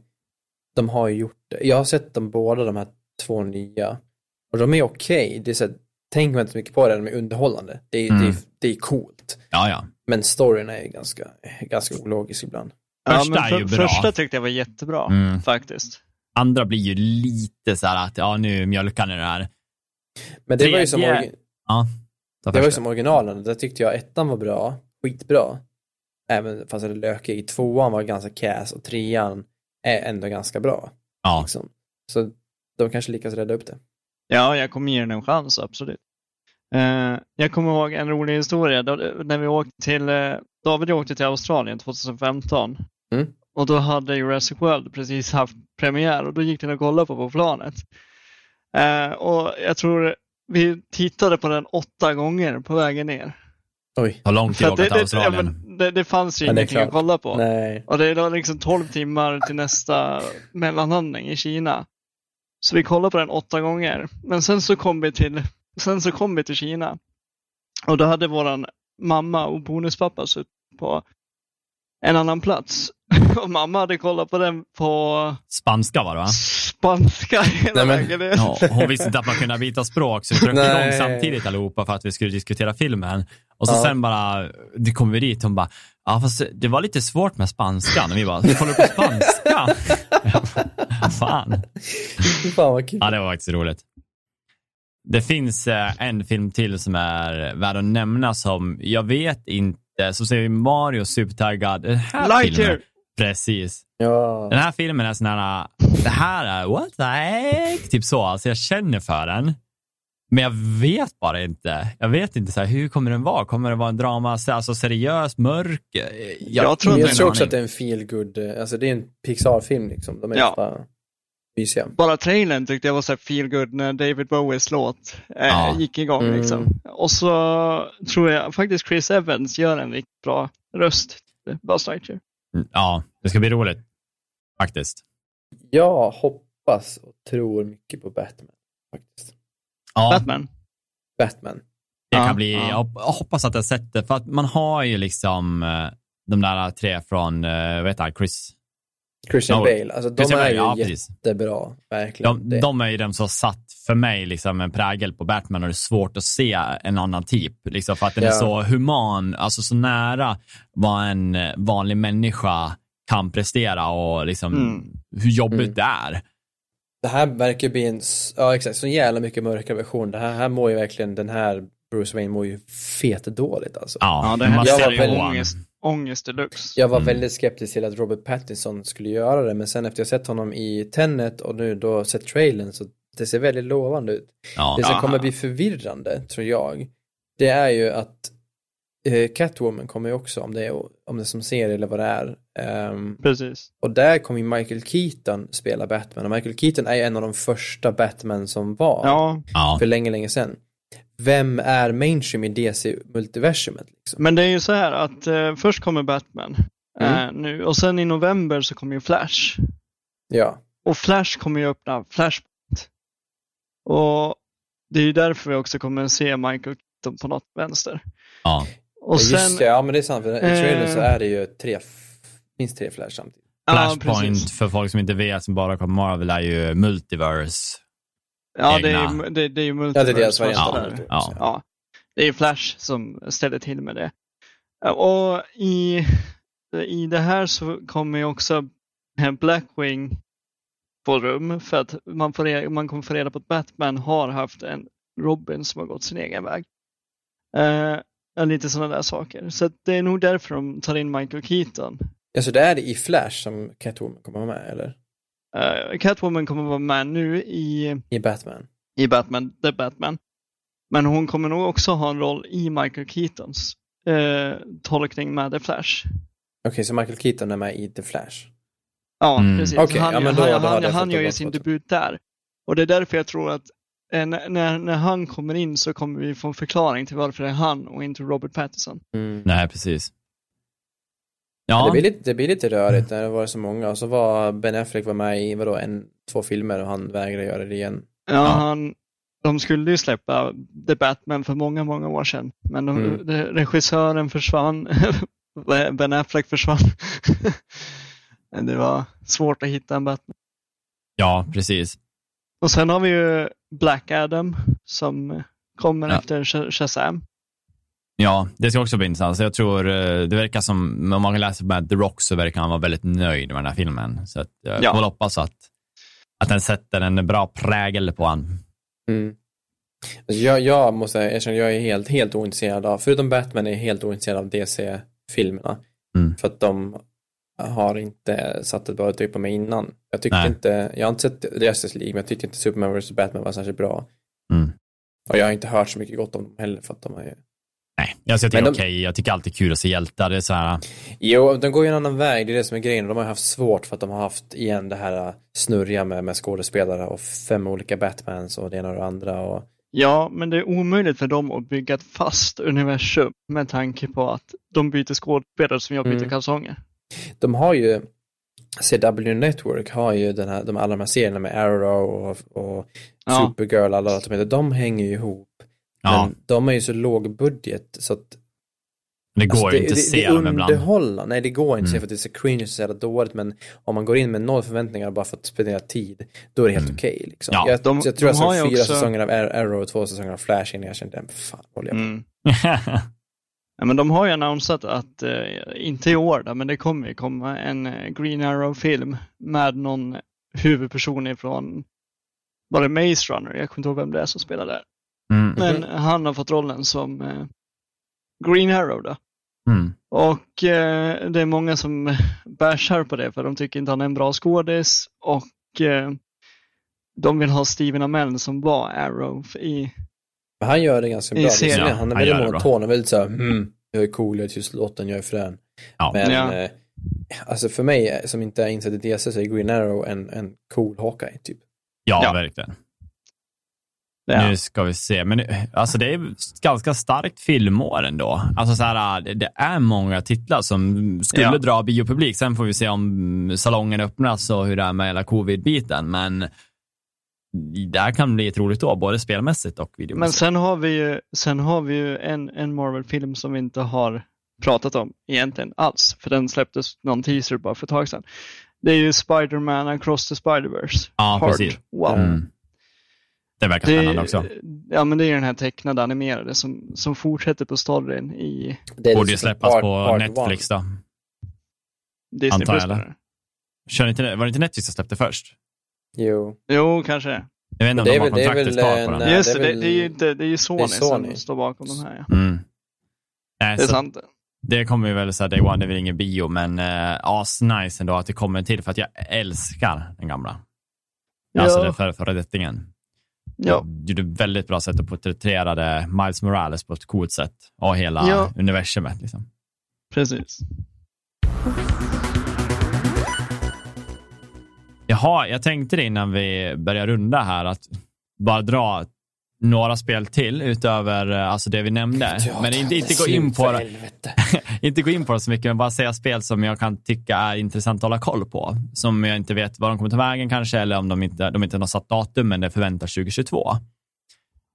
[0.76, 1.64] de har ju gjort det.
[1.66, 2.88] Jag har sett de båda de här
[3.26, 3.98] två nya.
[4.52, 5.42] Och de är okej.
[5.44, 5.74] Det är så här,
[6.12, 7.80] tänker man inte så mycket på det, de är underhållande.
[7.90, 8.22] Det är, Mm.
[8.22, 9.38] det är, det är coolt.
[9.50, 9.86] Ja, ja.
[10.06, 11.30] Men storyn är ganska,
[11.60, 12.72] ganska ologisk ibland.
[13.04, 13.88] Ja, Första är ju bra.
[13.88, 15.40] Första tyckte jag var jättebra, Mm.
[15.42, 16.00] faktiskt.
[16.34, 19.48] Andra blir ju lite så här att, ja nu mjölkar ni det här.
[20.46, 21.34] Men det var ju som, Tredje- orgi-
[21.68, 21.86] Ja,
[22.52, 23.42] det var ju som originalen.
[23.42, 25.58] Där tyckte jag ettan var bra, skitbra.
[26.32, 27.48] Även fast det lökig.
[27.48, 29.44] Tvåan var ganska cass och trean
[29.86, 30.92] är ändå ganska bra.
[31.22, 31.40] Ja.
[31.40, 31.68] Liksom.
[32.12, 32.30] Så
[32.78, 33.78] de kanske lyckas rädda upp det.
[34.28, 36.00] Ja, jag kommer ge den en chans, absolut.
[36.74, 41.14] Eh, jag kommer ihåg en rolig historia då, när vi åkte till, eh, David åkte
[41.14, 42.76] till Australien 2015.
[43.14, 43.26] Mm.
[43.54, 47.16] Och då hade Jurassic World precis haft premiär och då gick den och kollade på
[47.16, 47.74] på planet.
[48.76, 50.14] Eh, och jag tror
[50.52, 53.32] vi tittade på den åtta gånger på vägen ner.
[54.00, 54.20] Oj.
[54.24, 55.64] Tar lång tid att åka till Australien.
[55.66, 57.36] Det, det, det, fanns ju ingenting att kolla på.
[57.36, 57.84] Nej.
[57.86, 60.22] Och det var liksom 12 timmar till nästa
[60.52, 61.86] mellanlandning i Kina.
[62.60, 64.08] Så vi kollade på den åtta gånger.
[64.24, 65.42] Men sen så kom vi till,
[65.80, 66.98] sen så kom vi till Kina.
[67.86, 68.66] Och då hade våran
[69.02, 70.48] mamma och bonuspappa suttit
[70.78, 71.02] på
[72.06, 72.90] en annan plats.
[73.42, 76.26] Och mamma hade kollat på den på Spanska var det va?
[76.26, 78.34] Spanska hela Nej, men, vägen.
[78.36, 80.88] Ja, hon visste inte att man kunde byta språk så vi tryckte Nej.
[80.88, 83.24] igång samtidigt allihopa för att vi skulle diskutera filmen.
[83.58, 83.82] Och så Ja.
[83.82, 85.68] sen bara, det kom vi dit hon bara,
[86.08, 88.10] ja fast det var lite svårt med spanskan.
[88.14, 89.68] Vi bara, kollar på spanska?
[91.18, 91.62] Fan.
[92.56, 92.98] Fan vad kul.
[93.02, 93.78] Ja, det var faktiskt roligt.
[95.08, 100.12] Det finns eh, en film till som är värd att nämna som, jag vet inte,
[100.12, 101.82] så säger vi Mario supertaggad.
[101.82, 102.66] Den här Lightyear.
[102.68, 102.80] filmen,
[103.18, 103.82] precis.
[103.96, 104.48] Ja.
[104.50, 105.66] Den här filmen är sån här,
[106.04, 107.90] det här är what the heck?
[107.90, 109.54] Typ så, alltså jag känner för den.
[110.30, 110.50] Men jag
[110.80, 111.88] vet bara inte.
[111.98, 113.44] Jag vet inte så här, hur kommer den vara?
[113.44, 115.82] Kommer det vara en drama, alltså seriös, mörk?
[115.90, 116.06] Jag,
[116.40, 118.92] Jag tror jag tror också att det är en feel good, eh, alltså det är
[118.92, 120.20] en Pixar-film liksom.
[120.20, 120.54] De är Ja.
[120.56, 120.84] bara
[121.56, 121.86] mysiga.
[121.88, 125.76] Bara trailern tyckte jag var så här feel good när David Bowies låt eh, Ja.
[125.78, 126.24] gick igång.
[126.24, 126.36] Mm.
[126.36, 126.66] Liksom.
[126.84, 127.28] Och så
[128.14, 131.18] tror jag faktiskt Chris Evans gör en riktigt bra röst.
[131.62, 132.20] Buzz Lightyear.
[132.72, 133.78] Ja, det ska bli roligt.
[134.60, 135.00] Faktiskt.
[135.70, 138.50] Jag hoppas och tror mycket på Batman.
[138.96, 139.34] Faktiskt.
[140.02, 140.48] Ja, Batman.
[141.18, 141.56] Batman.
[142.10, 142.68] det Ja, kan bli, ja.
[142.68, 145.86] jag hop- jag hoppas att jag sett det, för att man har ju liksom eh,
[146.30, 147.50] de där tre från, eh,
[147.82, 148.50] vad heter han, Chris?
[149.30, 151.10] Christian Ja, Bale, alltså de Christian är Bale, ju ja, precis.
[151.10, 151.58] jättebra.
[151.90, 152.48] Verkligen.
[152.48, 155.62] De, de är ju de som har satt för mig liksom en prägel på Batman
[155.62, 156.52] och det är svårt att se
[156.84, 157.54] en annan typ.
[157.64, 158.32] Liksom för att den är Ja.
[158.32, 160.38] så human, alltså så nära
[160.74, 162.76] vad en eh, vanlig människa
[163.10, 164.86] kan prestera och liksom Mm.
[165.16, 165.74] hur jobbigt Mm.
[165.74, 166.22] det är.
[167.02, 168.00] Det här verkar bli en,
[168.36, 170.10] ja exakt, så jävla mycket mörkare version.
[170.10, 172.58] Det här, här mår ju verkligen, den här Bruce Wayne mår ju
[173.00, 173.98] fet dåligt alltså.
[174.00, 176.80] Ja, det här jag var väldigt- ångest, ångest deluxe.
[176.80, 177.06] Jag var Mm.
[177.06, 180.52] väldigt skeptisk till att Robert Pattinson skulle göra det, men sen efter jag sett honom
[180.52, 182.84] i Tenet och nu då sett trailern så
[183.16, 184.28] det ser väldigt lovande ut.
[184.56, 184.74] Ja.
[184.78, 185.00] Det som Ja.
[185.00, 186.86] kommer bli förvirrande, tror jag,
[187.38, 188.16] det är ju att
[189.28, 190.72] Catwoman kommer ju också, om det är,
[191.06, 192.36] om det är som serie eller vad det är.
[192.58, 193.70] Ehm, Precis.
[193.80, 197.22] och där kommer ju Michael Keaton spela Batman och Michael Keaton är ju en av
[197.22, 199.76] de första Batman som var Ja, Ja.
[199.78, 200.56] för länge, länge sedan.
[201.22, 204.22] Vem är mainstream i DC-multiversumet liksom?
[204.22, 206.56] men det är ju så här att eh, först kommer Batman
[207.00, 207.12] Mm.
[207.28, 209.56] eh, nu och sen i november så kommer ju Flash.
[210.28, 212.88] Ja, Och Flash kommer ju öppna Flashpoint.
[213.84, 214.34] Och
[214.90, 218.00] det är ju därför vi också kommer att se Michael Keaton på något vänster.
[218.44, 218.66] Ja.
[219.08, 221.04] Och Ja, sen, just det, ja men det är sant, för i trailern så Eh.
[221.14, 221.78] är det ju tre,
[222.58, 223.44] minst tre Flash samtidigt.
[223.66, 224.58] ja, Flashpoint, precis.
[224.58, 227.78] för folk som inte vet, som bara kommer Marvel, är ju multiverse.
[228.58, 231.34] Ja, det är det, det är ju Ja, det är deras multiverse variant Ja, ja.
[231.38, 231.62] Ja,
[232.16, 234.10] det är Flash som ställer till med det.
[234.90, 236.06] Och i,
[236.86, 238.64] i det här så kommer ju också
[239.40, 240.10] Blackwing
[241.06, 244.28] få rum för att man, får, re- man kommer få reda på att Batman har
[244.28, 244.86] haft en
[245.20, 246.64] Robin som har gått sin egen väg.
[247.56, 247.96] Eh,
[248.38, 249.48] ja, lite sådana där saker.
[249.50, 251.98] Så att det är nog därför de tar in Michael Keaton.
[252.36, 254.96] Alltså det är det i Flash som Catwoman kommer vara med, eller?
[255.56, 258.66] Eh, Catwoman kommer vara med nu i, I Batman?
[259.00, 260.18] i Batman, The Batman.
[260.90, 263.72] Men hon kommer nog också ha en roll i Michael Keatons
[264.06, 266.06] eh, tolkning med The Flash.
[266.68, 268.46] Okej, så Michael Keaton är med i The Flash?
[269.20, 269.58] Ja, Mm.
[269.58, 269.78] precis.
[269.78, 272.18] Han ja, gör ju sin debut där.
[272.66, 273.62] Och det är därför jag tror att
[274.12, 277.50] när, när, när han kommer in så kommer vi få en förklaring till varför det
[277.50, 279.00] är han och inte Robert Pattinson.
[279.14, 279.42] Mm.
[279.44, 280.12] Nej, precis.
[281.66, 281.78] Ja.
[281.78, 284.06] Ja, Det, blir lite, det blir lite rörigt när det var så många och så
[284.06, 287.74] var Ben Affleck var med i vadå, en, två filmer och han vägrade göra det
[287.74, 288.02] igen.
[288.26, 288.46] Ja, Ja.
[288.46, 288.94] Han,
[289.42, 290.52] de skulle ju släppa
[290.86, 292.52] The Batman för många, många år sedan.
[292.70, 293.26] Men de, Mm.
[293.26, 294.88] de, regissören försvann.
[295.92, 296.78] ben Affleck försvann.
[298.66, 300.34] det var svårt att hitta en Batman.
[301.16, 301.98] ja, precis.
[302.60, 303.48] Och sen har vi ju
[303.80, 305.42] Black Adam som
[305.80, 306.18] kommer Ja.
[306.18, 307.22] efter Sh- Shazam.
[308.16, 309.36] Ja, det ska också bli intressant.
[309.36, 312.60] Så jag tror, eh, det verkar som, om man läser med The Rock så verkar
[312.60, 314.26] han vara väldigt nöjd med den här filmen.
[314.26, 314.90] Så att jag Ja.
[314.90, 315.52] får väl hoppas att,
[316.44, 318.58] att den sätter en bra prägel på han.
[319.10, 319.34] Mm.
[320.28, 323.78] Alltså jag, jag måste erkänna, jag är helt, helt ointresserad av, förutom Batman är jag
[323.78, 325.78] helt ointresserad av DC-filmerna.
[326.18, 326.36] Mm.
[326.36, 327.00] För att de
[327.58, 329.94] har inte satt ett bra tryck på mig innan.
[330.10, 330.48] Jag tyckte Nej.
[330.48, 333.12] inte, jag har inte sett Justice League, men jag tyckte inte Superman vs.
[333.12, 334.06] Batman var särskilt bra.
[334.52, 334.72] Mm.
[335.30, 337.34] Och jag har inte hört så mycket gott om dem heller för att de är
[337.98, 339.02] Nej, alltså jag tycker de- okej.
[339.02, 340.30] Jag tycker alltid kul att se hjältar.
[340.30, 340.78] Det är så här,
[341.20, 343.06] Jo, de går ju en annan väg, det är det som är grejen.
[343.06, 346.36] De har haft svårt för att de har haft igen det här snurriga med, med
[346.36, 349.40] skådespelare och fem olika Batmans och det ena och det andra.
[349.40, 354.08] Och Ja, men det är omöjligt för dem att bygga ett fast universum med tanke
[354.08, 356.30] på att de byter skådespelare som jag byter mm.
[356.30, 356.76] kalsonger.
[357.38, 358.00] De har ju,
[358.80, 362.88] CW Network har ju den här, de alla de här serierna med Arrow och, och
[363.26, 363.54] ja.
[363.58, 365.48] Supergirl, alla de heter, de hänger ju ihop.
[366.02, 366.24] Ja.
[366.24, 368.36] Men de är ju så låg budget så att
[369.40, 370.70] det går alltså, inte att se dem ibland.
[370.70, 372.00] Underhålla, nej det går inte mm.
[372.00, 373.54] för att det är så cringe och så jävla dåligt men
[373.84, 376.22] om man går in med noll förväntningar bara för att spendera tid
[376.54, 376.96] då är det helt mm.
[376.96, 377.16] okej.
[377.16, 377.52] Okay, liksom.
[377.52, 378.84] ja, jag, de, jag tror jag såg fyra också...
[378.94, 382.02] säsonger av Arrow och två säsonger av Flash innan jag kände, fan håller jag på
[382.02, 383.00] mm.
[383.78, 387.08] ja, men de har ju annonsat att, eh, inte i år då, men det kommer
[387.08, 390.16] ju komma en eh, Green Arrow-film med någon
[390.54, 391.84] huvudperson ifrån,
[392.70, 393.54] var det Maze Runner?
[393.54, 394.82] Jag kommer inte ihåg vem det är som spelar där.
[395.32, 395.54] Mm.
[395.58, 397.46] Men han har fått rollen som eh,
[398.46, 399.16] Green Arrow då.
[399.70, 399.92] Mm.
[400.10, 404.04] Och eh, det är många som bashar på det för de tycker inte han är
[404.04, 406.10] en bra skådis och eh,
[407.16, 409.92] de vill ha Steven Amell som var Arrow i
[410.60, 411.50] Men Han gör det ganska bra.
[411.50, 411.96] Serien.
[411.96, 415.08] Han är väldigt monoton och väldigt såhär, mm, jag är cool, jag är tyst låten,
[415.08, 415.58] jag är frän.
[415.96, 416.10] Ja.
[416.14, 416.54] Men ja.
[416.54, 416.70] Eh,
[417.46, 420.52] alltså för mig som inte är insatt i DC så är Green Arrow en, en
[420.74, 421.58] cool Hawkeye typ.
[422.04, 422.32] Ja, ja.
[422.32, 422.74] verkligen.
[424.32, 424.48] Ja.
[424.48, 425.24] Nu ska vi se.
[425.24, 426.20] Men alltså det är
[426.62, 428.42] ganska starkt filmår ändå.
[428.56, 431.58] Alltså så här, det är många titlar som skulle ja.
[431.58, 432.36] dra biopublik.
[432.36, 436.10] Sen får vi se om salongen öppnas och hur det är med hela covid-biten.
[436.10, 436.44] Men
[437.92, 440.42] det här kan bli ett roligt år, både spelmässigt och videomässigt.
[440.42, 443.80] Men sen har vi ju, sen har vi ju en, en Marvel-film som vi inte
[443.80, 444.22] har
[444.62, 446.16] pratat om egentligen alls.
[446.20, 448.22] För den släpptes någon teaser bara för ett tag sedan.
[448.82, 451.10] Det är ju Spider-Man Across the Spider-Verse.
[451.16, 451.78] Ja, Part precis.
[451.92, 452.18] Wow.
[452.18, 452.46] Mm.
[453.60, 454.44] Det verkar spännande också.
[454.90, 458.78] Ja, men det är den här tecknade animerade som, som fortsätter på storyn i...
[458.96, 460.80] Det Borde ju liksom släppas part, på part Netflix one.
[460.80, 460.96] då.
[462.36, 463.14] Disney Antar jag, eller?
[463.90, 465.54] Kör inte, var det inte Netflix som släppte först?
[466.18, 466.56] Jo.
[466.72, 467.46] Jo, kanske.
[467.78, 469.32] Jag vet inte om de har kontraktet kvar på den.
[469.32, 471.28] Just det, det, det, är ju inte, det är ju Sony, är Sony.
[471.28, 472.24] som står bakom de här.
[472.28, 472.34] Ja.
[472.34, 472.58] Mm.
[473.60, 474.16] Nej, det är sant.
[474.62, 478.02] Det kommer ju väl säga Day One, det är väl ingen bio, men uh, asnice
[478.02, 480.60] ändå att det kommer en till för att jag älskar den gamla.
[481.52, 481.62] Ja.
[481.62, 482.86] Alltså den för, föredetingen.
[483.56, 483.84] Ja.
[484.06, 488.52] Gjorde väldigt bra sätt att porträtterade Miles Morales på ett coolt sätt och hela ja.
[488.56, 489.20] universumet.
[489.20, 489.50] Liksom.
[490.14, 490.58] Precis.
[495.10, 497.80] Jaha, jag tänkte det innan vi börjar runda här att
[498.38, 499.04] bara dra
[499.60, 502.38] några spel till utöver eh, alltså det vi nämnde.
[502.46, 503.88] Ja, men inte, inte, gå in på det,
[504.86, 507.36] inte gå in på det så mycket, men bara säga spel som jag kan tycka
[507.36, 508.76] är intressant att hålla koll på.
[508.92, 511.64] Som jag inte vet var de kommer ta vägen kanske, eller om de inte, de
[511.64, 513.76] inte har satt datum, men det förväntas 2022.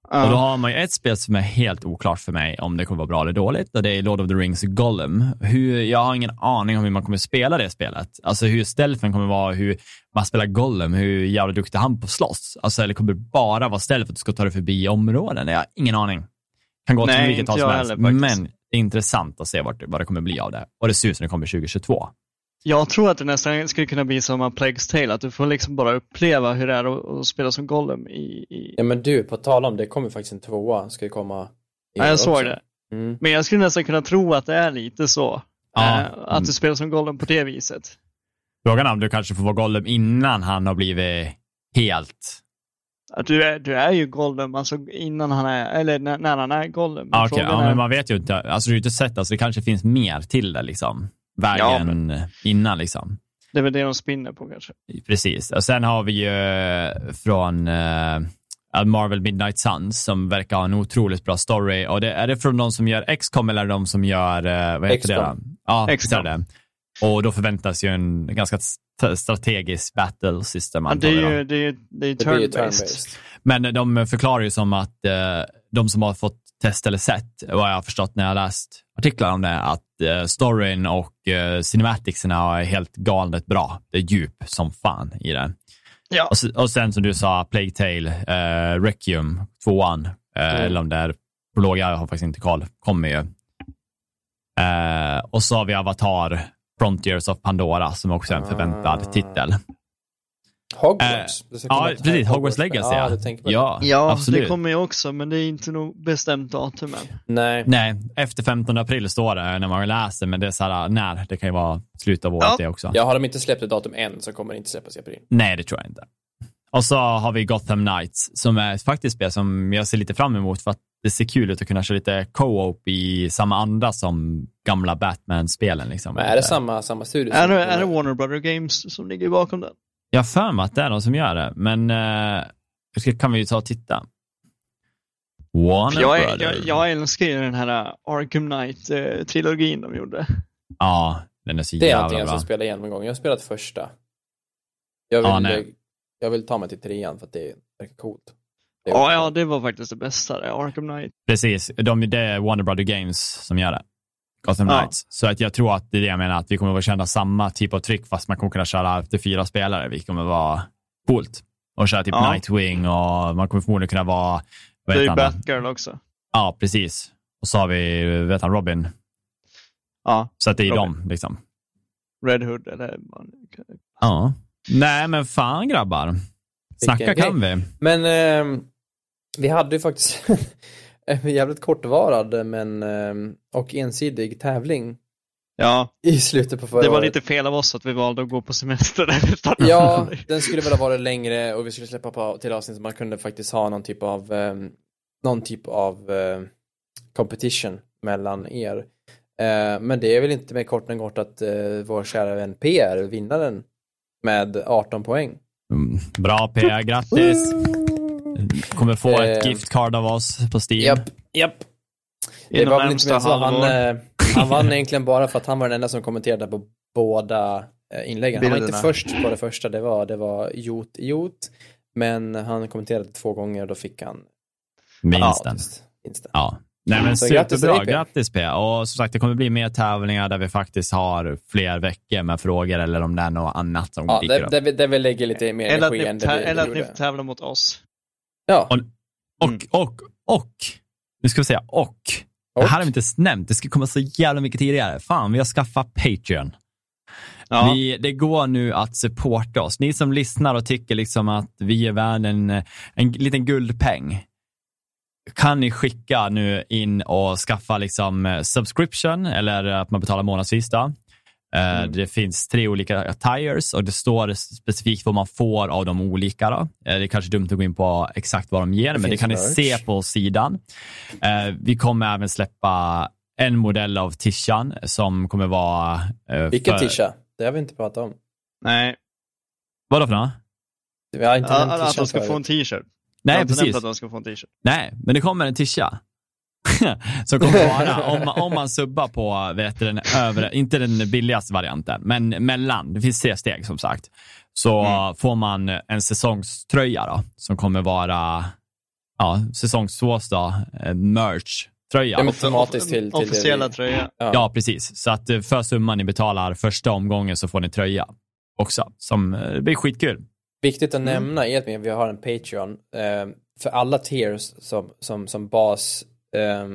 [0.04, 2.84] Och då har man ju ett spel som är helt oklart för mig om det
[2.84, 5.24] kommer vara bra eller dåligt och det är Lord of the Rings Gollum.
[5.40, 8.08] Hur, jag har ingen aning om hur man kommer spela det spelet.
[8.22, 9.76] Alltså hur stealthen kommer vara, hur
[10.14, 12.56] man spelar Gollum, hur jävla duktig han på slåss.
[12.62, 15.48] Alltså, eller kommer det bara vara stealth för att du ska ta dig förbi områden?
[15.48, 16.24] Jag har ingen aning.
[16.86, 17.94] Kan gå till vilket håll som helst.
[17.96, 18.20] Men
[18.70, 20.64] det är intressant att se vad, vad det kommer bli av det.
[20.80, 22.08] Och det ser ut som det kommer 2022.
[22.66, 25.46] Jag tror att det nästan skulle kunna bli som en Plague's Tale, att du får
[25.46, 28.74] liksom bara uppleva hur det är att, spela som Gollum i, i...
[28.76, 31.48] Ja men du, på tal om det kommer faktiskt en tvåa, ska det komma
[31.92, 32.60] Ja, jag såg det.
[32.92, 33.18] Mm.
[33.20, 35.42] Men jag skulle nästan kunna tro att det är lite så.
[35.74, 36.00] Ja.
[36.00, 36.44] Äh, att mm.
[36.44, 37.98] du spelar som Gollum på det viset.
[38.66, 41.28] Frågan är om du kanske får vara Gollum innan han har blivit
[41.74, 42.40] helt...
[43.12, 46.52] Att du, är, du är ju Gollum, alltså innan han är, eller när, när han
[46.52, 47.08] är Gollum.
[47.12, 47.44] Ah, okay.
[47.44, 47.66] Ja, är...
[47.66, 49.84] men man vet ju inte, alltså du har ju inte sett, alltså det kanske finns
[49.84, 52.20] mer till det liksom vägen ja, men...
[52.44, 52.78] innan.
[52.78, 53.18] Liksom.
[53.52, 54.72] Det är väl det de spinner på kanske.
[55.06, 55.50] Precis.
[55.50, 60.74] Och sen har vi ju eh, från uh, Marvel Midnight Suns som verkar ha en
[60.74, 61.86] otroligt bra story.
[61.86, 64.90] Och det, är det från de som gör X-com eller de som gör, uh, vad
[64.90, 65.38] heter XCOM.
[65.38, 65.56] det?
[65.66, 66.24] Ja, XCOM.
[66.24, 66.44] det.
[67.02, 68.58] Och då förväntas ju en ganska
[69.16, 70.84] strategisk battle system.
[70.84, 73.18] Ja, det är ju det är, det är turn-based.
[73.42, 77.70] Men de förklarar ju som att uh, de som har fått testa eller sett, vad
[77.70, 82.60] jag har förstått när jag läst artiklar om det, att uh, storyn och uh, cinematicserna
[82.60, 83.80] är helt galet bra.
[83.92, 85.52] Det är djup som fan i det.
[86.08, 86.28] Ja.
[86.30, 90.62] Och, och sen som du sa, Plague Tale, uh, Requiem, tvåan, uh, mm.
[90.62, 91.14] eller om det är
[91.54, 93.18] prolog, jag har faktiskt inte koll, kommer ju.
[94.60, 96.46] Uh, och så har vi Avatar,
[96.78, 99.12] Frontiers of Pandora, som också är en förväntad ah.
[99.12, 99.54] titel.
[100.76, 101.44] Hogwarts?
[101.52, 102.28] Eh, ja, precis.
[102.28, 102.94] Hogwarts Legacy.
[102.94, 104.40] Ja, ja, ja absolut.
[104.40, 107.18] det kommer ju också, men det är inte nog bestämt datum än.
[107.26, 107.64] Nej.
[107.66, 111.26] Nej, efter 15 april står det när man läser, men det är så här, när?
[111.28, 112.56] Det kan ju vara slutet av året ja.
[112.58, 112.90] det också.
[112.94, 115.18] Ja, har de inte släppt ett datum än så kommer det inte släppas i april.
[115.28, 116.04] Nej, det tror jag inte.
[116.70, 120.36] Och så har vi Gotham Knights som är faktiskt spel som jag ser lite fram
[120.36, 123.92] emot för att det ser kul ut att kunna köra lite co-op i samma anda
[123.92, 125.88] som gamla Batman-spelen.
[125.88, 126.14] Liksom.
[126.14, 127.34] Men är det samma, samma studio?
[127.34, 129.72] Är det, är det Warner Brother Games som ligger bakom den?
[130.14, 133.38] Jag har för mig att det är någon som gör det, men eh, kan vi
[133.38, 134.06] ju ta och titta.
[135.52, 140.26] Warner Jag, är, jag, jag älskar ju den här uh, Arkham Knight-trilogin de gjorde.
[140.78, 142.38] Ja, den är så Det är jävla någonting jag bra.
[142.38, 143.02] ska spela igen en gång.
[143.02, 143.90] Jag har spelat första.
[145.08, 145.74] Jag vill, Ja, nej.
[146.18, 148.34] jag vill ta mig till trean för att det verkar coolt.
[148.84, 151.12] Det är Ja, ja, det var faktiskt det bästa, det, Arkham Knight.
[151.26, 153.82] Precis, de, det är Warner Brothers Games som gör det.
[154.46, 154.78] Gotham Ja.
[154.78, 155.06] Knights.
[155.08, 157.06] Så att jag tror att det är det jag menar, att vi kommer att känna
[157.06, 160.62] samma typ av tryck fast man kommer kunna köra efter fyra spelare, vilket kommer vara
[161.06, 161.42] coolt.
[161.76, 162.32] Och köra typ Ja.
[162.32, 164.42] Nightwing och man kommer förmodligen kunna vara...
[164.86, 165.14] Det är ju?
[165.14, 165.98] Batgirl också.
[166.32, 167.10] Ja, precis.
[167.42, 168.88] Och så har vi, vet han, Robin.
[170.04, 170.82] Ja, Så att det är Robin.
[170.92, 171.36] dem, liksom.
[172.26, 172.98] Red Hood eller
[174.00, 174.32] Ja.
[174.70, 176.14] Nej, men fan grabbar.
[176.76, 177.62] Snacka kan vi.
[177.80, 178.62] Men ehm,
[179.38, 180.24] vi hade ju faktiskt
[181.06, 184.96] en jävligt kortvarad men, ehm, och ensidig tävling
[185.56, 187.14] Ja, i slutet på förra det var året.
[187.14, 189.68] lite fel av oss att vi valde att gå på semester när vi startade.
[189.70, 192.82] Ja, den skulle väl ha varit längre och vi skulle släppa på till avsnitt så
[192.82, 194.70] man kunde faktiskt ha någon typ av ehm,
[195.24, 196.48] någon typ av ehm,
[197.16, 198.76] competition mellan er.
[199.42, 201.50] Eh, men det är väl inte mer kort än kort att eh,
[201.84, 203.62] vår kära vän PR vinner den
[204.22, 205.38] med 18 poäng.
[205.74, 207.52] Mm, Bra PR, grattis.
[208.74, 209.50] Kommer få ett Eh.
[209.50, 210.80] giftcard av oss på Steam.
[210.80, 211.54] Japp, japp.
[212.50, 213.36] Det Inom var väl inte mer så.
[213.38, 213.96] Han, eh,
[214.36, 216.62] han vann egentligen bara för att han var den enda som kommenterade på
[216.94, 218.42] båda eh, inläggen.
[218.42, 218.82] Han var inte Bilderna.
[218.82, 221.38] först på det första, det var, det var Jot Jot.
[221.94, 224.16] Men han kommenterade två gånger och då fick han
[225.02, 225.52] Minst ja,
[226.04, 226.30] vinsten.
[226.32, 226.58] Ja.
[226.86, 228.46] Nej men Så superbra, grattis P.
[228.48, 232.40] Och som sagt, det kommer bli mer tävlingar där vi faktiskt har fler veckor med
[232.40, 234.50] frågor eller om det är något annat som Ja, dyker det, upp.
[234.50, 236.62] det, vi- det vi lägger lite mer Eller att energi ni, än det vi eller
[236.62, 236.88] att ni gjorde.
[236.88, 237.80] får tävla mot oss.
[238.46, 238.78] Ja, Och,
[239.40, 239.60] och, Mm.
[239.70, 240.52] och, och,
[241.22, 241.98] nu ska vi säga och.
[242.54, 245.00] Det här har vi inte ens nämnt, det ska komma så jävla mycket tidigare.
[245.00, 246.56] Fan, vi har skaffat Patreon.
[247.48, 249.80] Ja, Vi, det går nu att supporta oss.
[249.80, 252.50] Ni som lyssnar och tycker liksom att vi är värda en,
[252.94, 254.24] en liten guldpeng.
[255.34, 260.70] Kan ni skicka nu in och skaffa liksom eh, subscription eller att man betalar månadsvis
[260.70, 260.92] då.
[261.54, 261.92] Eh, Mm.
[261.92, 266.50] Det finns tre olika tires och det står specifikt vad man får av de olika.
[266.50, 266.56] Då.
[266.56, 266.68] Eh,
[266.98, 269.28] Det är kanske dumt att gå in på exakt vad de ger, men det kan
[269.28, 269.54] ni merch.
[269.54, 270.58] se på sidan.
[271.22, 273.08] Eh, Vi kommer även släppa
[273.40, 276.00] en modell av Tishan som kommer vara...
[276.50, 277.14] vilken för- tisha?
[277.38, 278.14] Det har vi inte pratat om.
[278.64, 278.96] nej.
[279.88, 280.30] Vadå för något?
[281.16, 282.70] Vi har inte Ja, att de ska få en t-shirt.
[282.72, 282.82] Jag
[283.24, 283.76] Nej, har inte nämnt precis.
[283.76, 284.50] att de ska få en t-shirt.
[284.64, 285.98] Nej, men det kommer en tisha.
[287.26, 291.10] som kommer vara, om, man- om man subbar på, vet du, den övre, inte den
[291.10, 294.10] billigaste varianten, men mellan, det finns tre steg som sagt,
[294.54, 295.14] så Mm.
[295.14, 298.44] får man en säsongströja då, som kommer vara,
[299.18, 300.54] ja, säsongs tvås då,
[300.84, 302.18] eh, merch-tröja.
[302.18, 304.10] Ja, men tematiskt till, till Officiella tröja.
[304.18, 304.30] Ja.
[304.34, 304.96] Ja, precis.
[304.96, 308.06] Så att eh, för summan ni betalar första omgången så får ni tröja
[308.58, 310.22] också, som eh, det blir skitkul.
[310.62, 311.14] Viktigt att Mm.
[311.14, 313.26] nämna är att vi har en Patreon eh,
[313.60, 316.04] för alla tiers som, som, som bas
[316.34, 316.68] eh,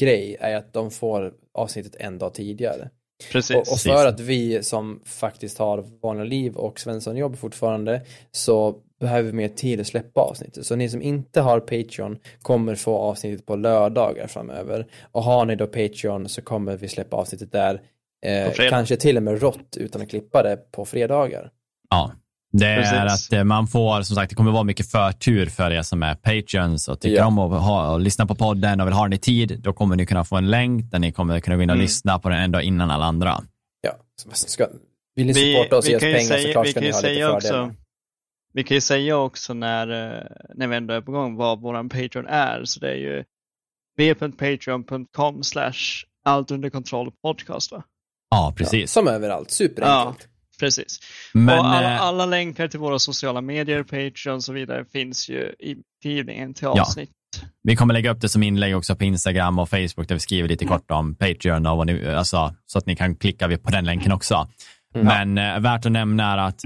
[0.00, 2.90] grej är att de får avsnittet en dag tidigare.
[3.32, 3.56] Precis.
[3.56, 9.30] Och, och för att vi som faktiskt har vanliga liv och Svenssonjobb fortfarande så behöver
[9.30, 10.66] vi mer tid att släppa avsnittet.
[10.66, 14.86] Så ni som inte har Patreon kommer få avsnittet på lördagar framöver.
[15.12, 17.82] Och har ni då Patreon så kommer vi släppa avsnittet där.
[18.26, 21.50] Eh, kanske till och med rått utan att klippa det på fredagar.
[21.90, 22.12] Ja,
[22.58, 23.26] det är Precis.
[23.28, 26.14] att eh, man får, som sagt, det kommer vara mycket förtur för er som är
[26.14, 27.26] patreons och tycker Ja.
[27.26, 29.60] om att ha, och lyssna på podden och vill ha den i tid.
[29.62, 31.82] Då kommer ni kunna få en länk där ni kommer kunna gå in och Mm.
[31.82, 33.40] lyssna på den en dag innan alla andra.
[33.80, 33.92] Ja,
[34.32, 34.66] ska,
[35.16, 36.86] vill ni vi, supporta oss och vi ge oss pengar säga, klart vi ska ni
[36.90, 37.62] ha lite säga fördelar.
[37.66, 37.74] också,
[38.52, 40.22] vi kan ju säga också när, eh,
[40.54, 42.64] när vi ändå är på gång vad våran Patreon är.
[42.64, 43.24] Så det är ju
[43.96, 45.72] v.patreon.com slash
[46.24, 47.82] allt under kontroll podcast va?
[48.30, 48.92] Ja, precis.
[48.92, 50.28] Som överallt, superenkelt.
[50.60, 50.98] Precis.
[51.32, 55.28] Men, och alla, eh, alla länkar till våra sociala medier, Patreon och så vidare finns
[55.28, 56.82] ju i beskrivningen till Ja.
[56.82, 57.10] avsnitt.
[57.62, 60.40] vi kommer lägga upp det som inlägg också på Instagram och Facebook där vi skriver
[60.44, 60.50] Mm.
[60.50, 63.84] lite kort om Patreon och vad ni, alltså, så att ni kan klicka på den
[63.84, 64.48] länken också.
[64.94, 65.06] Mm.
[65.34, 66.60] Men eh, värt att nämna är att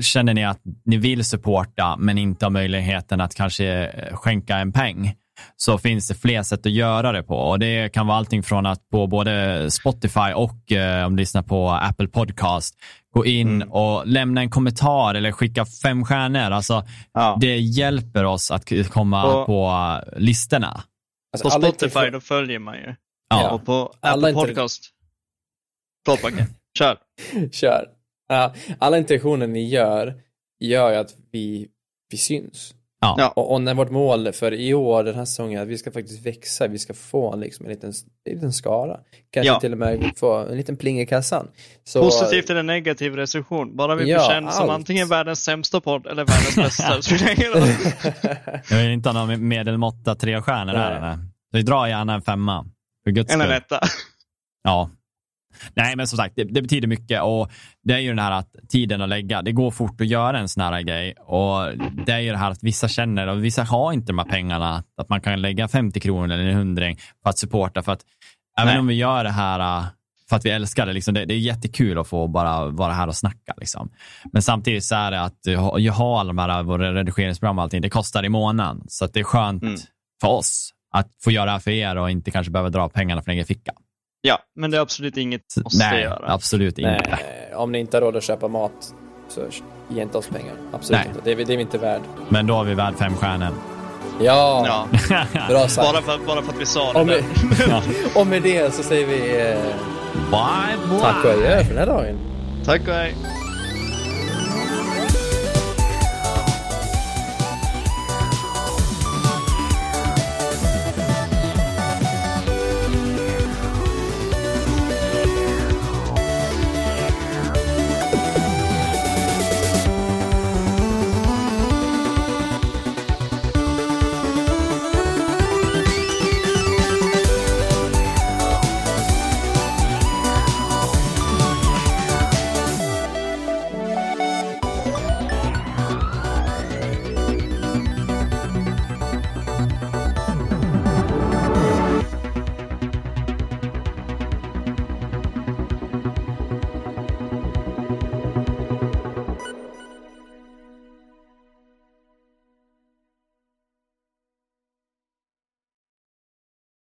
[0.00, 4.72] känner ni att ni vill supporta men inte har möjligheten att kanske eh, skänka en
[4.72, 5.14] peng
[5.56, 7.34] så finns det fler sätt att göra det på.
[7.36, 11.42] Och Det kan vara allting från att på både Spotify och eh, om du lyssnar
[11.42, 12.74] på Apple Podcast
[13.14, 13.72] gå in Mm.
[13.72, 16.40] och lämna en kommentar eller skicka fem stjärnor.
[16.50, 17.38] Alltså, Ja.
[17.40, 19.72] Det hjälper oss att komma Och- på
[20.16, 20.84] listorna.
[21.32, 22.94] Alltså, På Spotify inte- då följer man ju.
[23.28, 23.50] Ja.
[23.50, 24.90] Och på Alla Apple Podcast.
[26.04, 26.46] Förlåt Backe,
[26.78, 26.98] kör.
[27.52, 27.86] Kör.
[28.28, 30.20] Ja, alla interaktioner ni gör,
[30.60, 31.68] gör att vi,
[32.10, 32.74] vi syns.
[33.18, 33.32] Ja.
[33.36, 36.26] Och, och när vårt mål för i år, den här säsongen, att vi ska faktiskt
[36.26, 37.92] växa, vi ska få liksom en liten,
[38.24, 38.96] en liten skara.
[39.30, 39.60] Kanske ja.
[39.60, 41.48] till och med få en liten pling i kassan.
[41.84, 42.02] Så...
[42.02, 46.24] Positivt eller negativ recension, bara vi ja, blir känd som antingen världens sämsta podd eller
[46.24, 47.00] världens bästa.
[48.70, 51.18] Jag vill inte ha någon medelmåtta tre stjärnor där.
[51.52, 52.66] Vi drar gärna en femma.
[53.04, 53.42] För guds skull.
[53.42, 53.80] En etta.
[54.62, 54.90] Ja,
[55.74, 57.50] Nej, men som sagt, det, det, betyder mycket och
[57.84, 59.42] det är ju den här att tiden att lägga.
[59.42, 62.50] Det går fort att göra en sån här grej och det är ju det här
[62.50, 66.00] att vissa känner och vissa har inte de här pengarna att man kan lägga 50
[66.00, 68.04] kronor eller en hundring för att supporta för att
[68.58, 68.66] Nej.
[68.66, 69.86] även om vi gör det här äh,
[70.28, 73.06] för att vi älskar det, liksom, det, det är jättekul att få bara vara här
[73.06, 73.54] och snacka.
[73.56, 73.90] Liksom.
[74.32, 75.38] Men samtidigt så är det att
[75.78, 78.82] jag har alla de här våra redigeringsprogram och allting, det kostar i månaden.
[78.88, 79.76] Så att det är skönt mm.
[80.20, 83.22] för oss att få göra det här för er och inte kanske behöva dra pengarna
[83.22, 83.72] från egen ficka.
[84.26, 86.32] Ja, men det är absolut inget måste Nej, göra.
[86.32, 86.90] absolut inte.
[87.10, 88.94] Nej, om ni inte har råd att köpa mat
[89.28, 89.40] så
[89.88, 90.54] ge inte oss pengar.
[90.72, 91.08] Absolut Nej.
[91.08, 91.20] inte.
[91.24, 92.00] Det är, det är vi inte värd.
[92.28, 93.48] Men då har vi värd fem stjärnor.
[94.20, 95.26] Ja, ja.
[95.48, 95.92] bra sagt.
[95.92, 97.00] Bara för, bara för att vi sa det.
[97.00, 97.24] Och med,
[97.68, 97.82] ja.
[98.14, 99.60] och med det så säger vi eh,
[100.30, 101.00] bye, bye.
[101.00, 102.18] tack och adjö för den här dagen.
[102.64, 103.14] Tack och hej.